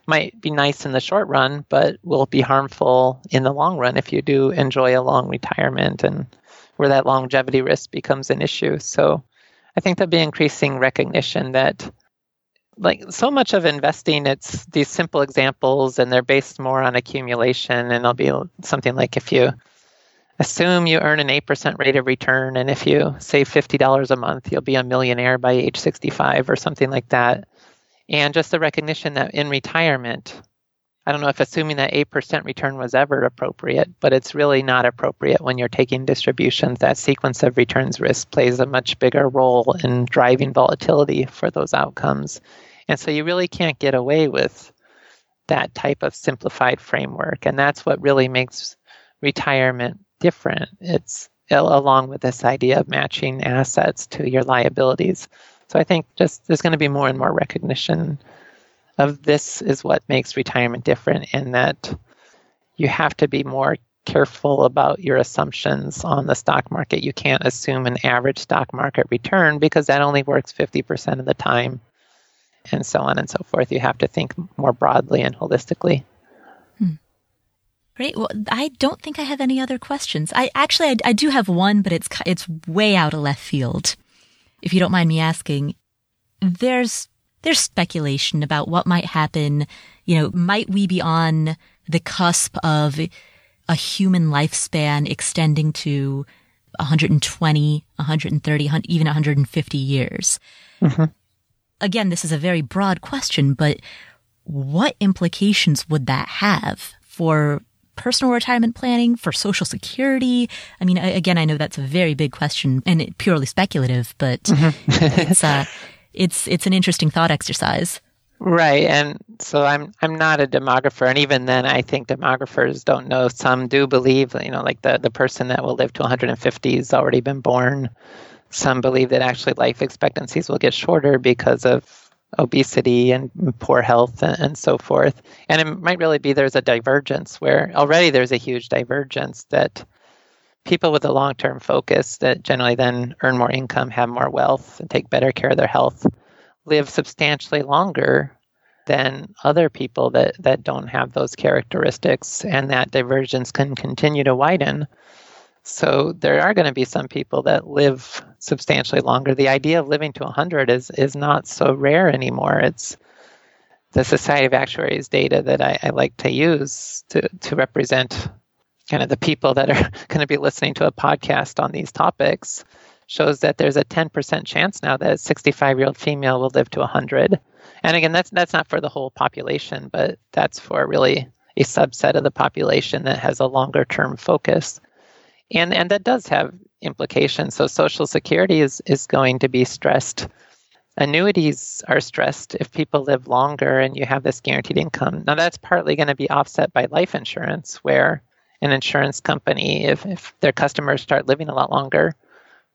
might 0.07 0.41
be 0.41 0.51
nice 0.51 0.87
in 0.87 0.93
the 0.93 1.01
short 1.01 1.29
run, 1.29 1.65
but 1.69 1.97
will 2.03 2.27
be 2.27 2.41
harmful 2.41 3.21
in 3.31 3.43
the 3.43 3.53
long 3.53 3.79
run 3.79 3.97
if 3.97 4.13
you 4.13 4.23
do 4.23 4.51
enjoy 4.51 4.99
a 4.99 5.03
long 5.03 5.29
retirement 5.29 6.05
and 6.05 6.27
where 6.77 6.89
that 6.89 7.07
longevity 7.07 7.63
risk 7.63 7.91
becomes 7.91 8.31
an 8.31 8.43
issue. 8.43 8.79
So 8.79 9.23
I 9.77 9.81
think 9.81 9.99
there'll 9.99 10.11
be 10.11 10.19
increasing 10.19 10.79
recognition 10.79 11.53
that 11.53 11.91
like 12.79 13.05
so 13.11 13.31
much 13.31 13.55
of 13.55 13.65
investing 13.65 14.27
it's 14.27 14.67
these 14.67 14.89
simple 14.89 15.23
examples 15.23 15.99
and 15.99 16.13
they're 16.13 16.23
based 16.23 16.59
more 16.59 16.83
on 16.83 16.95
accumulation 16.95 17.75
and 17.75 17.93
it'll 17.93 18.15
be 18.15 18.31
something 18.63 18.95
like 18.95 19.17
if 19.17 19.33
you 19.33 19.51
assume 20.39 20.87
you 20.87 20.99
earn 20.99 21.19
an 21.19 21.29
8% 21.29 21.79
rate 21.79 21.97
of 21.97 22.07
return 22.07 22.59
and 22.59 22.69
if 22.69 22.87
you 22.87 23.15
save 23.19 23.49
$50 23.49 24.11
a 24.11 24.17
month 24.17 24.53
you'll 24.53 24.61
be 24.61 24.75
a 24.75 24.83
millionaire 24.83 25.39
by 25.39 25.53
age 25.53 25.79
65 25.79 26.51
or 26.51 26.57
something 26.57 26.91
like 26.91 27.09
that 27.09 27.49
and 28.09 28.35
just 28.35 28.51
the 28.51 28.61
recognition 28.61 29.15
that 29.15 29.35
in 29.35 29.49
retirement, 29.49 30.41
I 31.07 31.13
don't 31.13 31.21
know 31.21 31.29
if 31.29 31.41
assuming 31.41 31.77
that 31.77 31.93
8% 31.93 32.45
return 32.45 32.77
was 32.77 32.95
ever 32.95 33.23
appropriate, 33.23 33.89
but 34.01 34.13
it's 34.13 34.35
really 34.35 34.63
not 34.63 34.87
appropriate 34.87 35.41
when 35.41 35.57
you're 35.57 35.69
taking 35.69 36.05
distributions. 36.05 36.81
That 36.81 36.99
sequence 36.99 37.43
of 37.43 37.57
returns 37.57 38.01
risk 38.01 38.31
plays 38.31 38.59
a 38.59 38.67
much 38.67 38.99
bigger 38.99 39.29
role 39.29 39.77
in 39.85 40.05
driving 40.05 40.53
volatility 40.53 41.27
for 41.27 41.51
those 41.51 41.75
outcomes. 41.75 42.41
And 42.89 42.99
so 42.99 43.13
you 43.13 43.23
really 43.25 43.47
can't 43.49 43.79
get 43.79 43.95
away 43.95 44.27
with 44.27 44.73
that 45.49 45.75
type 45.75 46.03
of 46.03 46.15
simplified 46.15 46.81
framework. 46.81 47.47
And 47.47 47.57
that's 47.57 47.87
what 47.87 48.03
really 48.03 48.29
makes 48.29 48.77
retirement 49.23 50.01
different. 50.19 50.69
It's 50.81 51.29
along 51.51 52.09
with 52.09 52.21
this 52.21 52.45
idea 52.45 52.81
of 52.81 52.89
matching 52.89 53.45
assets 53.45 54.09
to 54.09 54.29
your 54.29 54.43
liabilities. 54.43 55.29
So 55.69 55.79
I 55.79 55.85
think 55.85 56.07
just 56.17 56.47
there's 56.47 56.63
going 56.63 56.73
to 56.73 56.79
be 56.79 56.89
more 56.89 57.09
and 57.09 57.19
more 57.19 57.33
recognition 57.33 58.19
of 58.99 59.23
this 59.23 59.61
is 59.63 59.85
what 59.85 60.03
makes 60.09 60.37
retirement 60.37 60.85
different 60.85 61.35
in 61.35 61.53
that 61.53 61.95
you 62.77 62.89
have 62.89 63.17
to 63.19 63.29
be 63.29 63.45
more 63.45 63.77
careful 64.05 64.65
about 64.65 65.01
your 65.01 65.17
assumptions 65.17 66.05
on 66.05 66.27
the 66.27 66.35
stock 66.35 66.71
market. 66.71 67.03
You 67.03 67.13
can't 67.13 67.45
assume 67.45 67.87
an 67.87 67.99
average 68.05 68.39
stock 68.39 68.73
market 68.73 69.07
return 69.11 69.59
because 69.59 69.87
that 69.87 70.01
only 70.01 70.23
works 70.23 70.53
50% 70.53 71.19
of 71.19 71.25
the 71.25 71.35
time 71.35 71.81
and 72.73 72.87
so 72.87 73.01
on 73.01 73.19
and 73.19 73.29
so 73.29 73.39
forth. 73.45 73.73
You 73.73 73.81
have 73.81 73.99
to 73.99 74.07
think 74.07 74.35
more 74.57 74.73
broadly 74.73 75.23
and 75.23 75.37
holistically. 75.37 76.05
Hmm. 76.79 76.95
Great. 77.97 78.17
Well, 78.17 78.31
I 78.51 78.69
don't 78.79 79.03
think 79.03 79.19
I 79.19 79.23
have 79.23 79.41
any 79.41 79.61
other 79.61 79.79
questions. 79.79 80.33
I 80.35 80.51
actually 80.55 80.89
I, 80.91 80.97
I 81.07 81.13
do 81.13 81.31
have 81.31 81.49
one, 81.49 81.83
but 81.83 81.93
it's 81.93 82.09
it's 82.25 82.47
way 82.67 82.95
out 82.95 83.15
of 83.15 83.21
left 83.21 83.41
field 83.41 83.97
if 84.67 84.75
you 84.75 84.81
don't 84.81 84.91
mind 84.91 85.09
me 85.09 85.21
asking, 85.21 85.77
there's 86.43 87.09
there's 87.43 87.61
speculation 87.61 88.43
about 88.43 88.67
what 88.67 88.85
might 88.85 89.05
happen. 89.05 89.69
You 90.05 90.19
know, 90.19 90.31
might 90.35 90.69
we 90.69 90.89
be 90.89 91.01
on 91.01 91.57
the 91.89 92.01
cusp 92.01 92.57
of 92.65 92.99
a 93.69 93.75
human 93.77 94.27
lifespan 94.27 95.09
extending 95.09 95.73
to 95.73 96.27
120, 96.81 97.85
130, 97.95 98.71
even 98.89 99.07
150 99.07 99.79
years? 99.79 100.41
Mm-hmm. 100.83 101.05
Again, 101.81 102.09
this 102.09 102.25
is 102.25 102.33
a 102.33 102.39
very 102.39 102.61
broad 102.61 103.01
question, 103.01 103.55
but 103.55 103.79
what 104.43 104.97
implications 104.99 105.89
would 105.89 106.07
that 106.07 106.27
have 106.27 106.95
for 107.03 107.63
personal 107.97 108.33
retirement 108.33 108.75
planning, 108.75 109.17
for 109.17 109.33
social 109.33 109.67
security? 109.67 110.49
I 110.81 110.85
mean, 110.85 110.99
again, 110.99 111.39
I 111.39 111.45
know 111.45 111.57
that's 111.57 111.79
a 111.79 111.83
very 111.83 112.15
big 112.15 112.33
question 112.33 112.83
and 112.87 113.17
purely 113.19 113.47
speculative, 113.47 114.15
but 114.19 114.43
mm-hmm. 114.45 115.31
it's, 115.31 115.43
uh, 115.43 115.65
it's, 116.13 116.47
it's 116.49 116.67
an 116.67 116.73
interesting 116.73 117.11
thought 117.11 117.31
exercise. 117.31 118.01
Right, 118.39 118.85
and 118.85 119.19
so 119.41 119.65
I'm 119.65 119.93
I'm 120.03 120.15
not 120.15 120.41
a 120.41 120.47
demographer, 120.47 121.09
and 121.09 121.17
even 121.17 121.47
then, 121.47 121.65
I 121.65 121.81
think 121.81 122.09
demographers 122.09 122.85
don't 122.85 123.09
know. 123.09 123.29
Some 123.29 123.67
do 123.67 123.87
believe, 123.87 124.35
you 124.43 124.51
know, 124.51 124.63
like 124.63 124.83
the 124.83 124.99
the 124.99 125.11
person 125.11 125.49
that 125.49 125.65
will 125.65 125.75
live 125.75 125.95
to 125.95 126.03
150 126.03 126.77
has 126.77 126.93
already 126.93 127.21
been 127.21 127.41
born. 127.41 127.89
Some 128.51 128.83
believe 128.83 129.09
that 129.09 129.23
actually 129.23 129.55
life 129.57 129.81
expectancies 129.81 130.51
will 130.51 130.59
get 130.59 130.75
shorter 130.75 131.19
because 131.19 131.65
of 131.65 132.06
obesity 132.39 133.13
and 133.13 133.31
poor 133.59 133.83
health 133.83 134.23
and, 134.23 134.39
and 134.39 134.59
so 134.59 134.79
forth. 134.79 135.23
And 135.49 135.61
it 135.61 135.81
might 135.81 135.99
really 135.99 136.19
be 136.19 136.33
there's 136.33 136.57
a 136.57 136.63
divergence 136.63 137.41
where 137.41 137.71
already 137.75 138.11
there's 138.11 138.33
a 138.33 138.37
huge 138.37 138.69
divergence 138.69 139.45
that 139.51 139.85
people 140.65 140.93
with 140.93 141.05
a 141.05 141.13
long 141.13 141.35
term 141.35 141.61
focus 141.61 142.19
that 142.19 142.43
generally 142.43 142.75
then 142.75 143.15
earn 143.23 143.39
more 143.39 143.51
income, 143.51 143.91
have 143.91 144.09
more 144.09 144.29
wealth, 144.29 144.81
and 144.81 144.91
take 144.91 145.09
better 145.11 145.33
care 145.33 145.51
of 145.51 145.57
their 145.57 145.67
health 145.67 146.07
live 146.67 146.91
substantially 146.91 147.63
longer 147.63 148.33
than 148.87 149.35
other 149.43 149.69
people 149.69 150.11
that, 150.11 150.35
that 150.41 150.63
don't 150.63 150.89
have 150.89 151.13
those 151.13 151.35
characteristics, 151.35 152.45
and 152.45 152.71
that 152.71 152.91
divergence 152.91 153.51
can 153.51 153.75
continue 153.75 154.25
to 154.25 154.35
widen. 154.35 154.87
So 155.69 156.13
there 156.13 156.41
are 156.43 156.55
going 156.55 156.69
to 156.69 156.73
be 156.73 156.85
some 156.85 157.09
people 157.09 157.43
that 157.43 157.67
live 157.67 158.25
substantially 158.39 159.01
longer. 159.01 159.35
The 159.35 159.49
idea 159.49 159.81
of 159.81 159.89
living 159.89 160.13
to 160.13 160.23
100 160.23 160.71
is 160.71 160.91
is 160.91 161.17
not 161.17 161.49
so 161.49 161.75
rare 161.75 162.09
anymore. 162.09 162.61
It's 162.61 162.97
the 163.91 164.05
Society 164.05 164.47
of 164.47 164.55
Actuaries 164.55 165.09
data 165.09 165.43
that 165.43 165.61
I, 165.61 165.77
I 165.83 165.91
like 165.91 166.17
to 166.19 166.31
use 166.31 167.03
to, 167.09 167.29
to 167.41 167.57
represent 167.57 168.29
kind 168.89 169.03
of 169.03 169.09
the 169.09 169.17
people 169.17 169.55
that 169.55 169.69
are 169.69 169.91
going 170.09 170.21
to 170.21 170.29
be 170.29 170.37
listening 170.37 170.75
to 170.75 170.87
a 170.87 170.93
podcast 170.93 171.61
on 171.61 171.73
these 171.73 171.91
topics 171.91 172.65
shows 173.09 173.41
that 173.41 173.59
there's 173.59 173.77
a 173.77 173.85
10% 173.85 174.47
chance 174.47 174.85
now 174.85 174.97
that 174.97 175.13
a 175.15 175.19
65 175.19 175.79
year 175.79 175.89
old 175.89 175.97
female 175.97 176.41
will 176.41 176.53
live 176.55 176.71
to 176.71 176.81
100. 176.81 177.41
And 177.83 177.97
again, 177.97 178.13
that's 178.13 178.31
that's 178.31 178.53
not 178.53 178.69
for 178.69 178.81
the 178.81 178.89
whole 178.89 179.11
population, 179.11 179.89
but 179.93 180.21
that's 180.31 180.61
for 180.61 180.87
really 180.87 181.27
a 181.57 181.65
subset 181.65 182.15
of 182.15 182.23
the 182.23 182.31
population 182.31 183.03
that 183.03 183.19
has 183.19 183.41
a 183.41 183.47
longer 183.47 183.85
term 183.85 184.17
focus. 184.17 184.81
And 185.53 185.73
and 185.73 185.91
that 185.91 186.05
does 186.05 186.27
have 186.29 186.53
implications. 186.83 187.55
So 187.55 187.67
social 187.67 188.07
security 188.07 188.61
is 188.61 188.83
is 188.87 189.07
going 189.07 189.39
to 189.41 189.49
be 189.49 189.65
stressed. 189.65 190.29
Annuities 190.99 191.85
are 191.89 192.01
stressed 192.01 192.55
if 192.55 192.73
people 192.73 193.03
live 193.03 193.29
longer 193.29 193.79
and 193.79 193.97
you 193.97 194.07
have 194.07 194.23
this 194.23 194.41
guaranteed 194.41 194.79
income. 194.79 195.25
Now 195.27 195.35
that's 195.35 195.59
partly 195.59 195.95
going 195.95 196.09
to 196.09 196.15
be 196.15 196.31
offset 196.31 196.73
by 196.73 196.87
life 196.91 197.15
insurance 197.15 197.77
where 197.85 198.23
an 198.63 198.73
insurance 198.73 199.21
company 199.21 199.85
if, 199.85 200.07
if 200.07 200.35
their 200.41 200.53
customers 200.53 201.03
start 201.03 201.29
living 201.29 201.51
a 201.51 201.55
lot 201.55 201.71
longer 201.71 202.15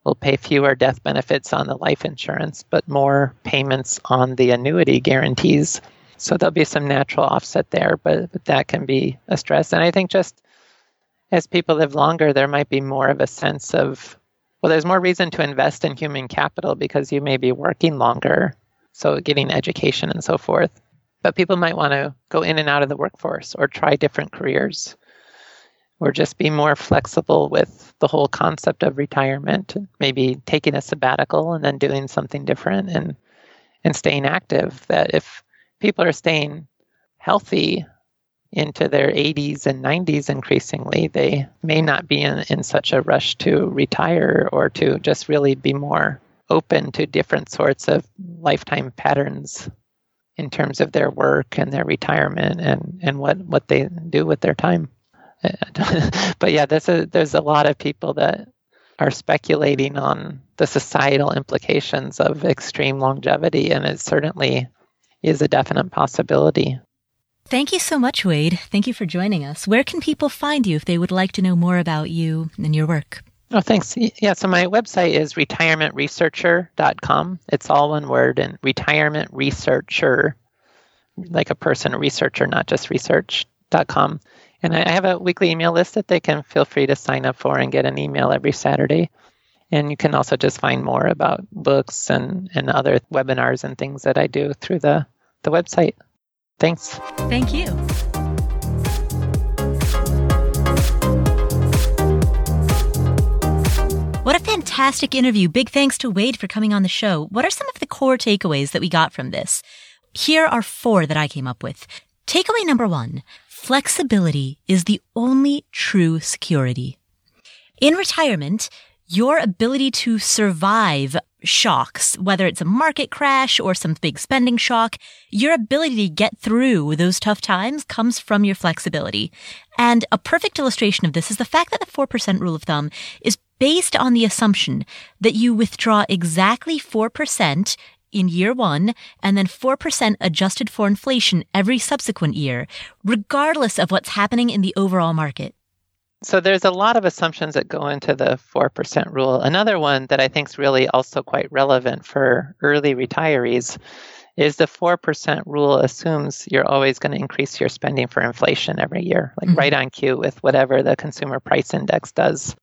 will 0.04 0.16
pay 0.16 0.36
fewer 0.36 0.76
death 0.76 1.04
benefits 1.04 1.54
on 1.54 1.68
the 1.68 1.78
life 1.78 2.06
insurance, 2.06 2.64
but 2.70 2.88
more 2.88 3.36
payments 3.44 4.00
on 4.06 4.36
the 4.36 4.52
annuity 4.52 5.00
guarantees. 5.00 5.82
So 6.18 6.38
there'll 6.38 6.52
be 6.52 6.66
some 6.66 6.88
natural 6.88 7.26
offset 7.26 7.70
there, 7.72 8.00
but, 8.04 8.32
but 8.32 8.46
that 8.46 8.68
can 8.68 8.86
be 8.86 9.18
a 9.28 9.38
stress. 9.38 9.74
And 9.74 9.84
I 9.84 9.92
think 9.92 10.10
just 10.10 10.42
as 11.32 11.48
people 11.48 11.76
live 11.76 11.96
longer, 11.96 12.34
there 12.34 12.48
might 12.48 12.70
be 12.70 12.82
more 12.82 13.08
of 13.08 13.22
a 13.22 13.28
sense 13.28 13.74
of, 13.74 14.18
well, 14.62 14.70
there's 14.70 14.86
more 14.86 15.00
reason 15.00 15.32
to 15.32 15.44
invest 15.44 15.86
in 15.86 15.96
human 15.96 16.28
capital 16.28 16.76
because 16.76 17.12
you 17.12 17.22
may 17.22 17.38
be 17.38 17.52
working 17.52 17.98
longer, 17.98 18.54
so 18.92 19.20
getting 19.20 19.52
education 19.52 20.10
and 20.10 20.24
so 20.24 20.38
forth. 20.38 20.82
But 21.24 21.36
people 21.36 21.56
might 21.56 21.78
want 21.78 21.94
to 21.94 22.14
go 22.30 22.42
in 22.42 22.58
and 22.58 22.68
out 22.68 22.84
of 22.84 22.90
the 22.90 22.98
workforce 22.98 23.56
or 23.56 23.68
try 23.68 23.96
different 23.96 24.32
careers 24.32 24.98
or 26.00 26.12
just 26.12 26.40
be 26.40 26.50
more 26.50 26.76
flexible 26.76 27.48
with 27.48 27.94
the 28.00 28.08
whole 28.08 28.28
concept 28.28 28.82
of 28.82 28.98
retirement, 28.98 29.76
maybe 30.00 30.42
taking 30.48 30.74
a 30.74 30.82
sabbatical 30.82 31.54
and 31.54 31.64
then 31.64 31.78
doing 31.78 32.08
something 32.08 32.44
different 32.44 32.90
and 32.90 33.16
and 33.84 33.96
staying 33.96 34.26
active. 34.26 34.86
That 34.88 35.14
if 35.14 35.44
people 35.80 36.04
are 36.04 36.12
staying 36.12 36.68
healthy 37.20 37.86
into 38.52 38.88
their 38.90 39.10
80s 39.10 39.66
and 39.66 39.84
90s 39.84 40.30
increasingly, 40.30 41.08
they 41.08 41.48
may 41.64 41.82
not 41.82 42.08
be 42.08 42.22
in, 42.22 42.44
in 42.50 42.64
such 42.64 42.92
a 42.92 43.02
rush 43.02 43.36
to 43.38 43.68
retire 43.68 44.50
or 44.52 44.70
to 44.72 45.00
just 45.00 45.30
really 45.30 45.56
be 45.56 45.74
more 45.74 46.20
open 46.50 46.92
to 46.92 47.06
different 47.06 47.50
sorts 47.50 47.88
of 47.88 48.06
lifetime 48.40 48.92
patterns 48.92 49.70
in 50.36 50.50
terms 50.50 50.82
of 50.82 50.92
their 50.92 51.10
work 51.10 51.58
and 51.58 51.72
their 51.72 51.86
retirement 51.86 52.60
and, 52.60 53.00
and 53.02 53.20
what, 53.20 53.38
what 53.38 53.68
they 53.68 53.88
do 54.10 54.26
with 54.26 54.42
their 54.42 54.56
time. 54.56 54.90
but 56.40 56.52
yeah, 56.52 56.66
there's 56.66 56.90
a, 56.90 57.06
there's 57.06 57.34
a 57.34 57.42
lot 57.42 57.68
of 57.68 57.78
people 57.78 58.14
that 58.16 58.48
are 59.00 59.12
speculating 59.12 59.98
on 59.98 60.42
the 60.58 60.68
societal 60.68 61.32
implications 61.32 62.20
of 62.20 62.46
extreme 62.46 63.00
longevity, 63.00 63.72
and 63.72 63.86
it 63.86 64.00
certainly 64.00 64.68
is 65.24 65.42
a 65.42 65.48
definite 65.48 65.90
possibility. 65.90 66.80
Thank 67.52 67.72
you 67.74 67.80
so 67.80 68.00
much, 68.00 68.24
Wade. 68.24 68.58
Thank 68.72 68.88
you 68.88 68.94
for 68.94 69.06
joining 69.06 69.44
us. 69.44 69.68
Where 69.68 69.84
can 69.84 70.00
people 70.00 70.30
find 70.30 70.66
you 70.66 70.78
if 70.78 70.86
they 70.86 70.98
would 70.98 71.12
like 71.12 71.34
to 71.34 71.42
know 71.42 71.54
more 71.54 71.80
about 71.80 72.10
you 72.10 72.50
and 72.58 72.74
your 72.74 72.88
work? 72.88 73.26
Oh, 73.52 73.60
thanks. 73.60 73.94
Yeah, 73.98 74.32
so 74.32 74.48
my 74.48 74.68
website 74.68 75.16
is 75.16 75.34
retirementresearcher.com. 75.34 77.40
It's 77.50 77.70
all 77.70 77.90
one 77.90 78.08
word, 78.08 78.40
and 78.40 78.58
retirement 78.64 79.32
researcher, 79.34 80.38
like 81.18 81.50
a 81.50 81.56
person, 81.56 81.94
a 81.94 82.00
researcher, 82.00 82.48
not 82.48 82.68
just 82.68 82.90
research.com. 82.90 84.22
And 84.64 84.74
I 84.74 84.90
have 84.90 85.04
a 85.04 85.20
weekly 85.20 85.52
email 85.52 85.74
list 85.74 85.96
that 85.96 86.08
they 86.08 86.22
can 86.22 86.44
feel 86.44 86.64
free 86.64 86.86
to 86.86 86.96
sign 86.96 87.26
up 87.26 87.36
for 87.36 87.60
and 87.60 87.70
get 87.70 87.86
an 87.86 87.98
email 87.98 88.32
every 88.32 88.54
Saturday. 88.54 89.10
And 89.72 89.92
you 89.92 89.98
can 89.98 90.16
also 90.16 90.38
just 90.38 90.62
find 90.62 90.86
more 90.86 91.06
about 91.06 91.46
books 91.52 92.10
and, 92.10 92.50
and 92.56 92.70
other 92.70 93.02
webinars 93.14 93.66
and 93.66 93.78
things 93.78 94.04
that 94.04 94.18
I 94.18 94.28
do 94.28 94.54
through 94.54 94.80
the, 94.80 95.06
the 95.44 95.52
website. 95.52 95.96
Thanks. 96.62 96.90
Thank 97.28 97.56
you. 97.56 97.66
What 104.22 104.36
a 104.36 104.44
fantastic 104.44 105.16
interview. 105.16 105.50
Big 105.50 105.70
thanks 105.70 105.98
to 105.98 106.12
Wade 106.12 106.38
for 106.38 106.48
coming 106.48 106.72
on 106.72 106.84
the 106.84 106.88
show. 106.88 107.26
What 107.32 107.46
are 107.46 107.50
some 107.50 107.68
of 107.70 107.80
the 107.80 107.88
core 107.88 108.16
takeaways 108.16 108.74
that 108.74 108.80
we 108.80 108.90
got 108.90 109.12
from 109.12 109.32
this? 109.32 109.64
Here 110.14 110.46
are 110.46 110.62
four 110.62 111.08
that 111.08 111.18
I 111.18 111.28
came 111.28 111.48
up 111.48 111.64
with. 111.64 111.88
Takeaway 112.28 112.64
number 112.64 112.88
one 112.88 113.24
Flexibility 113.48 114.60
is 114.68 114.84
the 114.84 115.02
only 115.16 115.66
true 115.72 116.20
security. 116.20 117.00
In 117.82 117.96
retirement, 117.96 118.70
your 119.08 119.40
ability 119.40 119.90
to 119.92 120.20
survive 120.20 121.18
shocks, 121.44 122.18
whether 122.18 122.46
it's 122.46 122.62
a 122.62 122.66
market 122.66 123.12
crash 123.12 123.60
or 123.60 123.74
some 123.74 123.96
big 124.02 124.20
spending 124.20 124.58
shock, 124.58 124.98
your 125.30 125.54
ability 125.54 126.08
to 126.08 126.14
get 126.14 126.38
through 126.38 126.96
those 126.96 127.20
tough 127.20 127.42
times 127.42 127.84
comes 127.84 128.20
from 128.20 128.44
your 128.44 128.56
flexibility. 128.56 129.32
And 129.78 130.06
a 130.12 130.18
perfect 130.18 130.60
illustration 130.60 131.06
of 131.06 131.14
this 131.14 131.32
is 131.32 131.38
the 131.38 131.46
fact 131.46 131.72
that 131.72 131.80
the 131.80 131.86
4% 131.86 132.40
rule 132.40 132.56
of 132.56 132.64
thumb 132.64 132.90
is 133.22 133.38
based 133.60 133.96
on 133.96 134.14
the 134.14 134.26
assumption 134.26 134.86
that 135.20 135.36
you 135.36 135.54
withdraw 135.54 136.06
exactly 136.10 136.80
4% 136.80 137.78
in 138.12 138.28
year 138.28 138.54
one 138.54 138.94
and 139.24 139.38
then 139.38 139.48
4% 139.48 140.16
adjusted 140.20 140.70
for 140.70 140.88
inflation 140.88 141.44
every 141.54 141.78
subsequent 141.78 142.36
year, 142.36 142.68
regardless 143.04 143.80
of 143.80 143.92
what's 143.92 144.10
happening 144.10 144.50
in 144.50 144.62
the 144.62 144.74
overall 144.76 145.14
market. 145.14 145.56
So 146.24 146.40
there's 146.40 146.66
a 146.66 146.72
lot 146.72 146.98
of 146.98 147.06
assumptions 147.06 147.56
that 147.56 147.68
go 147.68 147.88
into 147.88 148.16
the 148.16 148.40
4% 148.54 149.12
rule. 149.12 149.42
Another 149.42 149.80
one 149.80 150.06
that 150.08 150.20
I 150.20 150.28
think 150.28 150.50
is 150.50 150.58
really 150.58 150.88
also 150.88 151.24
quite 151.24 151.52
relevant 151.52 152.06
for 152.06 152.56
early 152.62 152.94
retirees 152.94 153.78
is 154.38 154.56
the 154.56 154.66
4% 154.66 155.44
rule 155.46 155.78
assumes 155.78 156.48
you're 156.50 156.68
always 156.68 157.00
going 157.00 157.12
to 157.12 157.20
increase 157.20 157.60
your 157.60 157.70
spending 157.70 158.08
for 158.08 158.22
inflation 158.22 158.80
every 158.80 159.04
year, 159.04 159.34
like 159.42 159.50
mm-hmm. 159.50 159.58
right 159.58 159.74
on 159.74 159.90
cue 159.90 160.18
with 160.18 160.42
whatever 160.44 160.84
the 160.84 160.96
consumer 160.96 161.40
price 161.40 161.74
index 161.74 162.12
does. 162.12 162.56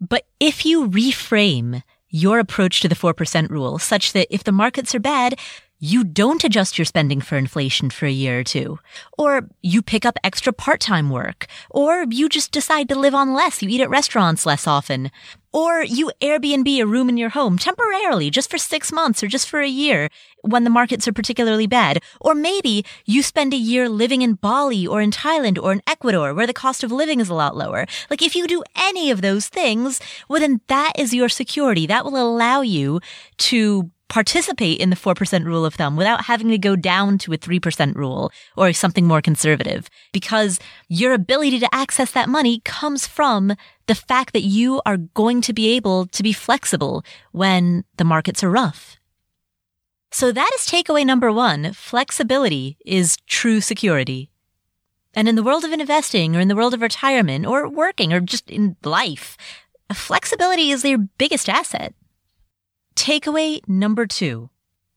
But 0.00 0.26
if 0.40 0.66
you 0.66 0.88
reframe 0.88 1.82
your 2.08 2.38
approach 2.38 2.80
to 2.80 2.88
the 2.88 2.94
4% 2.94 3.50
rule 3.50 3.78
such 3.78 4.12
that 4.12 4.26
if 4.34 4.44
the 4.44 4.52
markets 4.52 4.94
are 4.94 5.00
bad, 5.00 5.38
you 5.80 6.04
don't 6.04 6.44
adjust 6.44 6.76
your 6.78 6.84
spending 6.84 7.22
for 7.22 7.38
inflation 7.38 7.88
for 7.88 8.04
a 8.04 8.12
year 8.12 8.40
or 8.40 8.44
two. 8.44 8.78
Or 9.16 9.48
you 9.62 9.80
pick 9.80 10.04
up 10.04 10.18
extra 10.22 10.52
part-time 10.52 11.08
work. 11.08 11.46
Or 11.70 12.04
you 12.04 12.28
just 12.28 12.52
decide 12.52 12.86
to 12.90 12.94
live 12.94 13.14
on 13.14 13.32
less. 13.32 13.62
You 13.62 13.70
eat 13.70 13.80
at 13.80 13.88
restaurants 13.88 14.44
less 14.44 14.66
often. 14.66 15.10
Or 15.52 15.82
you 15.82 16.12
Airbnb 16.20 16.68
a 16.80 16.86
room 16.86 17.08
in 17.08 17.16
your 17.16 17.30
home 17.30 17.56
temporarily, 17.56 18.28
just 18.30 18.50
for 18.50 18.58
six 18.58 18.92
months 18.92 19.22
or 19.22 19.26
just 19.26 19.48
for 19.48 19.60
a 19.60 19.66
year 19.66 20.10
when 20.42 20.64
the 20.64 20.70
markets 20.70 21.08
are 21.08 21.14
particularly 21.14 21.66
bad. 21.66 22.02
Or 22.20 22.34
maybe 22.34 22.84
you 23.06 23.22
spend 23.22 23.54
a 23.54 23.56
year 23.56 23.88
living 23.88 24.20
in 24.20 24.34
Bali 24.34 24.86
or 24.86 25.00
in 25.00 25.10
Thailand 25.10 25.58
or 25.60 25.72
in 25.72 25.82
Ecuador 25.86 26.34
where 26.34 26.46
the 26.46 26.52
cost 26.52 26.84
of 26.84 26.92
living 26.92 27.20
is 27.20 27.30
a 27.30 27.34
lot 27.34 27.56
lower. 27.56 27.86
Like 28.10 28.20
if 28.20 28.36
you 28.36 28.46
do 28.46 28.62
any 28.76 29.10
of 29.10 29.22
those 29.22 29.48
things, 29.48 29.98
well 30.28 30.40
then 30.40 30.60
that 30.68 30.92
is 30.98 31.14
your 31.14 31.30
security. 31.30 31.86
That 31.86 32.04
will 32.04 32.18
allow 32.18 32.60
you 32.60 33.00
to 33.38 33.90
participate 34.10 34.80
in 34.80 34.90
the 34.90 34.96
4% 34.96 35.44
rule 35.44 35.64
of 35.64 35.74
thumb 35.74 35.96
without 35.96 36.24
having 36.24 36.48
to 36.48 36.58
go 36.58 36.76
down 36.76 37.16
to 37.16 37.32
a 37.32 37.38
3% 37.38 37.94
rule 37.94 38.30
or 38.56 38.72
something 38.72 39.06
more 39.06 39.22
conservative 39.22 39.88
because 40.12 40.58
your 40.88 41.14
ability 41.14 41.60
to 41.60 41.74
access 41.74 42.10
that 42.10 42.28
money 42.28 42.60
comes 42.64 43.06
from 43.06 43.54
the 43.86 43.94
fact 43.94 44.34
that 44.34 44.42
you 44.42 44.82
are 44.84 44.98
going 44.98 45.40
to 45.40 45.52
be 45.52 45.74
able 45.76 46.06
to 46.06 46.22
be 46.22 46.32
flexible 46.32 47.04
when 47.32 47.84
the 47.96 48.04
markets 48.04 48.44
are 48.44 48.50
rough. 48.50 48.98
So 50.10 50.32
that 50.32 50.50
is 50.56 50.66
takeaway 50.66 51.06
number 51.06 51.32
one. 51.32 51.72
Flexibility 51.72 52.76
is 52.84 53.16
true 53.28 53.60
security. 53.60 54.30
And 55.14 55.28
in 55.28 55.36
the 55.36 55.42
world 55.42 55.64
of 55.64 55.72
investing 55.72 56.36
or 56.36 56.40
in 56.40 56.48
the 56.48 56.56
world 56.56 56.74
of 56.74 56.82
retirement 56.82 57.46
or 57.46 57.68
working 57.68 58.12
or 58.12 58.20
just 58.20 58.50
in 58.50 58.76
life, 58.84 59.36
flexibility 59.92 60.70
is 60.70 60.84
your 60.84 60.98
biggest 60.98 61.48
asset. 61.48 61.94
Takeaway 62.96 63.66
number 63.68 64.06
two. 64.06 64.50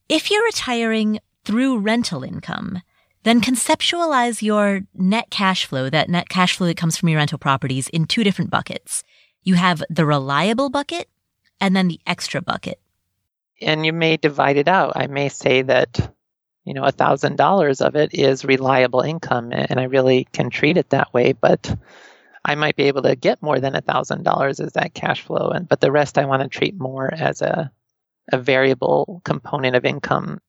If 0.09 0.29
you're 0.29 0.43
retiring 0.43 1.19
through 1.45 1.79
rental 1.79 2.23
income, 2.23 2.81
then 3.23 3.41
conceptualize 3.41 4.41
your 4.41 4.81
net 4.93 5.29
cash 5.29 5.65
flow, 5.65 5.89
that 5.89 6.09
net 6.09 6.29
cash 6.29 6.57
flow 6.57 6.67
that 6.67 6.77
comes 6.77 6.97
from 6.97 7.09
your 7.09 7.17
rental 7.17 7.37
properties 7.37 7.87
in 7.89 8.05
two 8.05 8.23
different 8.23 8.51
buckets. 8.51 9.03
You 9.43 9.55
have 9.55 9.81
the 9.89 10.05
reliable 10.05 10.69
bucket 10.69 11.09
and 11.59 11.75
then 11.75 11.87
the 11.87 11.99
extra 12.05 12.41
bucket. 12.41 12.79
And 13.61 13.85
you 13.85 13.93
may 13.93 14.17
divide 14.17 14.57
it 14.57 14.67
out. 14.67 14.93
I 14.95 15.07
may 15.07 15.29
say 15.29 15.61
that, 15.61 16.13
you 16.65 16.73
know, 16.73 16.83
a 16.83 16.91
thousand 16.91 17.37
dollars 17.37 17.79
of 17.79 17.95
it 17.95 18.13
is 18.13 18.43
reliable 18.43 19.01
income 19.01 19.51
and 19.53 19.79
I 19.79 19.83
really 19.83 20.27
can 20.33 20.49
treat 20.49 20.75
it 20.75 20.89
that 20.89 21.13
way, 21.13 21.31
but 21.31 21.73
I 22.43 22.55
might 22.55 22.75
be 22.75 22.83
able 22.83 23.03
to 23.03 23.15
get 23.15 23.41
more 23.41 23.59
than 23.59 23.75
a 23.75 23.81
thousand 23.81 24.23
dollars 24.23 24.59
as 24.59 24.73
that 24.73 24.93
cash 24.93 25.21
flow. 25.21 25.49
And 25.49 25.67
but 25.67 25.79
the 25.79 25.91
rest 25.91 26.17
I 26.17 26.25
want 26.25 26.43
to 26.43 26.49
treat 26.49 26.77
more 26.77 27.13
as 27.13 27.41
a 27.41 27.71
a 28.31 28.37
variable 28.37 29.21
component 29.25 29.75
of 29.75 29.85
income. 29.85 30.39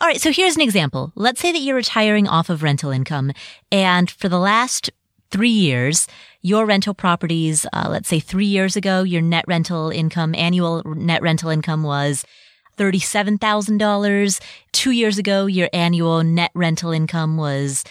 All 0.00 0.06
right, 0.06 0.20
so 0.20 0.30
here's 0.30 0.54
an 0.54 0.62
example. 0.62 1.12
Let's 1.16 1.40
say 1.40 1.50
that 1.50 1.58
you're 1.58 1.74
retiring 1.74 2.28
off 2.28 2.50
of 2.50 2.62
rental 2.62 2.90
income, 2.90 3.32
and 3.72 4.08
for 4.10 4.28
the 4.28 4.38
last 4.38 4.90
three 5.30 5.50
years, 5.50 6.06
your 6.40 6.64
rental 6.64 6.94
properties, 6.94 7.66
uh, 7.72 7.88
let's 7.90 8.08
say 8.08 8.20
three 8.20 8.46
years 8.46 8.76
ago, 8.76 9.02
your 9.02 9.22
net 9.22 9.44
rental 9.48 9.90
income, 9.90 10.34
annual 10.34 10.82
net 10.84 11.20
rental 11.20 11.50
income 11.50 11.82
was 11.82 12.24
$37,000. 12.78 14.40
Two 14.72 14.92
years 14.92 15.18
ago, 15.18 15.46
your 15.46 15.68
annual 15.72 16.22
net 16.22 16.50
rental 16.54 16.92
income 16.92 17.36
was 17.36 17.84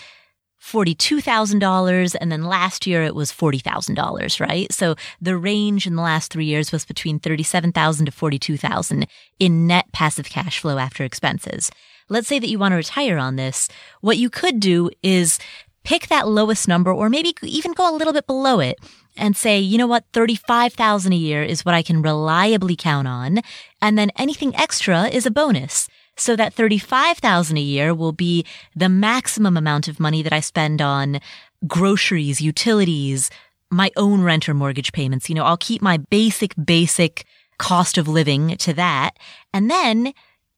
$42,000 0.68 2.16
and 2.20 2.32
then 2.32 2.44
last 2.44 2.86
year 2.86 3.04
it 3.04 3.16
was 3.16 3.32
$40,000, 3.32 4.40
right? 4.40 4.72
So 4.74 4.96
the 5.22 5.38
range 5.38 5.88
in 5.88 5.96
the 5.96 6.02
last 6.02 6.34
3 6.34 6.44
years 6.44 6.72
was 6.72 6.84
between 6.84 7.20
37,000 7.20 8.06
to 8.08 8.12
42,000 8.12 9.08
in 9.40 9.68
net 9.68 9.86
passive 9.94 10.30
cash 10.30 10.60
flow 10.60 10.78
after 10.78 11.04
expenses. 11.06 11.72
Let's 12.10 12.28
say 12.28 12.40
that 12.40 12.50
you 12.50 12.60
want 12.60 12.74
to 12.74 12.78
retire 12.78 13.18
on 13.18 13.38
this. 13.38 13.70
What 14.02 14.18
you 14.18 14.30
could 14.30 14.60
do 14.60 14.90
is 15.02 15.40
pick 15.84 16.08
that 16.08 16.28
lowest 16.28 16.68
number 16.68 16.92
or 16.92 17.10
maybe 17.10 17.34
even 17.44 17.72
go 17.72 17.90
a 17.90 17.96
little 17.96 18.14
bit 18.14 18.28
below 18.28 18.60
it 18.60 18.78
and 19.16 19.38
say, 19.38 19.60
you 19.60 19.78
know 19.78 19.88
what, 19.88 20.04
35,000 20.12 21.14
a 21.14 21.16
year 21.16 21.44
is 21.44 21.64
what 21.64 21.76
I 21.76 21.82
can 21.82 22.02
reliably 22.02 22.76
count 22.76 23.08
on. 23.08 23.40
And 23.82 23.98
then 23.98 24.12
anything 24.18 24.54
extra 24.56 25.08
is 25.08 25.26
a 25.26 25.32
bonus. 25.32 25.88
So 26.18 26.36
that 26.36 26.54
35,000 26.54 27.58
a 27.58 27.62
year 27.62 27.94
will 27.94 28.12
be 28.12 28.46
the 28.76 28.90
maximum 28.90 29.56
amount 29.56 29.88
of 29.88 30.00
money 30.00 30.24
that 30.24 30.34
I 30.34 30.40
spend 30.40 30.82
on 30.82 31.20
groceries, 31.68 32.42
utilities, 32.42 33.30
my 33.70 33.92
own 33.96 34.24
rent 34.24 34.50
or 34.50 34.54
mortgage 34.54 34.92
payments. 34.92 35.30
You 35.30 35.36
know, 35.36 35.44
I'll 35.44 35.58
keep 35.58 35.82
my 35.82 35.98
basic, 35.98 36.54
basic 36.64 37.26
cost 37.60 37.98
of 37.98 38.08
living 38.08 38.58
to 38.58 38.74
that. 38.74 39.12
And 39.54 39.70
then 39.70 40.14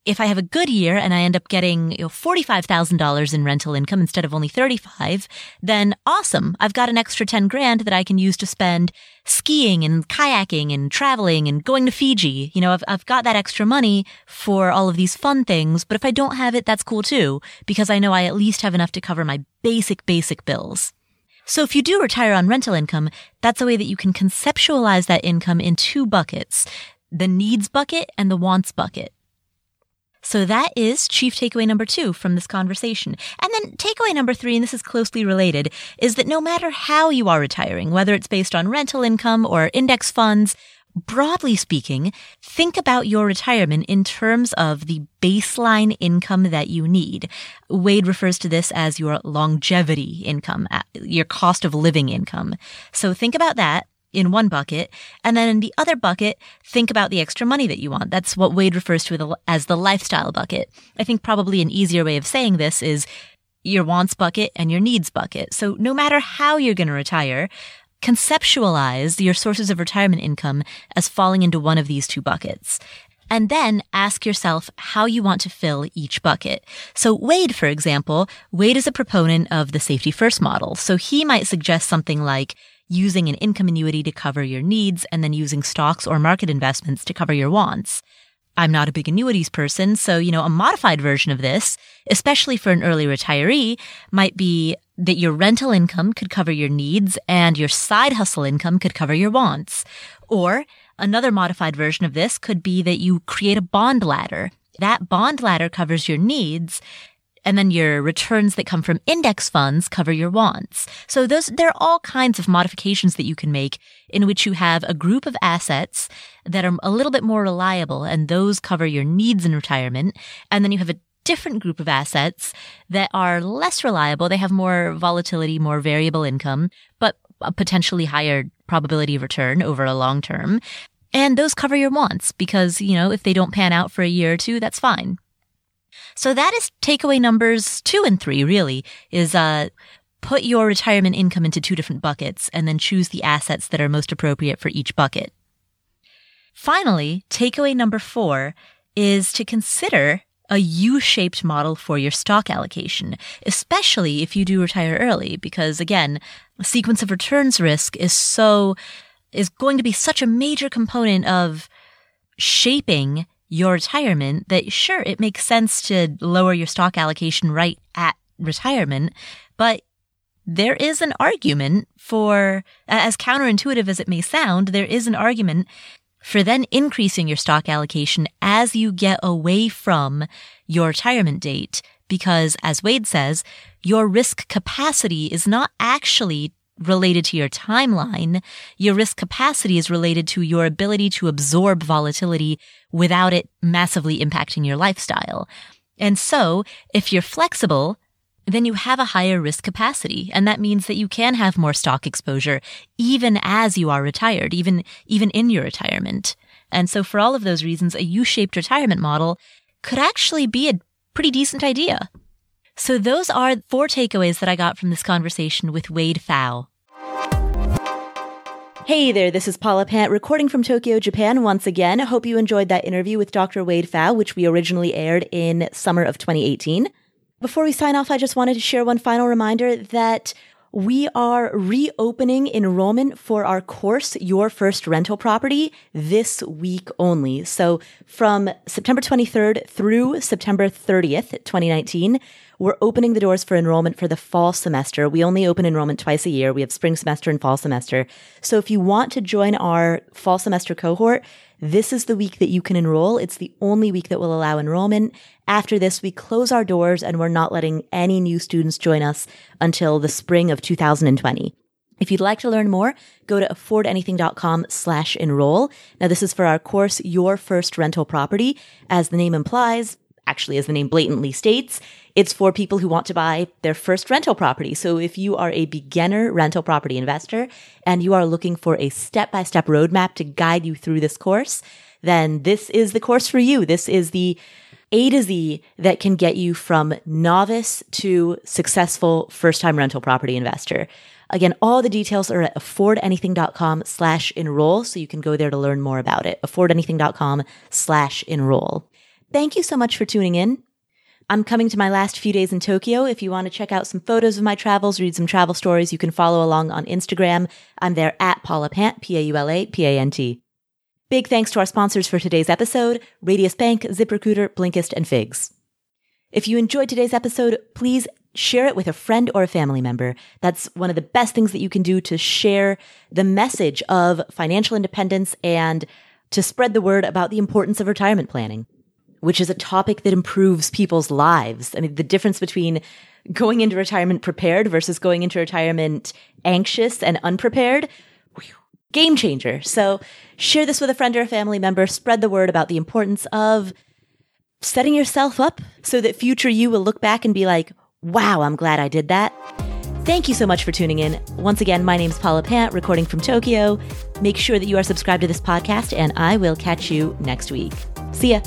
if 0.10 0.20
I 0.20 0.26
have 0.26 0.40
a 0.40 0.42
good 0.58 0.70
year 0.70 0.98
and 0.98 1.14
I 1.14 1.22
end 1.22 1.36
up 1.36 1.48
getting 1.50 1.92
you 1.92 2.00
know, 2.00 2.10
$45,000 2.10 3.34
in 3.34 3.44
rental 3.44 3.76
income 3.76 4.02
instead 4.02 4.26
of 4.26 4.34
only 4.34 4.48
35, 4.48 5.28
then 5.62 5.96
awesome. 6.04 6.58
I've 6.60 6.74
got 6.74 6.90
an 6.90 6.98
extra 6.98 7.28
10 7.28 7.48
grand 7.48 7.82
that 7.82 7.94
I 7.94 8.04
can 8.04 8.18
use 8.18 8.36
to 8.38 8.48
spend 8.48 8.92
skiing 9.24 9.84
and 9.84 10.10
kayaking 10.10 10.74
and 10.74 10.92
traveling 10.92 11.48
and 11.48 11.64
going 11.64 11.86
to 11.86 11.92
Fiji. 11.92 12.52
You 12.56 12.62
know, 12.62 12.72
I've, 12.72 12.84
I've 12.88 13.06
got 13.06 13.24
that 13.24 13.36
extra 13.36 13.68
money 13.68 14.04
for 14.26 14.72
all 14.72 14.90
of 14.90 14.96
these 14.96 15.16
fun 15.16 15.46
things. 15.46 15.84
But 15.84 15.96
if 15.96 16.04
I 16.04 16.10
don't 16.10 16.38
have 16.38 16.56
it, 16.56 16.66
that's 16.66 16.82
cool 16.82 17.04
too, 17.04 17.40
because 17.68 17.92
I 17.92 18.00
know 18.00 18.12
I 18.12 18.24
at 18.24 18.36
least 18.36 18.64
have 18.64 18.74
enough 18.74 18.92
to 18.94 19.02
cover 19.02 19.24
my 19.24 19.44
basic, 19.62 20.06
basic 20.08 20.44
bills. 20.44 20.92
So 21.46 21.62
if 21.62 21.76
you 21.76 21.84
do 21.84 22.02
retire 22.02 22.34
on 22.34 22.48
rental 22.48 22.74
income, 22.74 23.12
that's 23.42 23.62
a 23.62 23.66
way 23.66 23.78
that 23.78 23.86
you 23.86 23.96
can 23.96 24.14
conceptualize 24.14 25.06
that 25.06 25.24
income 25.24 25.60
in 25.60 25.76
two 25.76 26.08
buckets, 26.08 26.66
the 27.12 27.28
needs 27.28 27.70
bucket 27.70 28.10
and 28.18 28.32
the 28.32 28.38
wants 28.38 28.72
bucket. 28.72 29.14
So 30.22 30.46
that 30.46 30.70
is 30.76 31.08
chief 31.08 31.36
takeaway 31.36 31.66
number 31.66 31.86
two 31.86 32.14
from 32.14 32.36
this 32.36 32.48
conversation. 32.48 33.16
And 33.42 33.52
then 33.54 33.72
takeaway 33.78 34.14
number 34.14 34.34
three, 34.34 34.56
and 34.56 34.64
this 34.64 34.74
is 34.74 34.82
closely 34.82 35.26
related, 35.26 35.72
is 35.98 36.16
that 36.16 36.28
no 36.28 36.42
matter 36.42 36.70
how 36.70 37.10
you 37.10 37.30
are 37.30 37.40
retiring, 37.40 37.92
whether 37.92 38.14
it's 38.14 38.28
based 38.28 38.54
on 38.54 38.68
rental 38.68 39.04
income 39.04 39.46
or 39.46 39.70
index 39.74 40.12
funds, 40.12 40.56
broadly 40.96 41.56
speaking, 41.56 42.12
think 42.42 42.78
about 42.78 43.08
your 43.08 43.26
retirement 43.26 43.86
in 43.88 44.04
terms 44.04 44.54
of 44.54 44.88
the 44.88 45.02
baseline 45.22 45.96
income 46.00 46.44
that 46.44 46.68
you 46.68 46.88
need. 46.88 47.30
Wade 47.70 48.08
refers 48.08 48.40
to 48.40 48.50
this 48.50 48.72
as 48.72 49.00
your 49.00 49.20
longevity 49.24 50.24
income, 50.26 50.68
uh, 50.72 50.82
your 50.94 51.26
cost 51.26 51.64
of 51.64 51.74
living 51.74 52.10
income. 52.10 52.56
So 52.92 53.14
think 53.14 53.36
about 53.36 53.56
that 53.56 53.88
in 54.14 54.32
one 54.32 54.48
bucket. 54.48 54.90
And 55.24 55.38
then 55.38 55.50
in 55.50 55.60
the 55.60 55.74
other 55.78 55.96
bucket, 55.96 56.38
think 56.64 56.90
about 56.90 57.10
the 57.10 57.22
extra 57.22 57.46
money 57.46 57.68
that 57.68 57.80
you 57.80 57.92
want. 57.92 58.12
That's 58.12 58.36
what 58.36 58.54
Wade 58.54 58.76
refers 58.76 59.04
to 59.06 59.36
as 59.48 59.66
the 59.66 59.78
lifestyle 59.78 60.32
bucket. 60.32 60.70
I 60.98 61.04
think 61.04 61.24
probably 61.24 61.62
an 61.62 61.70
easier 61.70 62.04
way 62.04 62.18
of 62.18 62.26
saying 62.26 62.58
this 62.58 62.82
is 62.82 63.06
your 63.64 63.84
wants 63.84 64.14
bucket 64.14 64.52
and 64.56 64.72
your 64.72 64.80
needs 64.80 65.10
bucket. 65.10 65.54
So 65.54 65.76
no 65.80 65.94
matter 65.94 66.20
how 66.20 66.58
you're 66.58 66.76
going 66.76 66.88
to 66.88 66.94
retire, 66.94 67.50
conceptualize 68.02 69.20
your 69.20 69.34
sources 69.34 69.70
of 69.70 69.80
retirement 69.80 70.22
income 70.22 70.64
as 70.96 71.10
falling 71.10 71.44
into 71.44 71.60
one 71.60 71.78
of 71.78 71.88
these 71.88 72.08
two 72.08 72.22
buckets. 72.22 72.80
And 73.32 73.50
then 73.50 73.84
ask 73.94 74.26
yourself 74.26 74.72
how 74.78 75.06
you 75.06 75.22
want 75.22 75.42
to 75.42 75.50
fill 75.50 75.86
each 75.94 76.24
bucket. 76.24 76.66
So 76.96 77.14
Wade, 77.14 77.54
for 77.54 77.68
example, 77.68 78.28
Wade 78.52 78.78
is 78.78 78.88
a 78.88 78.92
proponent 78.92 79.50
of 79.52 79.72
the 79.72 79.80
safety 79.80 80.10
first 80.10 80.42
model. 80.42 80.74
So 80.76 80.96
he 80.96 81.24
might 81.26 81.46
suggest 81.46 81.88
something 81.88 82.24
like 82.24 82.56
using 82.90 83.30
an 83.30 83.36
income 83.36 83.68
annuity 83.68 84.04
to 84.04 84.12
cover 84.12 84.44
your 84.44 84.62
needs 84.62 85.06
and 85.12 85.24
then 85.24 85.32
using 85.32 85.64
stocks 85.64 86.06
or 86.06 86.20
market 86.20 86.50
investments 86.50 87.06
to 87.06 87.14
cover 87.14 87.34
your 87.34 87.50
wants. 87.50 88.02
I'm 88.58 88.72
not 88.72 88.90
a 88.90 88.92
big 88.92 89.08
annuities 89.08 89.48
person, 89.48 89.96
so, 89.96 90.18
you 90.18 90.32
know, 90.32 90.44
a 90.44 90.50
modified 90.50 91.00
version 91.00 91.32
of 91.32 91.40
this, 91.40 91.78
especially 92.12 92.58
for 92.58 92.72
an 92.72 92.84
early 92.84 93.06
retiree, 93.06 93.80
might 94.12 94.36
be 94.36 94.76
that 94.98 95.18
your 95.18 95.32
rental 95.32 95.72
income 95.72 96.12
could 96.12 96.30
cover 96.30 96.52
your 96.52 96.68
needs 96.68 97.18
and 97.26 97.58
your 97.58 97.70
side 97.70 98.14
hustle 98.14 98.44
income 98.44 98.78
could 98.78 98.94
cover 98.94 99.14
your 99.14 99.30
wants. 99.30 99.86
Or 100.28 100.66
another 100.98 101.32
modified 101.32 101.76
version 101.76 102.06
of 102.06 102.14
this 102.14 102.38
could 102.38 102.62
be 102.62 102.82
that 102.82 103.00
you 103.00 103.22
create 103.22 103.58
a 103.58 103.62
bond 103.62 104.04
ladder. 104.04 104.52
That 104.80 105.08
bond 105.08 105.42
ladder 105.42 105.70
covers 105.70 106.10
your 106.10 106.18
needs 106.18 106.82
and 107.46 107.58
then 107.58 107.72
your 107.72 108.02
returns 108.02 108.56
that 108.56 108.66
come 108.66 108.82
from 108.82 109.00
index 109.06 109.50
funds 109.50 109.88
cover 109.88 110.12
your 110.12 110.30
wants. 110.30 110.88
So 111.08 111.28
those, 111.28 111.48
there 111.48 111.70
are 111.70 111.78
all 111.78 112.00
kinds 112.00 112.40
of 112.40 112.48
modifications 112.48 113.16
that 113.16 113.26
you 113.26 113.36
can 113.36 113.52
make 113.52 113.80
in 114.10 114.26
which 114.26 114.46
you 114.46 114.54
have 114.54 114.84
a 114.84 114.94
group 114.94 115.26
of 115.26 115.36
assets 115.42 116.10
that 116.46 116.66
are 116.66 116.78
a 116.84 116.92
little 116.92 117.12
bit 117.12 117.24
more 117.24 117.44
reliable 117.44 118.04
and 118.04 118.28
those 118.28 118.60
cover 118.60 118.86
your 118.86 119.04
needs 119.04 119.46
in 119.46 119.56
retirement. 119.56 120.18
And 120.52 120.64
then 120.64 120.72
you 120.72 120.78
have 120.78 120.90
a 120.90 121.00
different 121.24 121.60
group 121.60 121.80
of 121.80 121.88
assets 121.88 122.54
that 122.90 123.10
are 123.14 123.42
less 123.42 123.84
reliable. 123.84 124.30
They 124.30 124.38
have 124.38 124.52
more 124.52 124.94
volatility, 124.94 125.60
more 125.60 125.80
variable 125.80 126.24
income, 126.24 126.70
but 127.00 127.18
a 127.42 127.52
potentially 127.52 128.06
higher 128.06 128.46
probability 128.68 129.16
of 129.16 129.22
return 129.22 129.62
over 129.62 129.86
a 129.86 129.94
long 129.94 130.22
term. 130.22 130.60
And 131.14 131.38
those 131.38 131.54
cover 131.54 131.76
your 131.76 131.90
wants 131.90 132.32
because, 132.32 132.82
you 132.82 132.94
know, 132.96 133.12
if 133.12 133.24
they 133.24 133.34
don't 133.34 133.54
pan 133.54 133.74
out 133.74 133.92
for 133.92 134.04
a 134.04 134.08
year 134.08 134.34
or 134.34 134.38
two, 134.38 134.60
that's 134.60 134.80
fine. 134.80 135.18
So 136.16 136.34
that 136.34 136.54
is 136.56 136.72
takeaway 136.82 137.20
numbers 137.20 137.82
two 137.82 138.04
and 138.06 138.20
three, 138.20 138.44
really, 138.44 138.84
is, 139.12 139.36
uh, 139.36 139.70
put 140.22 140.44
your 140.44 140.66
retirement 140.68 141.16
income 141.16 141.46
into 141.46 141.62
two 141.62 141.76
different 141.76 142.02
buckets 142.02 142.50
and 142.52 142.68
then 142.68 142.78
choose 142.78 143.10
the 143.10 143.24
assets 143.24 143.68
that 143.70 143.80
are 143.80 143.90
most 143.90 144.12
appropriate 144.12 144.60
for 144.60 144.70
each 144.70 144.96
bucket. 144.96 145.32
Finally, 146.54 147.24
takeaway 147.30 147.74
number 147.74 148.00
four 148.00 148.54
is 148.96 149.32
to 149.32 149.46
consider 149.46 150.24
a 150.50 150.58
U-shaped 150.58 151.44
model 151.44 151.76
for 151.76 151.98
your 151.98 152.12
stock 152.12 152.50
allocation, 152.50 153.16
especially 153.46 154.24
if 154.24 154.36
you 154.36 154.44
do 154.44 154.62
retire 154.62 154.98
early, 155.00 155.38
because 155.38 155.80
again, 155.80 156.20
sequence 156.62 157.04
of 157.04 157.12
returns 157.12 157.62
risk 157.62 157.96
is 157.96 158.12
so, 158.12 158.76
is 159.32 159.48
going 159.48 159.78
to 159.78 159.84
be 159.84 159.92
such 159.92 160.22
a 160.22 160.28
major 160.28 160.70
component 160.70 161.26
of 161.28 161.70
shaping 162.38 163.28
your 163.50 163.74
retirement 163.74 164.48
that 164.50 164.72
sure, 164.72 165.02
it 165.06 165.20
makes 165.20 165.46
sense 165.46 165.82
to 165.84 166.16
lower 166.22 166.54
your 166.54 166.68
stock 166.68 166.98
allocation 166.98 167.52
right 167.52 167.78
at 167.96 168.16
retirement, 168.38 169.14
but 169.58 169.82
there 170.46 170.76
is 170.76 171.02
an 171.02 171.14
argument 171.20 171.88
for, 171.98 172.64
as 172.88 173.18
counterintuitive 173.18 173.88
as 173.88 174.00
it 174.00 174.08
may 174.08 174.22
sound, 174.22 174.70
there 174.70 174.86
is 174.86 175.06
an 175.06 175.16
argument 175.16 175.68
for 176.24 176.44
then 176.44 176.66
increasing 176.72 177.28
your 177.28 177.38
stock 177.38 177.70
allocation 177.70 178.28
as 178.42 178.76
you 178.76 178.92
get 178.92 179.20
away 179.22 179.70
from 179.70 180.26
your 180.66 180.88
retirement 180.88 181.42
date. 181.42 181.82
Because 182.08 182.58
as 182.64 182.82
Wade 182.82 183.06
says, 183.06 183.44
your 183.84 184.08
risk 184.08 184.48
capacity 184.48 185.28
is 185.28 185.48
not 185.48 185.72
actually 185.80 186.52
related 186.80 187.26
to 187.26 187.38
your 187.38 187.50
timeline. 187.50 188.42
Your 188.78 188.96
risk 188.96 189.18
capacity 189.18 189.78
is 189.78 189.90
related 189.90 190.28
to 190.30 190.42
your 190.42 190.66
ability 190.66 191.10
to 191.12 191.28
absorb 191.28 191.84
volatility 191.84 192.60
without 192.92 193.34
it 193.34 193.50
massively 193.62 194.20
impacting 194.20 194.66
your 194.66 194.78
lifestyle. 194.78 195.48
And 195.98 196.18
so 196.18 196.64
if 196.94 197.12
you're 197.12 197.22
flexible, 197.22 197.98
then 198.48 198.66
you 198.66 198.74
have 198.74 199.00
a 199.00 199.06
higher 199.06 199.40
risk 199.40 199.64
capacity. 199.64 200.32
And 200.34 200.48
that 200.48 200.60
means 200.60 200.88
that 200.88 200.96
you 200.96 201.08
can 201.08 201.36
have 201.36 201.58
more 201.58 201.74
stock 201.74 202.08
exposure 202.08 202.62
even 202.98 203.40
as 203.44 203.78
you 203.78 203.90
are 203.90 204.02
retired, 204.02 204.54
even, 204.54 204.84
even 205.06 205.30
in 205.32 205.50
your 205.50 205.64
retirement. 205.64 206.36
And 206.72 206.90
so 206.90 207.04
for 207.04 207.20
all 207.20 207.36
of 207.36 207.44
those 207.44 207.64
reasons, 207.64 207.96
a 207.96 208.04
U-shaped 208.04 208.56
retirement 208.56 209.02
model 209.02 209.38
could 209.84 210.00
actually 210.00 210.48
be 210.48 210.70
a 210.70 210.80
pretty 211.14 211.32
decent 211.32 211.64
idea. 211.64 212.10
So 212.80 212.98
those 212.98 213.30
are 213.30 213.58
four 213.68 213.88
takeaways 213.88 214.40
that 214.40 214.48
I 214.48 214.56
got 214.56 214.78
from 214.78 214.90
this 214.90 215.04
conversation 215.04 215.74
with 215.74 215.90
Wade 215.90 216.22
Pfau. 216.26 216.68
Hey 218.86 219.12
there, 219.12 219.30
this 219.30 219.50
is 219.50 219.58
Paula 219.58 219.86
Pant 219.86 220.10
recording 220.10 220.48
from 220.48 220.64
Tokyo, 220.64 220.98
Japan 220.98 221.44
once 221.44 221.68
again. 221.68 222.00
I 222.00 222.06
hope 222.06 222.26
you 222.26 222.38
enjoyed 222.38 222.70
that 222.70 222.86
interview 222.86 223.18
with 223.18 223.34
Dr. 223.34 223.66
Wade 223.66 223.92
Pfau, 223.92 224.16
which 224.16 224.38
we 224.38 224.46
originally 224.46 224.96
aired 224.96 225.28
in 225.34 225.68
summer 225.74 226.04
of 226.04 226.18
2018. 226.18 226.88
Before 227.42 227.66
we 227.66 227.74
sign 227.74 227.98
off, 227.98 228.10
I 228.10 228.18
just 228.18 228.38
wanted 228.38 228.54
to 228.54 228.62
share 228.62 228.86
one 228.86 228.98
final 228.98 229.28
reminder 229.28 229.76
that 229.76 230.34
we 230.72 231.10
are 231.16 231.52
reopening 231.54 232.48
enrollment 232.48 233.18
for 233.18 233.44
our 233.44 233.60
course, 233.60 234.16
Your 234.18 234.50
First 234.50 234.88
Rental 234.88 235.18
Property, 235.18 235.74
this 235.94 236.44
week 236.44 236.90
only. 237.00 237.44
So 237.44 237.82
from 238.06 238.50
September 238.68 239.02
23rd 239.02 239.68
through 239.68 240.22
September 240.22 240.70
30th, 240.70 241.44
2019, 241.44 242.20
we're 242.60 242.78
opening 242.82 243.14
the 243.14 243.20
doors 243.22 243.44
for 243.44 243.56
enrollment 243.56 243.98
for 243.98 244.08
the 244.08 244.18
fall 244.18 244.52
semester. 244.52 245.08
We 245.08 245.24
only 245.24 245.48
open 245.48 245.66
enrollment 245.66 246.00
twice 246.00 246.26
a 246.26 246.30
year. 246.30 246.52
We 246.52 246.62
have 246.62 246.72
spring 246.72 246.98
semester 246.98 247.30
and 247.30 247.40
fall 247.40 247.56
semester. 247.56 248.06
So 248.42 248.58
if 248.58 248.70
you 248.70 248.82
want 248.82 249.14
to 249.14 249.22
join 249.22 249.56
our 249.56 250.02
fall 250.14 250.38
semester 250.38 250.76
cohort, 250.76 251.24
this 251.62 251.94
is 251.94 252.06
the 252.06 252.18
week 252.18 252.40
that 252.40 252.50
you 252.50 252.62
can 252.62 252.76
enroll. 252.76 253.18
It's 253.18 253.38
the 253.38 253.54
only 253.62 253.92
week 253.92 254.10
that 254.10 254.20
will 254.20 254.34
allow 254.34 254.60
enrollment. 254.60 255.16
After 255.48 255.80
this, 255.80 256.02
we 256.02 256.12
close 256.12 256.52
our 256.52 256.66
doors 256.66 257.02
and 257.02 257.18
we're 257.18 257.30
not 257.30 257.52
letting 257.52 257.84
any 257.92 258.20
new 258.20 258.40
students 258.40 258.78
join 258.78 259.02
us 259.02 259.26
until 259.62 260.00
the 260.00 260.10
spring 260.10 260.52
of 260.52 260.62
2020. 260.62 261.56
If 262.00 262.12
you'd 262.12 262.22
like 262.22 262.40
to 262.40 262.50
learn 262.50 262.70
more, 262.70 262.94
go 263.28 263.40
to 263.40 263.48
affordanything.com 263.48 264.66
slash 264.70 265.16
enroll. 265.18 265.70
Now, 266.00 266.08
this 266.08 266.24
is 266.24 266.34
for 266.34 266.46
our 266.46 266.60
course, 266.60 267.02
Your 267.02 267.36
First 267.38 267.78
Rental 267.78 268.06
Property. 268.06 268.58
As 268.90 269.10
the 269.10 269.18
name 269.18 269.34
implies, 269.34 269.98
actually, 270.26 270.58
as 270.58 270.68
the 270.68 270.74
name 270.74 270.88
blatantly 270.88 271.32
states, 271.32 271.82
it's 272.16 272.34
for 272.34 272.52
people 272.52 272.80
who 272.80 272.88
want 272.88 273.06
to 273.08 273.14
buy 273.14 273.48
their 273.62 273.74
first 273.74 274.10
rental 274.10 274.36
property. 274.36 274.74
So 274.74 274.98
if 274.98 275.18
you 275.18 275.36
are 275.36 275.52
a 275.52 275.66
beginner 275.66 276.32
rental 276.32 276.64
property 276.64 276.98
investor 276.98 277.48
and 277.84 278.04
you 278.04 278.14
are 278.14 278.26
looking 278.26 278.56
for 278.56 278.78
a 278.78 278.90
step 278.90 279.32
by 279.32 279.44
step 279.44 279.68
roadmap 279.68 280.16
to 280.16 280.24
guide 280.24 280.66
you 280.66 280.76
through 280.76 281.00
this 281.00 281.18
course, 281.18 281.62
then 282.02 282.44
this 282.44 282.70
is 282.72 282.94
the 282.94 283.00
course 283.00 283.28
for 283.28 283.40
you. 283.40 283.66
This 283.66 283.90
is 283.90 284.12
the 284.12 284.38
A 284.92 285.10
to 285.10 285.22
Z 285.22 285.62
that 285.78 286.00
can 286.00 286.16
get 286.16 286.36
you 286.36 286.54
from 286.54 286.94
novice 287.06 287.84
to 287.92 288.38
successful 288.44 289.30
first 289.30 289.62
time 289.62 289.78
rental 289.78 290.02
property 290.02 290.36
investor. 290.36 290.88
Again, 291.30 291.54
all 291.62 291.82
the 291.82 291.90
details 291.90 292.32
are 292.32 292.42
at 292.42 292.56
affordanything.com 292.56 293.84
slash 293.86 294.32
enroll. 294.32 294.84
So 294.84 295.00
you 295.00 295.08
can 295.08 295.22
go 295.22 295.38
there 295.38 295.52
to 295.52 295.58
learn 295.58 295.82
more 295.82 296.00
about 296.00 296.26
it. 296.26 296.42
affordanything.com 296.42 297.44
slash 297.70 298.24
enroll. 298.24 298.90
Thank 299.32 299.56
you 299.56 299.62
so 299.62 299.78
much 299.78 299.96
for 299.96 300.06
tuning 300.06 300.36
in. 300.36 300.64
I'm 301.32 301.44
coming 301.44 301.70
to 301.70 301.78
my 301.78 301.92
last 301.92 302.18
few 302.18 302.34
days 302.34 302.52
in 302.52 302.60
Tokyo. 302.60 303.06
If 303.06 303.22
you 303.22 303.30
want 303.30 303.46
to 303.46 303.52
check 303.52 303.72
out 303.72 303.86
some 303.86 304.02
photos 304.02 304.38
of 304.38 304.44
my 304.44 304.56
travels, 304.56 305.00
read 305.00 305.14
some 305.14 305.28
travel 305.28 305.54
stories, 305.54 305.92
you 305.92 306.00
can 306.00 306.10
follow 306.10 306.44
along 306.44 306.72
on 306.72 306.86
Instagram. 306.86 307.48
I'm 307.78 307.94
there 307.94 308.16
at 308.20 308.42
Paula 308.42 308.68
Pant, 308.68 309.00
P-A-U-L-A, 309.02 309.68
P-A-N-T. 309.68 310.42
Big 311.12 311.28
thanks 311.28 311.52
to 311.52 311.60
our 311.60 311.68
sponsors 311.68 312.08
for 312.08 312.18
today's 312.18 312.50
episode, 312.50 313.00
Radius 313.22 313.54
Bank, 313.54 313.84
ZipRecruiter, 313.84 314.50
Blinkist, 314.50 314.92
and 314.94 315.08
Figs. 315.08 315.54
If 316.32 316.48
you 316.48 316.58
enjoyed 316.58 316.90
today's 316.90 317.14
episode, 317.14 317.60
please 317.76 318.08
share 318.34 318.66
it 318.66 318.76
with 318.76 318.88
a 318.88 318.94
friend 318.94 319.30
or 319.36 319.44
a 319.44 319.48
family 319.48 319.82
member. 319.82 320.16
That's 320.42 320.66
one 320.74 320.90
of 320.90 320.96
the 320.96 321.04
best 321.04 321.36
things 321.36 321.52
that 321.52 321.62
you 321.62 321.70
can 321.70 321.84
do 321.84 322.02
to 322.02 322.18
share 322.18 322.80
the 323.12 323.24
message 323.24 323.84
of 323.88 324.24
financial 324.32 324.76
independence 324.76 325.36
and 325.44 325.86
to 326.32 326.42
spread 326.42 326.74
the 326.74 326.82
word 326.82 327.06
about 327.06 327.30
the 327.30 327.38
importance 327.38 327.80
of 327.80 327.86
retirement 327.86 328.30
planning 328.30 328.66
which 329.20 329.42
is 329.42 329.50
a 329.50 329.54
topic 329.54 330.04
that 330.04 330.14
improves 330.14 330.70
people's 330.70 331.12
lives. 331.12 331.76
I 331.76 331.82
mean, 331.82 331.96
the 331.96 332.04
difference 332.04 332.40
between 332.40 332.82
going 333.32 333.62
into 333.62 333.76
retirement 333.76 334.22
prepared 334.22 334.68
versus 334.68 335.00
going 335.00 335.24
into 335.24 335.40
retirement 335.40 336.14
anxious 336.46 337.04
and 337.04 337.20
unprepared. 337.24 337.90
Whew, 338.36 338.56
game 338.92 339.16
changer. 339.16 339.62
So 339.62 340.00
share 340.38 340.66
this 340.66 340.82
with 340.82 340.90
a 340.90 340.96
friend 340.96 341.16
or 341.16 341.22
a 341.22 341.28
family 341.28 341.60
member. 341.60 341.86
Spread 341.88 342.22
the 342.22 342.30
word 342.30 342.50
about 342.50 342.70
the 342.70 342.78
importance 342.78 343.26
of 343.32 343.74
setting 344.62 344.94
yourself 344.94 345.40
up 345.40 345.62
so 345.82 346.02
that 346.02 346.16
future 346.16 346.50
you 346.50 346.70
will 346.70 346.84
look 346.84 347.02
back 347.02 347.26
and 347.26 347.34
be 347.34 347.46
like, 347.46 347.72
wow, 348.02 348.42
I'm 348.42 348.56
glad 348.56 348.80
I 348.80 348.88
did 348.88 349.08
that. 349.10 349.34
Thank 350.06 350.28
you 350.28 350.34
so 350.34 350.48
much 350.48 350.64
for 350.64 350.72
tuning 350.72 351.00
in. 351.00 351.22
Once 351.36 351.62
again, 351.62 351.86
my 351.86 351.96
name 351.96 352.10
is 352.10 352.18
Paula 352.18 352.42
Pant, 352.42 352.74
recording 352.74 353.06
from 353.06 353.22
Tokyo. 353.22 353.80
Make 354.22 354.38
sure 354.38 354.58
that 354.58 354.66
you 354.66 354.78
are 354.78 354.84
subscribed 354.84 355.22
to 355.22 355.28
this 355.28 355.42
podcast, 355.42 355.96
and 355.96 356.12
I 356.16 356.38
will 356.38 356.56
catch 356.56 356.90
you 356.90 357.16
next 357.20 357.52
week. 357.52 357.74
See 358.12 358.32
ya. 358.32 358.42